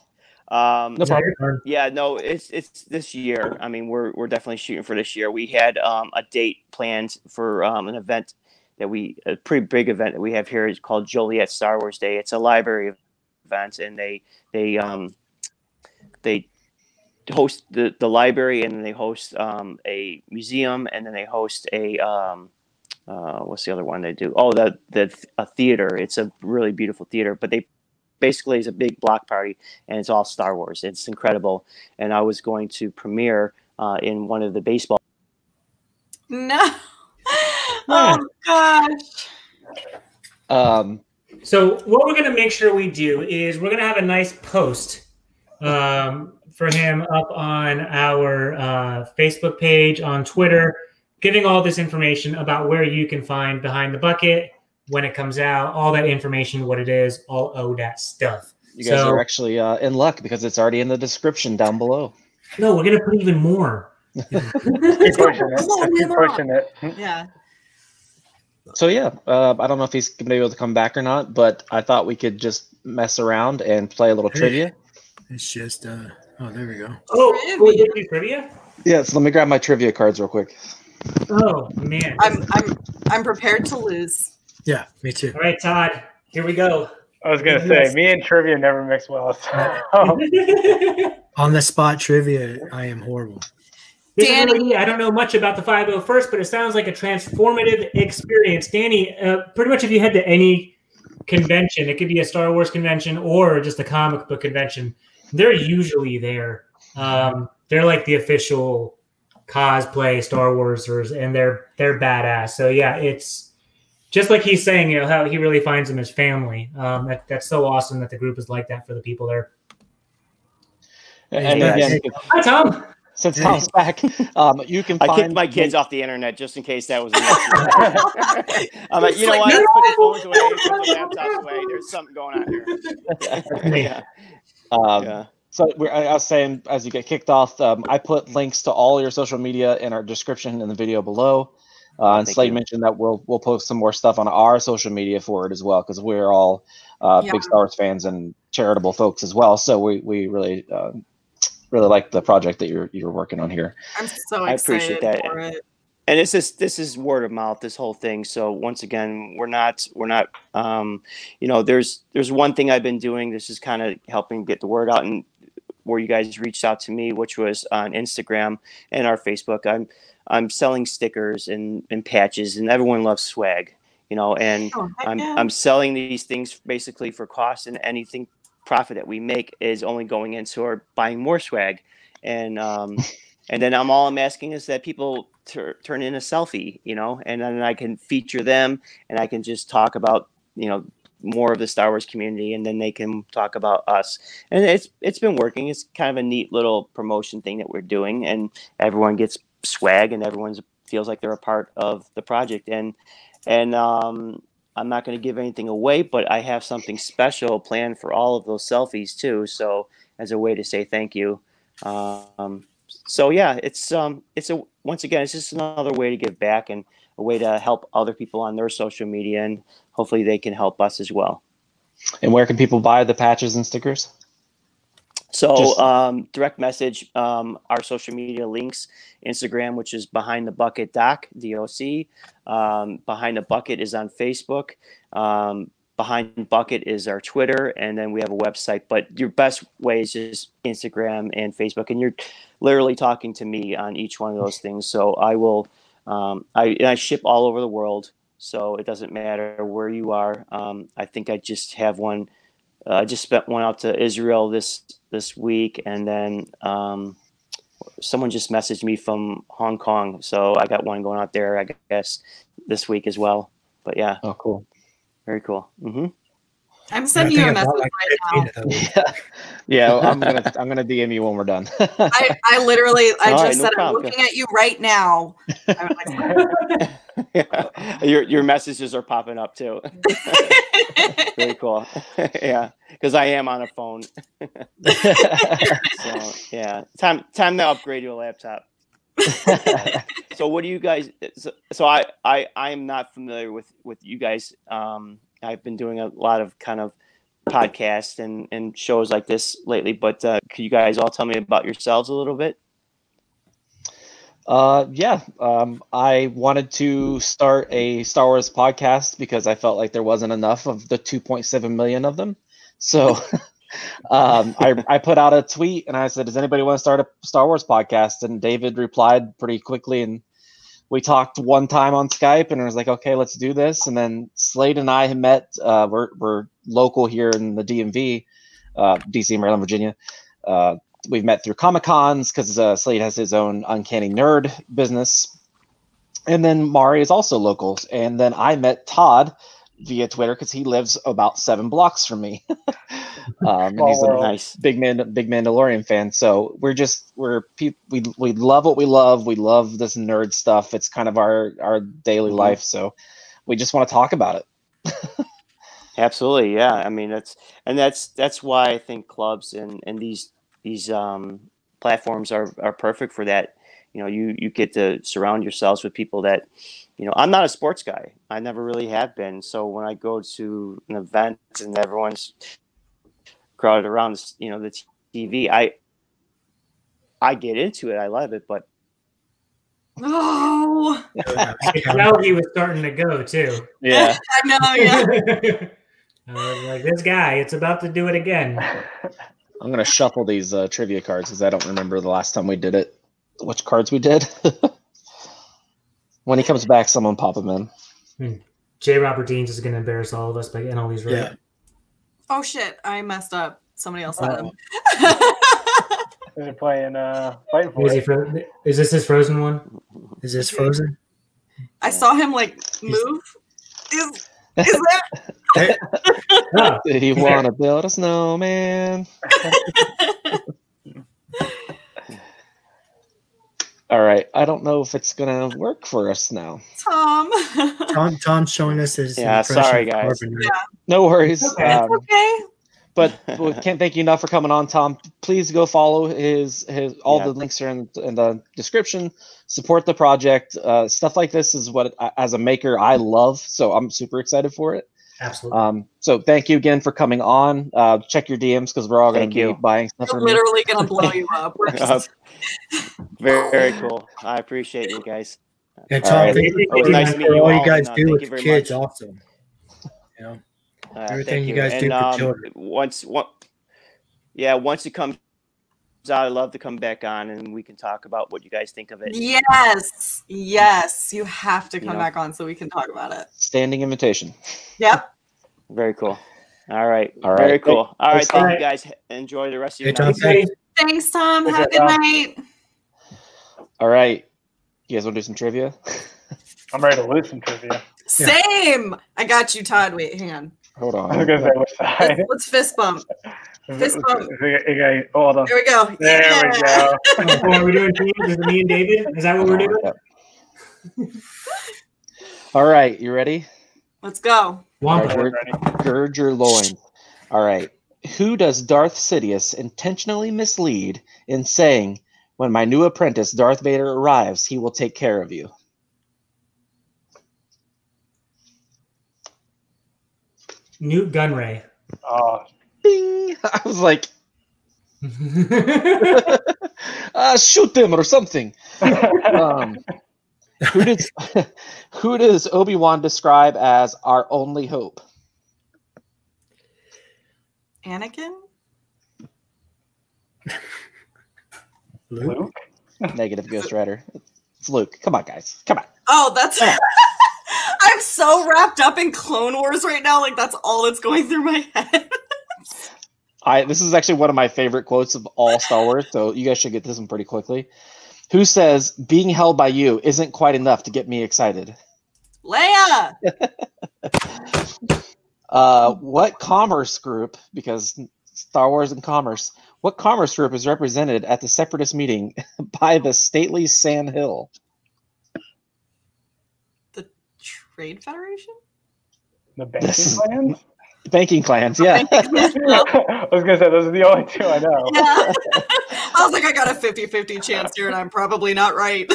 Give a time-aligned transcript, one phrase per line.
[0.50, 1.62] Um, No problem.
[1.66, 3.58] Yeah, no, it's it's this year.
[3.60, 5.32] I mean, we're we're definitely shooting for this year.
[5.32, 8.34] We had um, a date planned for um, an event
[8.78, 11.98] that we a pretty big event that we have here is called Joliet Star Wars
[11.98, 12.18] Day.
[12.18, 12.94] It's a library
[13.46, 14.22] event, and they
[14.52, 15.16] they um
[16.22, 16.48] they
[17.32, 21.68] host the the library, and then they host um, a museum, and then they host
[21.72, 22.50] a um,
[23.08, 24.34] uh, what's the other one they do?
[24.36, 25.96] Oh, the the a theater.
[25.96, 27.68] It's a really beautiful theater, but they
[28.24, 29.58] basically is a big block party
[29.90, 30.86] and it's all Star Wars.
[30.86, 31.66] It's incredible.
[32.00, 34.98] And I was going to premiere uh, in one of the baseball.
[36.30, 36.74] no.
[37.90, 39.28] Oh gosh.
[40.50, 41.02] Um.
[41.44, 45.08] So what we're gonna make sure we do is we're gonna have a nice post
[45.62, 50.76] um, for him up on our uh, Facebook page, on Twitter,
[51.22, 54.52] giving all this information about where you can find Behind the Bucket
[54.90, 58.54] when it comes out, all that information, what it is, all oh that stuff.
[58.76, 61.78] You guys So- are actually uh, in luck because it's already in the description down
[61.78, 62.14] below.
[62.60, 63.94] No, we're gonna put even more.
[64.16, 65.58] Keep pushing it.
[65.58, 66.98] Come Keep pushing it.
[66.98, 67.26] Yeah.
[68.76, 71.02] So yeah, uh, I don't know if he's gonna be able to come back or
[71.02, 74.74] not, but I thought we could just mess around and play a little trivia.
[75.30, 76.06] It's just uh
[76.40, 76.96] oh there we go.
[77.12, 77.58] Oh, Trivia.
[77.60, 78.60] we're gonna trivia.
[78.86, 80.56] Yeah, so let me grab my trivia cards real quick.
[81.30, 82.16] Oh man!
[82.22, 82.78] I'm I'm
[83.10, 84.38] I'm prepared to lose.
[84.66, 85.34] Yeah, me too.
[85.36, 86.04] All right, Todd.
[86.28, 86.90] Here we go.
[87.26, 89.34] I was gonna say, me and trivia never mix well.
[89.34, 89.52] So.
[91.38, 93.42] On the spot trivia, I am horrible.
[94.16, 94.76] This is Danny- really.
[94.76, 98.68] I don't know much about the 501st, but it sounds like a transformative experience.
[98.68, 100.78] Danny, uh, pretty much if you head to any
[101.26, 104.94] convention, it could be a Star Wars convention or just a comic book convention,
[105.32, 106.66] they're usually there.
[106.96, 108.98] Um, they're like the official
[109.48, 112.52] cosplay Star Warsers, and they're they're badass.
[112.52, 113.52] So yeah, it's
[114.12, 116.70] just like he's saying, you know, how he really finds them as family.
[116.78, 119.52] Um, that, that's so awesome that the group is like that for the people there.
[121.32, 121.94] And Yes.
[121.94, 122.86] again, Hi, Tom.
[123.16, 124.02] Since Tom's back,
[124.36, 127.04] um, you can I kicked my the- kids off the internet just in case that
[127.04, 128.68] was an issue.
[128.92, 129.40] I'm like, you know It's what?
[129.40, 131.64] like, Let's put the phones away, put the laptops away.
[131.70, 133.76] There's something going on here.
[133.78, 134.02] yeah.
[134.72, 135.26] Um, yeah.
[135.52, 138.64] So we're, I I was saying, as you get kicked off, um, I put links
[138.64, 141.52] to all your social media in our description in the video below.
[142.00, 142.54] Uh, and Thank Slade you.
[142.54, 145.62] mentioned that we'll we'll post some more stuff on our social media for it as
[145.62, 146.66] well because we're all
[147.02, 147.34] uh, Yeah.
[147.34, 149.58] big Star Wars fans and charitable folks as well.
[149.58, 150.94] So we we really uh,
[151.74, 153.76] really like the project that you're you're working on here.
[153.98, 155.26] I'm so I excited appreciate that.
[155.26, 155.66] for it.
[156.08, 159.48] and this is this is word of mouth this whole thing so once again we're
[159.48, 161.02] not we're not um
[161.40, 164.60] you know there's there's one thing i've been doing this is kind of helping get
[164.60, 165.24] the word out and
[165.86, 168.58] where you guys reached out to me which was on instagram
[168.92, 169.88] and our facebook i'm
[170.28, 173.74] i'm selling stickers and and patches and everyone loves swag
[174.10, 175.36] you know and Oh, I'm yeah.
[175.38, 178.28] I'm selling these things basically for cost, and anything
[178.66, 181.82] profit that we make is only going into or buying more swag,
[182.24, 182.98] and um,
[183.50, 186.96] and then I'm all I'm asking is that people tur turn in a selfie, you
[186.96, 190.86] know, and then I can feature them, and I can just talk about you know
[191.22, 194.20] more of the Star Wars community, and then they can talk about us,
[194.52, 195.70] and it's it's been working.
[195.70, 198.50] It's kind of a neat little promotion thing that we're doing, and
[198.80, 202.94] everyone gets swag, and everyone's feels like they're a part of the project, and
[203.48, 204.42] and um,
[204.76, 208.36] I'm not going to give anything away, but I have something special planned for all
[208.36, 209.46] of those selfies too.
[209.46, 209.88] So
[210.20, 211.40] as a way to say thank you.
[211.84, 212.66] Um,
[213.06, 216.70] so yeah, it's um, it's a once again, it's just another way to give back
[216.70, 216.86] and
[217.18, 220.82] a way to help other people on their social media, and hopefully they can help
[220.82, 221.44] us as well.
[222.22, 224.10] And where can people buy the patches and stickers?
[225.34, 228.88] So Just- um, direct message um, our social media links,
[229.26, 232.06] Instagram, which is behind the bucket doc, DOC.
[232.46, 234.72] Um, behind the bucket is on Facebook.
[235.12, 238.82] Um, behind bucket is our Twitter, and then we have a website.
[238.88, 242.16] But your best way is just Instagram and Facebook, and you're
[242.60, 244.86] literally talking to me on each one of those things.
[244.86, 245.68] So I will.
[246.06, 250.46] Um, I, I ship all over the world, so it doesn't matter where you are.
[250.52, 252.30] Um, I think I just have one.
[252.86, 254.82] Uh, I just spent one out to Israel this
[255.12, 257.16] this week, and then um,
[258.02, 261.58] someone just messaged me from Hong Kong, so I got one going out there.
[261.58, 262.20] I guess
[262.68, 263.52] this week as well.
[263.84, 264.66] But yeah, Oh, cool.
[265.26, 265.70] very cool.
[265.82, 266.08] hmm
[266.92, 268.44] I'm sending you a message right now.
[268.44, 268.82] 15 of those.
[268.96, 269.04] Yeah,
[269.68, 269.98] yeah.
[269.98, 271.68] I'm gonna I'm gonna DM you when we're done.
[271.80, 275.36] I, I literally, I All just right, no said, I'm looking at you right now.
[275.68, 275.90] I'm
[278.04, 279.82] your your messages are popping up too.
[281.38, 281.86] very cool.
[282.18, 284.04] yeah, because I am on a phone.
[284.04, 284.10] So
[286.52, 288.66] yeah, time time to upgrade your laptop.
[290.36, 294.18] so what do you guys so, so i i i'm not familiar with with you
[294.18, 296.94] guys um i've been doing a lot of kind of
[297.50, 301.38] podcasts and and shows like this lately but uh could you guys all tell me
[301.38, 302.58] about yourselves a little bit
[304.46, 305.22] Uh, yeah.
[305.40, 310.34] Um, I wanted to start a Star Wars podcast because I felt like there wasn't
[310.34, 312.36] enough of the 2.7 million of them.
[312.78, 313.12] So,
[314.12, 317.00] um, I I put out a tweet and I said, "Does anybody want to start
[317.00, 320.22] a Star Wars podcast?" And David replied pretty quickly, and
[320.90, 323.98] we talked one time on Skype, and I was like, "Okay, let's do this." And
[323.98, 325.54] then Slade and I met.
[325.62, 328.26] Uh, we're we're local here in the DMV,
[328.76, 329.96] uh, DC, Maryland, Virginia.
[330.46, 330.76] Uh,
[331.10, 335.36] we've met through comic cons because uh, Slade has his own uncanny nerd business,
[336.28, 337.80] and then Mari is also local.
[337.92, 339.36] And then I met Todd
[339.86, 342.44] via Twitter because he lives about seven blocks from me.
[343.46, 346.12] um, and he's a nice big man, big Mandalorian fan.
[346.12, 349.26] So we're just we're pe- we we love what we love.
[349.26, 350.74] We love this nerd stuff.
[350.74, 352.32] It's kind of our our daily Mhm.
[352.32, 352.62] life.
[352.62, 352.96] So
[353.46, 354.46] we just want to talk about it.
[355.98, 360.32] absolutely yeah i mean that's and that's that's why i think clubs and and these
[360.64, 361.40] these um
[361.82, 363.56] platforms are are perfect for that
[363.94, 366.44] you know you you get to surround yourselves with people that
[366.98, 369.94] you know i'm not a sports guy i never really have been so when i
[369.94, 372.34] go to an event and everyone's
[373.58, 374.72] crowded around you know the
[375.14, 375.72] tv i
[377.22, 378.68] i get into it i love it but
[380.02, 381.06] oh,
[381.94, 383.68] Now he was starting to go too.
[383.82, 384.18] Yeah.
[384.32, 385.68] I know, yeah.
[386.28, 388.58] I like, this guy, it's about to do it again.
[389.62, 392.56] I'm gonna shuffle these uh, trivia cards because I don't remember the last time we
[392.56, 392.98] did it.
[393.42, 394.28] Which cards we did?
[396.24, 397.50] When he comes back, someone pop him
[398.20, 398.42] in.
[398.80, 398.98] J.
[398.98, 401.16] Robert Deans is going to embarrass all of us by getting all these right.
[401.16, 401.34] Yeah.
[402.30, 403.62] Oh shit, I messed up.
[403.76, 404.52] Somebody else had him.
[406.36, 408.34] They're playing uh fighting for Is, he fro-
[408.66, 409.62] is this his frozen one?
[410.22, 410.98] Is this frozen?
[411.82, 413.22] I saw him like move.
[413.92, 414.82] Is is
[415.56, 415.78] that
[416.56, 419.08] Oh, Did he want to build a snowman?
[423.94, 424.26] All right.
[424.34, 426.62] I don't know if it's gonna work for us now.
[426.84, 427.30] Tom?
[427.94, 430.20] Tom Tom's showing us his Yeah, impression sorry, of guys.
[430.20, 430.50] Carbon, Yeah.
[430.88, 431.44] No worries.
[431.54, 431.72] Okay.
[431.74, 432.40] Um, okay.
[432.96, 434.98] but we can't thank you enough for coming on, Tom.
[435.22, 436.98] Please go follow his his.
[437.02, 437.26] All Yeah.
[437.26, 439.12] the links are in, in the description.
[439.46, 440.56] Support the project.
[440.58, 443.38] Uh, stuff like this is what, as a maker, I love.
[443.38, 444.90] So I'm super excited for it.
[445.24, 445.60] Absolutely.
[445.60, 447.72] Um, so thank you again for coming on.
[447.74, 449.54] Uh, check your DMs because we're all going to be you.
[449.56, 451.58] buying stuff We're literally gonna blow you up.
[451.76, 452.10] Just,
[453.20, 455.38] very, very cool i appreciate you guys
[455.90, 456.36] And Tom, right.
[456.36, 457.96] thank It you was for nice meeting for you all all, you guys and, uh,
[457.96, 458.70] do with the kids.
[458.70, 458.78] much.
[458.78, 459.16] Also, you
[460.22, 460.40] know,
[460.96, 462.52] Uh, Everything thank you guys do And, for um, children.
[462.56, 463.26] Once, one,
[464.34, 465.18] yeah, once it comes
[466.10, 468.72] out, I'd love to come back on and we can talk about what you guys
[468.72, 469.16] think of it.
[469.16, 471.14] yes, yes.
[471.14, 472.00] You have to You come know.
[472.00, 473.28] back on so we can talk about it.
[473.38, 474.34] Standing invitation.
[474.80, 475.13] Yep.
[475.74, 476.18] Very cool.
[476.70, 477.12] All right.
[477.24, 477.40] All right.
[477.48, 477.96] Very cool.
[478.00, 478.26] All right.
[478.26, 478.88] Thanks, Thank you guys.
[479.10, 480.16] Enjoy the rest of Hey, your Tom, night.
[480.22, 481.46] thank Thanks, Tom.
[481.46, 481.88] Take Have a good Tom.
[482.02, 482.36] night.
[483.80, 484.26] All right.
[484.88, 485.74] You guys want to do some trivia?
[486.74, 487.82] I'm ready to lose some trivia.
[488.08, 488.96] Same.
[489.18, 489.94] I got you, Todd.
[489.96, 490.52] Wait, hang on.
[490.78, 491.26] Hold I was on.
[491.28, 492.00] gonna which side.
[492.18, 493.04] Let's, let's fist bump.
[493.78, 494.30] Fist bump.
[494.42, 495.46] Okay, hold on.
[495.48, 495.96] There we go.
[496.00, 496.52] There Yeah.
[496.52, 496.98] we go.
[497.44, 498.12] Oh, are we doing teams?
[498.28, 499.08] Is it me and David?
[499.18, 499.82] Is that what we're doing?
[502.56, 503.00] All right.
[503.00, 503.46] You ready?
[504.02, 504.64] Let's go.
[504.84, 505.18] Wampa.
[505.18, 505.84] Alright.
[505.84, 506.76] Gird your loins.
[507.32, 507.70] All right.
[508.18, 512.02] Who does Darth Sidious intentionally mislead in saying,
[512.36, 515.50] when my new apprentice Darth Vader arrives, he will take care of you?
[520.80, 521.64] Nute Gunray.
[522.04, 522.44] Oh,
[522.84, 523.38] Bing!
[523.44, 524.06] I was like,
[527.16, 528.54] uh, shoot them or something.
[528.82, 529.78] Um,
[530.72, 531.12] who does
[531.96, 535.02] who does Obi Wan describe as our only hope?
[537.86, 538.32] Anakin?
[542.10, 542.38] Luke?
[542.38, 542.54] Luke.
[543.16, 544.04] Negative Ghost Rider.
[544.60, 544.98] It's Luke.
[545.02, 545.62] Come on, guys.
[545.66, 545.86] Come on.
[546.08, 546.62] Oh, that's.
[547.82, 550.22] I'm so wrapped up in Clone Wars right now.
[550.22, 552.10] Like that's all that's going through my head.
[553.46, 556.46] I this is actually one of my favorite quotes of all Star Wars, so you
[556.46, 557.68] guys should get this one pretty quickly.
[558.34, 561.76] Who says being held by you isn't quite enough to get me excited?
[562.44, 563.16] Leia.
[565.50, 568.00] Uh, what commerce group, because
[568.34, 572.34] Star Wars and commerce, what commerce group is represented at the separatist meeting
[572.80, 574.50] by the stately San Hill?
[576.94, 577.08] The
[577.40, 578.56] Trade Federation.
[579.58, 580.20] The banking This
[581.06, 581.12] is- plans.
[581.12, 582.04] Banking clans, yeah.
[582.12, 584.90] I was gonna say those are the only two I know.
[584.94, 585.34] Yeah.
[586.16, 589.12] I was like, I got a 50 50 chance here, and I'm probably not right.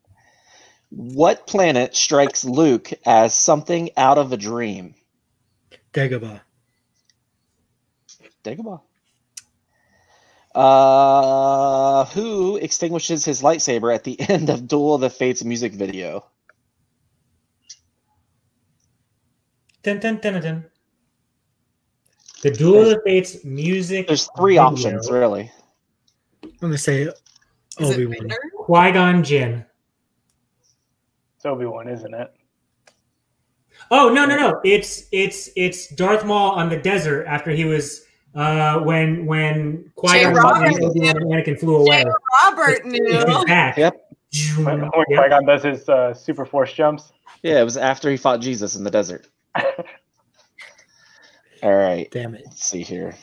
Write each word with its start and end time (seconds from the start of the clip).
what 0.90 1.46
planet 1.46 1.94
strikes 1.94 2.44
Luke 2.44 2.90
as 3.06 3.34
something 3.34 3.90
out 3.96 4.18
of 4.18 4.32
a 4.32 4.36
dream? 4.36 4.94
Dagobah. 5.92 6.40
Dagobah. 8.44 8.80
Uh, 10.52 12.04
who 12.06 12.56
extinguishes 12.56 13.24
his 13.24 13.40
lightsaber 13.40 13.94
at 13.94 14.02
the 14.02 14.20
end 14.28 14.50
of 14.50 14.66
Duel 14.66 14.96
of 14.96 15.00
the 15.00 15.10
Fates 15.10 15.44
music 15.44 15.72
video? 15.74 16.24
Dun, 19.82 20.00
dun, 20.00 20.16
dun, 20.18 20.32
dun, 20.34 20.42
dun. 20.42 20.64
The 22.42 22.50
Duel 22.50 22.82
of 22.82 22.88
the 22.88 23.00
Fates 23.04 23.44
music. 23.44 24.06
There's 24.06 24.28
three 24.36 24.54
video. 24.54 24.62
options, 24.68 25.10
really. 25.10 25.50
I'm 26.42 26.50
gonna 26.60 26.78
say 26.78 27.08
Obi 27.78 28.06
Wan. 28.06 28.16
Vader? 28.22 28.36
Qui 28.56 28.92
Gon 28.92 29.22
Jinn. 29.22 29.64
It's 31.36 31.44
Obi 31.44 31.66
Wan, 31.66 31.88
isn't 31.88 32.12
it? 32.14 32.32
Oh 33.90 34.08
no 34.12 34.24
no 34.24 34.36
no! 34.36 34.60
It's 34.64 35.04
it's 35.12 35.50
it's 35.56 35.88
Darth 35.94 36.24
Maul 36.24 36.52
on 36.52 36.68
the 36.68 36.76
desert 36.76 37.26
after 37.26 37.50
he 37.50 37.64
was 37.64 38.04
uh 38.34 38.78
when 38.80 39.26
when 39.26 39.90
Qui 39.96 40.12
Jay 40.12 40.22
Gon 40.24 40.34
Robert, 40.34 40.66
and 40.66 40.84
Obi-Wan 40.84 41.14
Anakin 41.16 41.58
flew 41.58 41.76
away. 41.76 42.04
Jay 42.04 42.10
Robert 42.44 42.84
He's 42.84 42.92
knew. 43.00 43.44
back. 43.46 43.76
Yep. 43.76 43.94
When, 44.58 44.64
when 44.64 44.80
Yep. 45.08 45.18
Qui-Gon 45.18 45.44
does 45.44 45.64
his 45.64 45.88
uh, 45.88 46.14
super 46.14 46.46
force 46.46 46.72
jumps. 46.72 47.12
Yeah, 47.42 47.60
it 47.60 47.64
was 47.64 47.76
after 47.76 48.08
he 48.10 48.16
fought 48.16 48.40
Jesus 48.40 48.76
in 48.76 48.84
the 48.84 48.90
desert. 48.90 49.26
All 51.62 51.74
right, 51.74 52.08
Damn 52.10 52.34
it. 52.34 52.42
let's 52.46 52.64
see 52.64 52.82
here. 52.82 53.14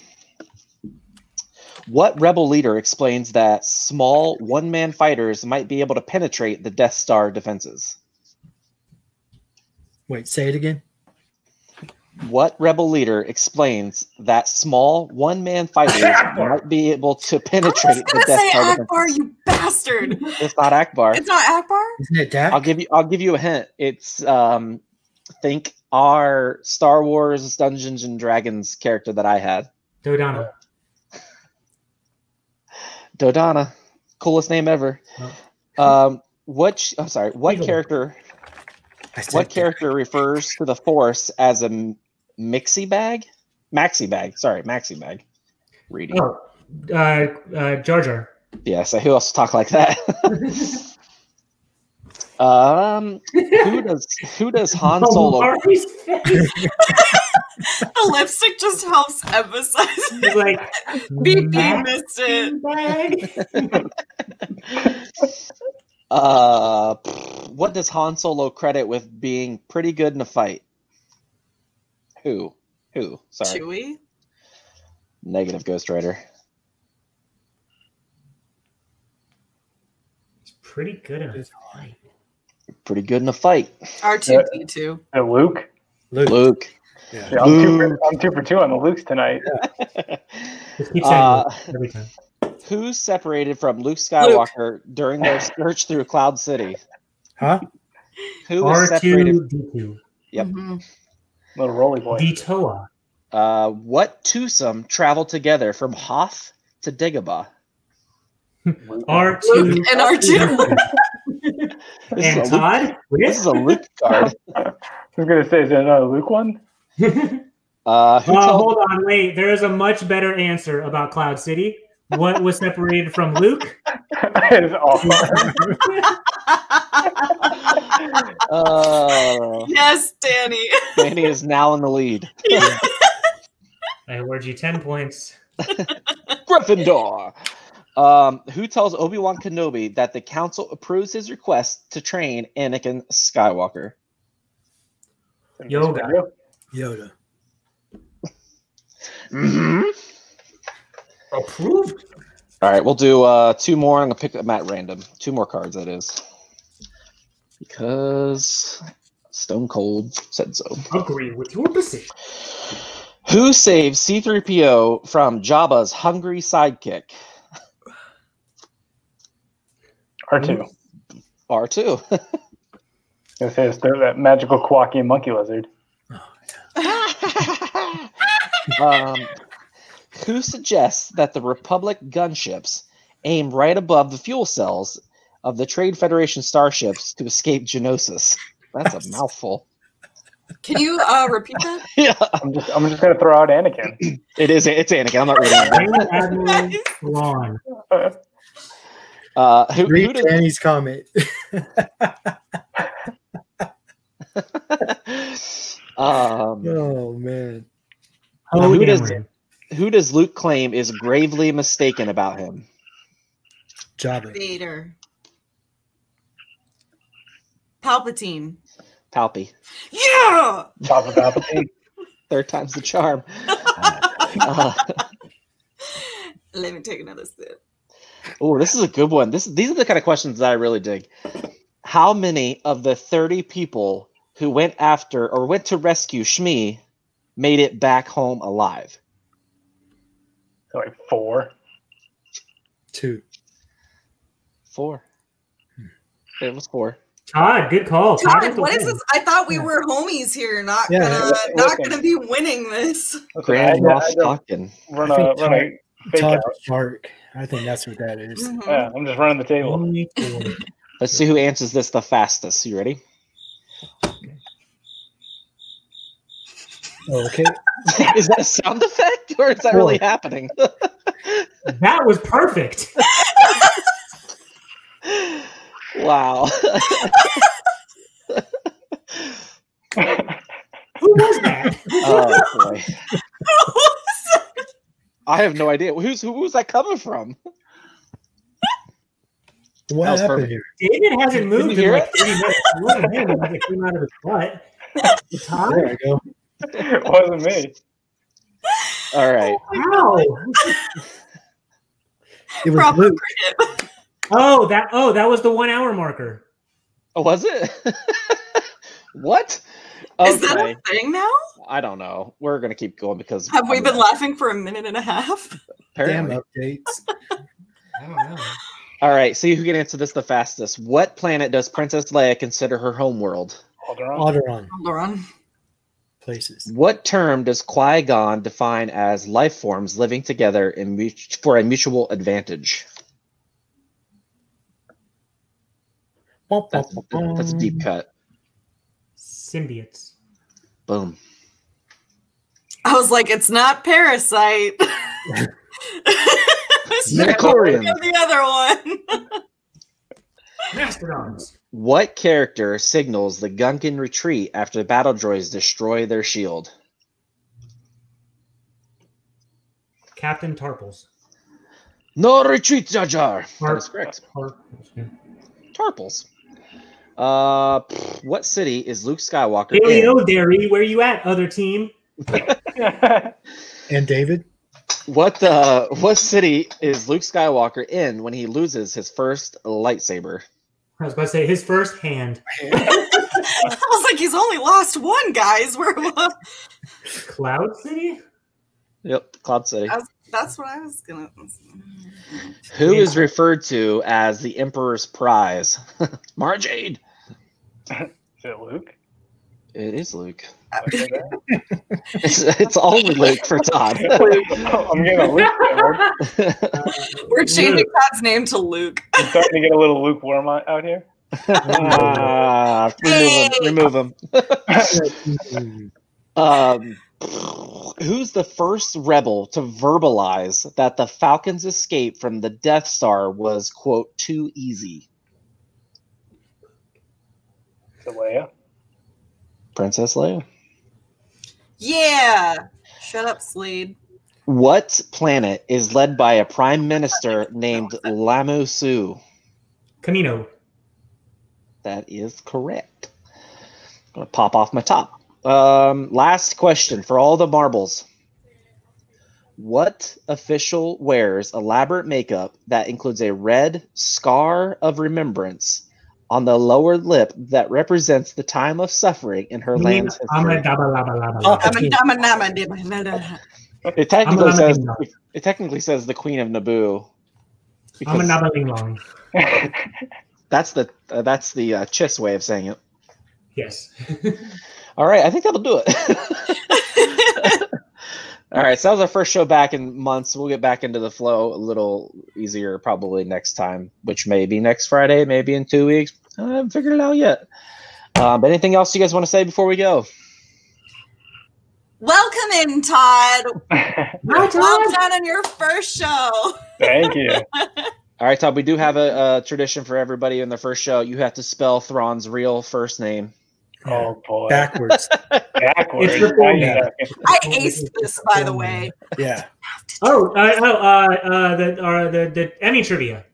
What 1.87 2.19
rebel 2.19 2.47
leader 2.49 2.77
explains 2.77 3.31
that 3.31 3.63
small 3.63 4.37
one 4.39 4.71
man 4.71 4.91
fighters 4.91 5.45
might 5.45 5.67
be 5.67 5.79
able 5.81 5.95
to 5.95 6.01
penetrate 6.01 6.63
the 6.63 6.69
Death 6.69 6.93
Star 6.93 7.31
defenses? 7.31 7.97
Wait, 10.09 10.27
say 10.27 10.49
it 10.49 10.55
again. 10.55 10.81
What 12.29 12.55
rebel 12.59 12.89
leader 12.89 13.21
explains 13.21 14.07
that 14.19 14.47
small 14.47 15.07
one 15.09 15.43
man 15.43 15.67
fighters 15.67 16.03
might 16.35 16.67
be 16.67 16.91
able 16.91 17.15
to 17.15 17.35
I 17.35 17.39
penetrate 17.39 17.95
was 17.97 18.03
the 18.11 18.11
gonna 18.13 18.25
Death 18.25 18.39
say 18.39 18.49
Star 18.49 18.63
Ackbar, 18.77 19.07
defenses? 19.07 19.17
you 19.17 19.35
bastard. 19.45 20.17
It's 20.41 20.57
not 20.57 20.73
Ackbar. 20.73 21.15
It's 21.15 21.27
not 21.27 21.43
Ackbar. 21.45 21.85
Isn't 22.01 22.17
it 22.17 22.31
Dak? 22.31 22.53
I'll 22.53 22.59
give 22.61 22.79
you 22.79 22.87
I'll 22.91 23.03
give 23.03 23.21
you 23.21 23.35
a 23.35 23.37
hint. 23.37 23.67
It's 23.77 24.23
um 24.25 24.81
think 25.41 25.73
our 25.91 26.59
Star 26.63 27.03
Wars 27.03 27.55
Dungeons 27.57 28.03
and 28.03 28.19
Dragons 28.19 28.75
character 28.75 29.13
that 29.13 29.25
I 29.25 29.39
had. 29.39 29.69
Dodonna. 30.03 30.51
Dodonna. 33.17 33.71
Coolest 34.19 34.49
name 34.49 34.67
ever. 34.67 35.01
Um 35.77 36.21
what 36.45 36.79
sh- 36.79 36.93
I'm 36.97 37.07
sorry, 37.09 37.31
what 37.31 37.55
Eagle. 37.55 37.65
character 37.67 38.15
what 39.31 39.43
Dak. 39.43 39.49
character 39.49 39.91
refers 39.91 40.55
to 40.55 40.65
the 40.65 40.75
force 40.75 41.29
as 41.31 41.61
a 41.63 41.95
mixie 42.39 42.87
bag? 42.87 43.25
Maxi 43.73 44.09
bag. 44.09 44.37
Sorry, 44.37 44.63
maxi 44.63 44.99
bag. 44.99 45.25
Reading. 45.89 46.19
Oh, 46.21 46.39
uh, 46.93 47.27
uh, 47.55 47.75
Jar 47.77 48.01
Jar. 48.01 48.29
Yeah, 48.65 48.83
so 48.83 48.99
who 48.99 49.11
else 49.11 49.31
talk 49.31 49.53
like 49.53 49.69
that? 49.69 49.97
um 52.39 53.19
who 53.33 53.81
does 53.87 54.07
who 54.37 54.51
does 54.51 54.73
Han 54.73 55.03
Solo 55.11 55.41
Mari's. 55.41 55.85
The 57.79 58.09
lipstick 58.11 58.59
just 58.59 58.85
helps 58.85 59.25
emphasize. 59.33 59.87
He's 60.21 60.35
like, 60.35 60.59
BP 61.11 61.51
"Maxi 61.51 61.83
missed 61.83 62.19
it. 62.19 62.61
bag." 62.63 63.89
Uh, 66.09 66.95
what 67.49 67.73
does 67.73 67.89
Han 67.89 68.15
Solo 68.15 68.49
credit 68.49 68.87
with 68.87 69.19
being 69.19 69.59
pretty 69.67 69.91
good 69.91 70.13
in 70.15 70.21
a 70.21 70.25
fight? 70.25 70.63
Who? 72.23 72.53
Who? 72.93 73.19
Sorry. 73.29 73.59
Chewie. 73.59 73.95
Negative 75.23 75.63
Ghost 75.65 75.89
Rider. 75.89 76.17
He's 80.43 80.53
pretty 80.61 80.93
good 81.03 81.21
at 81.21 81.35
it. 81.35 81.49
Pretty 82.87 83.01
good 83.01 83.21
in 83.21 83.27
a 83.27 83.33
fight. 83.33 83.69
R2D2. 83.81 84.97
Uh, 85.13 85.21
Luke. 85.21 85.69
Luke. 86.11 86.29
Luke. 86.29 86.73
Yeah. 87.11 87.27
Yeah, 87.33 87.41
I'm, 87.41 87.49
two 87.61 87.77
for, 87.77 87.99
I'm 88.07 88.17
two 88.17 88.31
for 88.31 88.41
two 88.41 88.59
on 88.59 88.69
the 88.69 88.77
Lukes 88.77 89.05
tonight. 89.05 89.41
Just 90.77 90.93
keep 90.93 91.03
saying 91.03 91.13
Uh, 91.13 91.43
it 91.67 91.75
every 91.75 91.89
time. 91.89 92.05
Who 92.69 92.93
separated 92.93 93.59
from 93.59 93.81
Luke 93.81 93.97
Skywalker 93.97 94.79
during 94.93 95.19
their 95.19 95.41
search 95.59 95.87
through 95.87 96.05
Cloud 96.05 96.39
City? 96.39 96.77
Huh? 97.37 97.59
Who 98.47 98.63
was 98.63 98.87
separated? 98.87 99.35
R2D2. 99.35 99.97
Yep. 100.31 100.47
Mhm. 100.47 100.83
Little 101.57 101.75
roly 101.75 101.99
boy. 101.99 102.17
Detoa. 102.19 102.87
Uh, 103.33 103.69
what 103.71 104.23
twosome 104.23 104.85
traveled 104.85 105.27
together 105.27 105.73
from 105.73 105.91
Hoth 105.91 106.53
to 106.83 106.93
Dagobah? 106.93 107.47
R2. 108.65 109.41
Luke 109.43 109.87
and 109.91 109.99
R2. 109.99 110.77
This 112.11 112.25
and 112.25 112.41
is, 112.41 112.51
a 112.51 112.57
Luke, 112.57 112.95
this 113.11 113.37
is 113.37 113.45
a 113.45 113.51
Luke 113.51 113.81
card. 114.01 114.33
I 114.55 114.71
was 115.17 115.27
gonna 115.27 115.47
say, 115.49 115.63
is 115.63 115.71
it 115.71 115.79
another 115.79 116.05
Luke 116.05 116.29
one? 116.29 116.61
Uh, 117.87 118.19
who 118.19 118.33
told- 118.33 118.43
hold 118.43 118.77
on, 118.89 119.05
wait. 119.05 119.33
There 119.37 119.49
is 119.49 119.61
a 119.61 119.69
much 119.69 120.05
better 120.09 120.35
answer 120.35 120.81
about 120.81 121.09
Cloud 121.09 121.39
City. 121.39 121.77
What 122.09 122.43
was 122.43 122.57
separated 122.57 123.13
from 123.13 123.33
Luke? 123.35 123.77
that 124.21 124.61
is 124.65 124.73
awful. 124.73 125.09
Uh, 128.49 129.65
yes, 129.67 130.13
Danny. 130.19 130.69
Danny 130.97 131.23
is 131.23 131.43
now 131.43 131.73
in 131.73 131.81
the 131.81 131.89
lead. 131.89 132.29
I 132.51 134.15
award 134.15 134.45
you 134.45 134.53
10 134.53 134.81
points. 134.81 135.35
Gryffindor. 135.59 137.33
Um, 137.97 138.43
who 138.53 138.67
tells 138.67 138.93
Obi 138.93 139.17
Wan 139.17 139.37
Kenobi 139.37 139.95
that 139.95 140.13
the 140.13 140.21
Council 140.21 140.69
approves 140.69 141.11
his 141.11 141.31
request 141.31 141.91
to 141.93 142.01
train 142.01 142.47
Anakin 142.55 143.03
Skywalker? 143.07 143.93
Yoga. 145.67 146.31
Yoda. 146.73 147.11
Mm-hmm. 149.31 149.83
Approved. 151.33 152.05
All 152.61 152.71
right, 152.71 152.85
we'll 152.85 152.93
do 152.95 153.23
uh, 153.23 153.53
two 153.53 153.75
more. 153.75 154.01
I'm 154.01 154.09
gonna 154.09 154.15
pick 154.15 154.33
them 154.33 154.49
at 154.51 154.69
random. 154.69 155.01
Two 155.17 155.31
more 155.31 155.47
cards, 155.47 155.75
that 155.75 155.87
is, 155.87 156.21
because 157.59 158.81
Stone 159.31 159.67
Cold 159.67 160.13
said 160.31 160.55
so. 160.55 160.65
Agree 160.93 161.31
with 161.31 161.53
your 161.53 161.65
decision. 161.65 162.15
Who 163.31 163.53
saves 163.53 163.99
C-3PO 163.99 165.09
from 165.09 165.41
Jabba's 165.41 165.91
hungry 165.91 166.39
sidekick? 166.39 167.11
R2. 170.31 170.67
R2. 171.49 172.19
Gonna 173.39 173.51
say 173.51 173.67
it's 173.67 173.77
that 173.77 174.15
magical 174.17 174.59
Kowakian 174.59 175.05
monkey 175.05 175.31
lizard. 175.31 175.67
Um, 178.81 179.15
who 180.25 180.41
suggests 180.41 181.09
that 181.15 181.33
the 181.33 181.41
Republic 181.41 181.97
gunships 182.09 182.83
aim 183.23 183.49
right 183.49 183.77
above 183.77 184.11
the 184.11 184.17
fuel 184.17 184.45
cells 184.45 184.99
of 185.43 185.57
the 185.57 185.65
Trade 185.65 185.97
Federation 185.97 186.41
starships 186.41 187.13
to 187.15 187.25
escape 187.25 187.65
Geonosis? 187.65 188.37
That's 188.73 189.05
a 189.05 189.09
mouthful. 189.09 189.65
Can 190.63 190.79
you 190.79 190.99
uh, 191.07 191.27
repeat 191.29 191.57
that? 191.61 191.85
yeah, 191.97 192.15
I'm 192.41 192.53
just 192.53 192.69
I'm 192.75 192.87
just 192.89 193.01
gonna 193.01 193.17
throw 193.17 193.35
out 193.35 193.49
Anakin. 193.49 194.19
it 194.37 194.49
is. 194.49 194.67
It's 194.67 194.91
Anakin. 194.91 195.21
I'm 195.21 195.27
not 195.27 195.39
reading 195.39 195.57
it. 195.57 195.69
Grand 195.69 196.09
Admiral 196.11 196.71
Thrawn. 196.99 197.59
Uh, 199.37 199.71
who, 199.71 199.83
who 199.83 199.87
Read 199.89 200.13
does, 200.15 200.25
Danny's 200.25 200.57
comment. 200.57 201.03
um, 205.95 206.67
oh 206.67 207.13
man. 207.13 207.65
Oh, 208.51 208.73
who 208.73 208.83
does- 208.83 209.01
Dameron. 209.01 209.27
who 209.75 209.91
does 209.91 210.11
Luke 210.11 210.33
claim 210.33 210.73
is 210.73 210.89
gravely 210.89 211.51
mistaken 211.51 212.09
about 212.09 212.39
him? 212.39 212.65
Jabba. 213.99 214.33
Vader. 214.33 214.95
Palpatine. 217.83 218.55
Palpy. 219.11 219.51
Yeah. 219.91 220.65
Top 220.83 221.05
of 221.07 221.13
Palpatine. 221.13 221.67
Third 222.31 222.49
time's 222.49 222.73
the 222.73 222.81
charm. 222.81 223.23
Uh, 224.39 224.73
Let 226.53 226.73
me 226.73 226.81
take 226.81 226.99
another 226.99 227.25
sip. 227.25 227.61
Oh, 228.41 228.57
this 228.57 228.75
is 228.75 228.83
a 228.83 228.87
good 228.87 229.09
one. 229.11 229.29
This 229.31 229.45
these 229.45 229.71
are 229.71 229.75
the 229.75 229.85
kind 229.85 229.97
of 229.97 230.03
questions 230.03 230.39
that 230.39 230.49
I 230.49 230.53
really 230.53 230.79
dig. 230.79 231.07
How 231.83 232.13
many 232.13 232.61
of 232.65 232.83
the 232.83 232.95
30 232.95 233.43
people 233.43 234.09
who 234.37 234.49
went 234.49 234.75
after 234.79 235.27
or 235.29 235.45
went 235.45 235.65
to 235.65 235.77
rescue 235.77 236.23
Shmi 236.23 236.79
made 237.35 237.59
it 237.59 237.79
back 237.79 238.07
home 238.07 238.41
alive? 238.41 238.97
So 240.71 240.79
like 240.79 240.95
four. 241.09 241.51
Two. 242.91 243.21
Four. 244.71 245.03
Hmm. 245.75 246.45
It 246.45 246.53
was 246.53 246.67
four. 246.67 246.97
Todd, 247.33 247.69
good 247.69 247.87
call. 247.87 248.17
Todd 248.17 248.35
with 248.35 248.43
God, 248.51 248.55
the 248.55 248.61
what 248.61 248.71
is 248.73 248.85
win. 248.85 248.93
this? 248.93 249.01
I 249.13 249.19
thought 249.19 249.47
we 249.47 249.55
Yeah. 249.57 249.63
were 249.63 249.83
homies 249.83 250.33
here, 250.33 250.63
not 250.63 250.85
Yeah, 250.89 250.99
gonna, 250.99 251.25
listen, 251.25 251.53
not 251.55 251.77
gonna 251.77 252.01
be 252.01 252.15
winning 252.15 252.69
this. 252.69 253.13
Listen, 253.15 253.27
I 253.37 253.41
Grand 253.41 253.67
had 253.69 253.75
to- 253.75 254.17
Moff 254.21 254.41
Tarkin. 254.47 254.69
Run 254.89 255.11
I 255.11 255.15
a 255.15 255.17
think 255.35 255.39
run 255.41 255.53
a 255.53 255.59
fake 256.11 256.21
Todd 256.21 256.37
out. 256.37 256.53
Shark. 256.61 257.09
I 257.37 257.45
think 257.45 257.65
that's 257.65 257.85
what 257.85 257.97
that 257.99 258.19
is. 258.19 258.47
Mhm. 258.47 258.65
Yeah, 258.65 258.89
I'm 258.95 259.05
just 259.05 259.19
running 259.19 259.37
the 259.37 259.43
table. 259.43 259.93
Let's 260.99 261.13
see 261.13 261.25
who 261.27 261.37
answers 261.37 261.71
this 261.71 261.91
the 261.91 262.01
fastest. 262.01 262.65
You 262.65 262.77
ready? 262.77 262.99
Okay. 267.09 267.43
is 268.15 268.27
that 268.27 268.39
a 268.39 268.43
sound 268.43 268.81
effect 268.83 269.35
or 269.37 269.51
is 269.51 269.59
that 269.59 269.73
really 269.75 269.97
happening? 269.99 270.49
That 271.81 272.05
was 272.05 272.17
perfect. 272.19 272.95
wow. 275.97 276.45
Who 281.01 281.11
was 281.11 281.39
that? 281.41 281.77
oh 281.91 282.69
boy. 282.71 282.83
I 285.27 285.43
have 285.43 285.55
no 285.55 285.69
idea. 285.69 285.93
Who's 285.93 286.21
who 286.21 286.31
was 286.31 286.53
that 286.53 286.67
coming 286.69 286.97
from? 286.97 287.35
What 289.89 290.05
That 290.05 290.19
happened 290.19 290.27
perfect. 290.27 290.49
here? 290.51 290.63
David 290.79 291.19
hasn't 291.21 291.47
moved 291.47 291.77
you 291.77 291.85
in 291.85 291.91
like 291.91 292.11
30 292.17 292.31
minutes. 292.31 292.59
It 292.75 292.83
wasn't 292.83 293.13
him. 293.13 293.29
It 293.29 293.39
like 293.39 293.61
came 293.69 293.83
out 293.85 293.95
of 293.95 294.01
his 294.01 294.09
butt. 294.23 294.63
Todd? 295.43 295.73
There 295.75 295.87
I 295.89 295.95
go. 296.03 296.21
it 296.73 297.03
wasn't 297.03 297.41
me. 297.43 297.73
All 299.13 299.31
right. 299.33 299.55
Oh, 299.73 299.79
How? 299.91 300.17
It 302.65 302.69
was 302.71 302.75
Proper 302.79 303.01
Luke. 303.01 303.19
Oh, 304.31 304.65
that 304.67 304.89
oh, 304.91 305.13
that 305.13 305.25
was 305.29 305.41
the 305.41 305.51
one 305.51 305.69
hour 305.69 305.93
marker. 305.93 306.47
Oh, 307.15 307.21
was 307.21 307.45
it? 307.45 307.71
what? 309.13 309.61
Is 310.25 310.41
that 310.41 310.57
a 310.57 310.75
thing 310.91 311.11
now? 311.11 311.31
I 311.67 311.81
don't 311.81 311.97
know. 311.99 312.33
We're 312.39 312.59
gonna 312.59 312.75
keep 312.75 312.97
going 312.97 313.17
because 313.17 313.47
Have 313.49 313.69
we 313.69 313.75
I'm- 313.77 313.83
been 313.83 313.97
laughing 313.97 314.35
for 314.35 314.49
a 314.49 314.53
minute 314.55 314.85
and 314.85 314.97
a 314.97 315.01
half? 315.01 315.59
Damn 315.95 316.27
updates. 316.29 316.81
I 317.31 318.05
don't 318.05 318.15
know. 318.15 318.37
All 319.01 319.09
right. 319.09 319.35
See 319.37 319.53
who 319.55 319.63
can 319.63 319.75
answer 319.75 319.97
this 319.97 320.11
the 320.11 320.21
fastest. 320.23 320.79
What 320.79 321.15
planet 321.15 321.51
does 321.51 321.69
Princess 321.69 322.05
Leia 322.11 322.37
consider 322.37 322.77
her 322.77 322.91
home 322.93 323.19
world? 323.19 323.63
Alderaan. 323.89 324.67
Alderaan 324.81 325.23
places. 326.19 326.71
What 326.73 327.05
term 327.05 327.43
does 327.43 327.61
Qui 327.61 328.01
Gon 328.01 328.41
define 328.41 328.89
as 328.89 329.27
life 329.27 329.55
forms 329.55 329.97
living 329.97 330.21
together 330.23 330.69
in 330.71 330.97
mut- 330.97 331.37
for 331.41 331.57
a 331.57 331.63
mutual 331.63 332.09
advantage? 332.09 332.85
That's, 336.49 336.95
that's 337.11 337.53
a 337.53 337.57
deep 337.57 337.81
cut. 337.81 338.13
Symbiotes. 339.47 340.11
Boom. 340.85 341.17
I 342.85 342.93
was 342.93 343.11
like, 343.11 343.29
it's 343.29 343.49
not 343.49 343.83
Parasite. 343.83 344.73
It's 346.89 347.13
Midichlorian. 347.13 347.83
the 347.83 348.13
other 348.17 348.41
one. 349.21 349.27
Mastodons. 350.75 351.57
What 351.69 352.15
character 352.15 352.79
signals 352.79 353.39
the 353.39 353.49
Gungan 353.49 353.99
retreat 353.99 354.51
after 354.55 354.79
the 354.79 354.85
battle 354.85 355.13
droids 355.13 355.51
destroy 355.51 356.05
their 356.07 356.23
shield? 356.23 356.73
Captain 360.15 360.55
Tarpals. 360.55 361.05
No 362.15 362.43
retreat, 362.43 362.87
Jar 362.87 363.05
Jar. 363.05 363.41
That 363.41 363.49
Tarp- 363.59 363.77
is 363.77 363.89
correct. 363.89 364.21
Tarpals. 364.35 365.09
Tarpals. 365.73 366.25
Uh, 367.17 367.79
pff, 367.81 368.23
what 368.23 368.45
city 368.45 368.79
is 368.79 369.05
Luke 369.05 369.19
Skywalker 369.19 369.73
in? 369.73 369.81
Paleo 369.81 370.25
Dairy, 370.25 370.67
where 370.67 370.83
you 370.83 371.01
at, 371.01 371.25
other 371.25 371.47
team? 371.47 371.89
And 373.89 374.05
David? 374.05 374.45
What 375.05 375.41
uh, 375.41 375.87
what 375.99 376.17
city 376.17 376.69
is 376.81 377.09
Luke 377.09 377.21
Skywalker 377.21 377.87
in 377.87 378.23
when 378.23 378.33
he 378.33 378.45
loses 378.45 378.93
his 378.93 379.09
first 379.09 379.57
lightsaber? 379.65 380.41
I 380.99 381.05
was 381.05 381.13
about 381.13 381.23
to 381.23 381.27
say 381.29 381.45
his 381.45 381.63
first 381.63 381.97
hand. 381.99 382.41
I 382.61 383.17
was 383.63 384.03
like, 384.03 384.17
he's 384.19 384.33
only 384.33 384.57
lost 384.57 384.97
one, 384.97 385.31
guys. 385.33 385.77
We're 385.77 385.93
Cloud 387.27 387.75
City? 387.77 388.19
Yep, 389.03 389.37
Cloud 389.43 389.67
City. 389.67 389.87
That's- 389.87 390.07
that's 390.31 390.57
what 390.57 390.67
I 390.67 390.79
was 390.79 391.01
gonna. 391.01 391.29
Who 392.77 392.93
is 392.93 393.15
referred 393.15 393.63
to 393.65 394.03
as 394.05 394.41
the 394.41 394.57
Emperor's 394.57 395.05
prize? 395.05 395.79
Mara 396.35 396.57
Jade. 396.57 396.99
Is 397.91 398.45
it 398.45 398.59
Luke? 398.59 398.93
It 399.73 399.93
is 399.93 400.13
Luke. 400.13 400.43
Okay, 400.87 401.07
It's, 402.15 402.41
it's 402.41 402.77
only 402.77 403.13
Luke 403.13 403.45
for 403.45 403.59
Todd. 403.59 403.97
I'm 404.03 405.03
getting 405.03 405.19
a 405.19 405.31
Luke. 405.31 405.51
there. 406.35 406.53
We're 407.29 407.45
changing 407.45 407.85
Todd's 407.85 408.21
name 408.21 408.45
to 408.45 408.57
Luke. 408.57 409.01
I'm 409.13 409.25
starting 409.27 409.61
to 409.61 409.69
get 409.69 409.75
a 409.75 409.79
little 409.79 410.03
lukewarm 410.03 410.47
out 410.47 410.67
out 410.67 410.83
here. 410.83 411.05
Ah, 411.47 412.91
remove 413.61 413.93
him. 413.93 414.13
Remove 414.33 415.53
him. 415.53 415.91
Um, 416.35 416.97
who's 418.01 418.31
the 418.31 418.43
first 418.43 418.95
rebel 418.95 419.47
to 419.47 419.61
verbalize 419.61 420.73
that 420.75 420.97
the 420.97 421.07
Falcon's 421.07 421.65
escape 421.65 422.17
from 422.17 422.41
the 422.41 422.49
Death 422.49 422.87
Star 422.87 423.29
was 423.31 423.69
quote 423.69 424.15
too 424.17 424.51
easy? 424.55 425.07
Is 428.07 428.13
it 428.13 428.19
Leia? 428.19 428.49
Princess 429.75 430.15
Leia. 430.15 430.43
Yeah. 431.77 432.55
Shut 433.01 433.25
up, 433.25 433.41
Slade. 433.41 433.97
What 434.45 435.01
planet 435.11 435.65
is 435.67 435.93
led 435.93 436.15
by 436.15 436.33
a 436.33 436.45
prime 436.45 436.87
minister 436.87 437.47
named 437.51 437.91
Lama 438.05 438.65
Su? 438.65 439.19
Kamino. 440.01 440.47
That 441.83 442.05
is 442.09 442.39
correct. 442.41 443.09
gonna 444.13 444.25
pop 444.25 444.55
off 444.55 444.73
my 444.73 444.81
top. 444.81 445.21
Um, 445.45 446.09
last 446.11 446.55
question 446.55 447.03
for 447.03 447.19
all 447.19 447.35
the 447.35 447.47
marbles. 447.47 448.05
What 449.57 450.15
official 450.27 450.97
wears 450.99 451.53
elaborate 451.53 452.05
makeup 452.05 452.55
that 452.67 452.87
includes 452.87 453.21
a 453.21 453.33
red 453.33 453.85
scar 453.95 454.77
of 454.81 454.99
remembrance 454.99 455.86
on 456.29 456.45
the 456.45 456.57
lower 456.57 456.97
lip 456.97 457.33
that 457.37 457.69
represents 457.71 458.33
the 458.33 458.43
time 458.43 458.79
of 458.79 458.91
suffering 458.91 459.47
in 459.49 459.61
her 459.61 459.77
land's 459.77 460.17
history? 460.17 460.57
dabba 460.61 460.91
labba 460.93 461.13
labba 461.19 461.41
Oh, 461.43 461.57
labba. 461.57 461.59
I'm 461.63 461.77
a 461.77 461.89
dama 461.89 462.15
nama 462.15 462.45
dima 462.53 462.83
na 462.85 463.01
na. 463.03 463.37
It 463.95 464.09
technically 464.09 464.51
says 464.53 464.79
it 465.33 465.43
technically 465.43 465.79
says 465.79 466.05
the 466.05 466.13
Queen 466.13 466.39
of 466.39 466.49
Naboo. 466.49 467.07
I'm 468.05 468.21
a 468.21 468.23
because 468.23 468.29
nabba 468.29 468.51
ling 468.53 468.67
long. 468.67 468.99
that's 470.49 470.73
the 470.73 470.89
uh, 471.09 471.21
that's 471.21 471.53
the 471.53 471.75
uh, 471.75 471.85
Chiss 471.85 472.19
way 472.19 472.35
of 472.35 472.43
saying 472.43 472.67
it. 472.67 472.79
Yes. 473.55 473.93
All 474.97 475.05
right, 475.05 475.25
I 475.25 475.29
think 475.29 475.43
that'll 475.43 475.61
do 475.61 475.81
it. 475.85 476.83
All 478.49 478.63
right, 478.63 478.79
so 478.79 478.87
that 478.87 478.91
was 478.93 479.01
our 479.01 479.07
first 479.07 479.33
show 479.33 479.43
back 479.43 479.73
in 479.73 479.97
months. 479.99 480.33
We'll 480.35 480.47
get 480.47 480.61
back 480.61 480.85
into 480.85 480.99
the 480.99 481.11
flow 481.11 481.53
a 481.53 481.57
little 481.57 482.15
easier 482.35 482.77
probably 482.79 483.25
next 483.25 483.53
time, 483.53 483.91
which 484.03 484.25
may 484.25 484.45
be 484.45 484.61
next 484.61 484.87
Friday, 484.87 485.25
maybe 485.25 485.53
in 485.53 485.65
two 485.65 485.85
weeks. 485.85 486.13
I 486.37 486.43
haven't 486.43 486.69
figured 486.69 486.93
it 486.93 487.01
out 487.01 487.17
yet. 487.17 487.47
Um, 488.15 488.39
but 488.39 488.47
anything 488.47 488.73
else 488.73 488.95
you 488.95 489.01
guys 489.01 489.13
want 489.13 489.25
to 489.25 489.29
say 489.29 489.43
before 489.43 489.65
we 489.65 489.75
go? 489.75 490.05
Welcome 491.99 492.69
in, 492.69 492.81
Todd. 492.81 493.45
Hi, 493.71 494.19
Well 494.23 494.49
done 494.91 495.11
on 495.11 495.25
your 495.25 495.43
first 495.43 495.97
show. 495.97 496.53
Thank 496.79 497.15
you. 497.15 497.31
All 498.19 498.27
right, 498.27 498.39
Todd, 498.39 498.55
we 498.55 498.63
do 498.63 498.77
have 498.77 498.95
a, 498.95 499.37
a 499.37 499.43
tradition 499.45 499.83
for 499.83 499.97
everybody 499.97 500.39
in 500.39 500.47
the 500.47 500.57
first 500.57 500.81
show. 500.81 501.01
You 501.01 501.17
have 501.17 501.33
to 501.33 501.43
spell 501.43 501.81
Thrawn's 501.81 502.29
real 502.29 502.61
first 502.61 502.99
name. 503.01 503.33
Oh 503.85 504.21
boy. 504.27 504.47
Backwards. 504.49 505.09
Backwards. 505.59 506.13
It's 506.13 506.21
the 506.21 506.29
full 506.35 506.43
Now 506.45 506.51
you're 506.51 506.75
name. 506.75 506.83
asking. 507.01 507.23
I 507.27 507.37
aced 507.59 507.89
this, 508.01 508.21
by 508.33 508.43
the 508.43 508.53
way. 508.53 508.91
Yeah. 509.17 509.45
Oh, 510.01 510.27
uh, 510.35 510.53
oh, 510.59 510.65
uh, 510.65 511.07
uh, 511.23 511.55
the, 511.55 511.83
uh, 511.83 512.11
the 512.11 512.29
the 512.33 512.63
Emmy 512.63 512.83
trivia. 512.83 513.25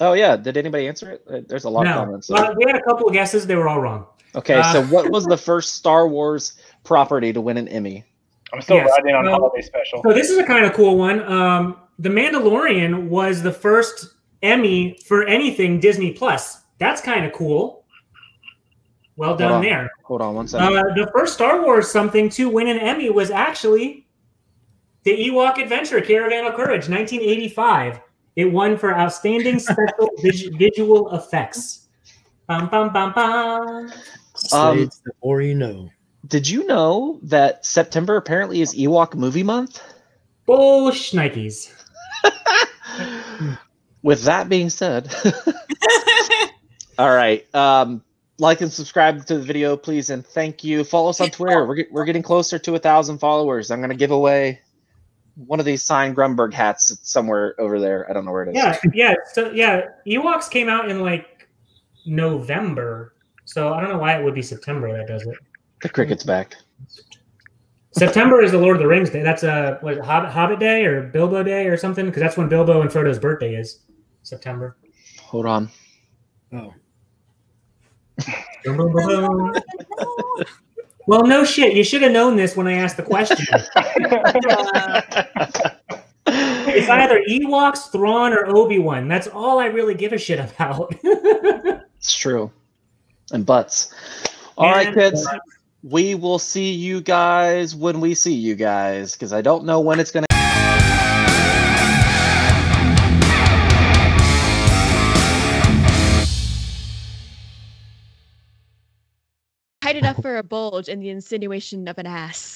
Oh, 0.00 0.14
yeah. 0.14 0.36
Did 0.36 0.56
anybody 0.56 0.88
answer 0.88 1.12
it? 1.12 1.22
Uh, 1.30 1.40
There's 1.46 1.64
a 1.64 1.70
lot 1.70 1.86
of 1.86 1.94
No, 1.94 2.04
comments. 2.04 2.30
uh, 2.30 2.54
we 2.56 2.64
had 2.66 2.76
a 2.76 2.82
couple 2.82 3.06
of 3.08 3.12
guesses. 3.12 3.46
They 3.46 3.54
were 3.56 3.68
all 3.68 3.80
wrong. 3.80 4.06
Okay, 4.34 4.62
so 4.72 4.80
uh, 4.80 4.86
what 4.86 5.10
was 5.10 5.24
the 5.26 5.36
first 5.36 5.74
Star 5.74 6.06
Wars 6.08 6.54
property 6.84 7.32
to 7.32 7.40
win 7.40 7.56
an 7.56 7.66
Emmy? 7.68 8.04
I'm 8.52 8.62
still 8.62 8.76
Yes. 8.76 8.88
riding 8.90 9.14
on 9.14 9.24
No. 9.26 9.32
holiday 9.32 9.60
special. 9.62 10.02
So 10.02 10.12
this 10.12 10.30
is 10.30 10.38
a 10.38 10.44
kind 10.44 10.64
of 10.64 10.72
cool 10.72 10.96
one. 10.96 11.20
Um, 11.30 11.76
the 11.98 12.08
Mandalorian 12.08 13.08
was 13.08 13.42
the 13.42 13.52
first 13.52 14.06
Emmy 14.42 14.98
for 15.06 15.24
anything 15.26 15.80
Disney 15.80 16.12
Plus. 16.12 16.62
That's 16.78 17.00
kind 17.00 17.24
of 17.26 17.32
cool. 17.32 17.79
Well 19.20 19.36
done 19.36 19.52
on. 19.52 19.60
there. 19.60 19.90
Hold 20.04 20.22
on 20.22 20.34
one 20.34 20.48
second. 20.48 20.78
Uh, 20.78 20.82
the 20.94 21.10
first 21.14 21.34
Star 21.34 21.60
Wars 21.60 21.90
something 21.90 22.30
to 22.30 22.48
win 22.48 22.68
an 22.68 22.78
Emmy 22.78 23.10
was 23.10 23.30
actually 23.30 24.06
the 25.02 25.10
Ewok 25.10 25.58
Adventure 25.62 26.00
Caravan 26.00 26.46
of 26.46 26.54
Courage, 26.54 26.88
1985. 26.88 28.00
It 28.36 28.46
won 28.46 28.78
for 28.78 28.96
outstanding 28.96 29.58
special 29.58 30.08
visual 30.22 31.14
effects. 31.14 31.88
Bum, 32.46 32.70
bum, 32.70 32.94
bum, 32.94 33.12
bum. 33.12 33.60
Um, 33.66 33.92
Slade's 34.34 35.02
the 35.04 35.12
more 35.22 35.42
you 35.42 35.54
know. 35.54 35.90
Did 36.26 36.48
you 36.48 36.66
know 36.66 37.20
that 37.24 37.66
September 37.66 38.16
apparently 38.16 38.62
is 38.62 38.74
Ewok 38.74 39.14
movie 39.14 39.42
month? 39.42 39.82
Bull 40.46 40.90
shnikes. 40.92 41.74
With 44.02 44.22
that 44.22 44.48
being 44.48 44.70
said, 44.70 45.14
all 46.98 47.14
right. 47.14 47.54
Um, 47.54 48.02
like 48.40 48.60
and 48.60 48.72
subscribe 48.72 49.24
to 49.26 49.38
the 49.38 49.44
video, 49.44 49.76
please, 49.76 50.10
and 50.10 50.26
thank 50.26 50.64
you. 50.64 50.82
Follow 50.82 51.10
us 51.10 51.20
on 51.20 51.30
Twitter. 51.30 51.66
We're, 51.66 51.74
get- 51.76 51.92
we're 51.92 52.04
getting 52.04 52.22
closer 52.22 52.58
to 52.58 52.74
a 52.74 52.78
thousand 52.78 53.18
followers. 53.18 53.70
I'm 53.70 53.80
gonna 53.80 53.94
give 53.94 54.10
away 54.10 54.60
one 55.36 55.60
of 55.60 55.66
these 55.66 55.82
signed 55.82 56.16
Grunberg 56.16 56.52
hats 56.52 56.98
somewhere 57.02 57.54
over 57.60 57.78
there. 57.78 58.08
I 58.10 58.12
don't 58.12 58.24
know 58.24 58.32
where 58.32 58.44
it 58.44 58.50
is. 58.50 58.56
Yeah, 58.56 58.78
yeah. 58.92 59.14
So 59.32 59.50
yeah, 59.52 59.82
Ewoks 60.06 60.50
came 60.50 60.68
out 60.68 60.90
in 60.90 61.00
like 61.00 61.48
November. 62.06 63.14
So 63.44 63.72
I 63.72 63.80
don't 63.80 63.90
know 63.90 63.98
why 63.98 64.18
it 64.18 64.24
would 64.24 64.34
be 64.34 64.42
September 64.42 64.96
that 64.96 65.06
does 65.06 65.22
it. 65.26 65.36
The 65.82 65.88
cricket's 65.88 66.24
back. 66.24 66.56
September 67.92 68.40
is 68.42 68.52
the 68.52 68.58
Lord 68.58 68.76
of 68.76 68.82
the 68.82 68.86
Rings 68.86 69.10
day. 69.10 69.22
That's 69.22 69.42
a 69.42 69.78
what, 69.80 69.94
is 69.94 69.98
it, 69.98 70.04
Hobbit, 70.04 70.30
Hobbit 70.30 70.60
Day 70.60 70.84
or 70.84 71.02
Bilbo 71.02 71.42
Day 71.42 71.66
or 71.66 71.76
something 71.76 72.06
because 72.06 72.20
that's 72.22 72.36
when 72.36 72.48
Bilbo 72.48 72.80
and 72.82 72.90
Frodo's 72.92 73.18
birthday 73.18 73.54
is. 73.54 73.80
September. 74.22 74.76
Hold 75.22 75.46
on. 75.46 75.70
Oh. 76.52 76.74
well, 81.06 81.24
no 81.24 81.44
shit. 81.44 81.74
You 81.76 81.84
should 81.84 82.02
have 82.02 82.12
known 82.12 82.36
this 82.36 82.56
when 82.56 82.66
I 82.66 82.74
asked 82.74 82.96
the 82.96 83.02
question. 83.02 83.46
it's 86.26 86.88
either 86.88 87.22
Ewoks, 87.28 87.90
Thrawn, 87.90 88.32
or 88.32 88.46
Obi 88.54 88.78
Wan. 88.78 89.08
That's 89.08 89.26
all 89.28 89.58
I 89.58 89.66
really 89.66 89.94
give 89.94 90.12
a 90.12 90.18
shit 90.18 90.38
about. 90.38 90.94
It's 92.00 92.16
true. 92.16 92.50
And 93.30 93.44
butts. 93.44 93.92
All 94.56 94.70
right, 94.70 94.86
And- 94.86 94.96
kids. 94.96 95.28
We 95.82 96.14
will 96.14 96.38
see 96.38 96.72
you 96.72 97.00
guys 97.02 97.74
when 97.74 98.00
we 98.00 98.14
see 98.14 98.34
you 98.34 98.54
guys 98.54 99.12
because 99.12 99.32
I 99.34 99.40
don't 99.42 99.64
know 99.64 99.80
when 99.80 99.98
it's 100.00 100.10
gonna. 100.10 100.26
Tight 100.26 100.29
for 110.14 110.36
a 110.36 110.42
bulge 110.42 110.88
and 110.88 111.02
the 111.02 111.10
insinuation 111.10 111.88
of 111.88 111.98
an 111.98 112.06
ass. 112.06 112.48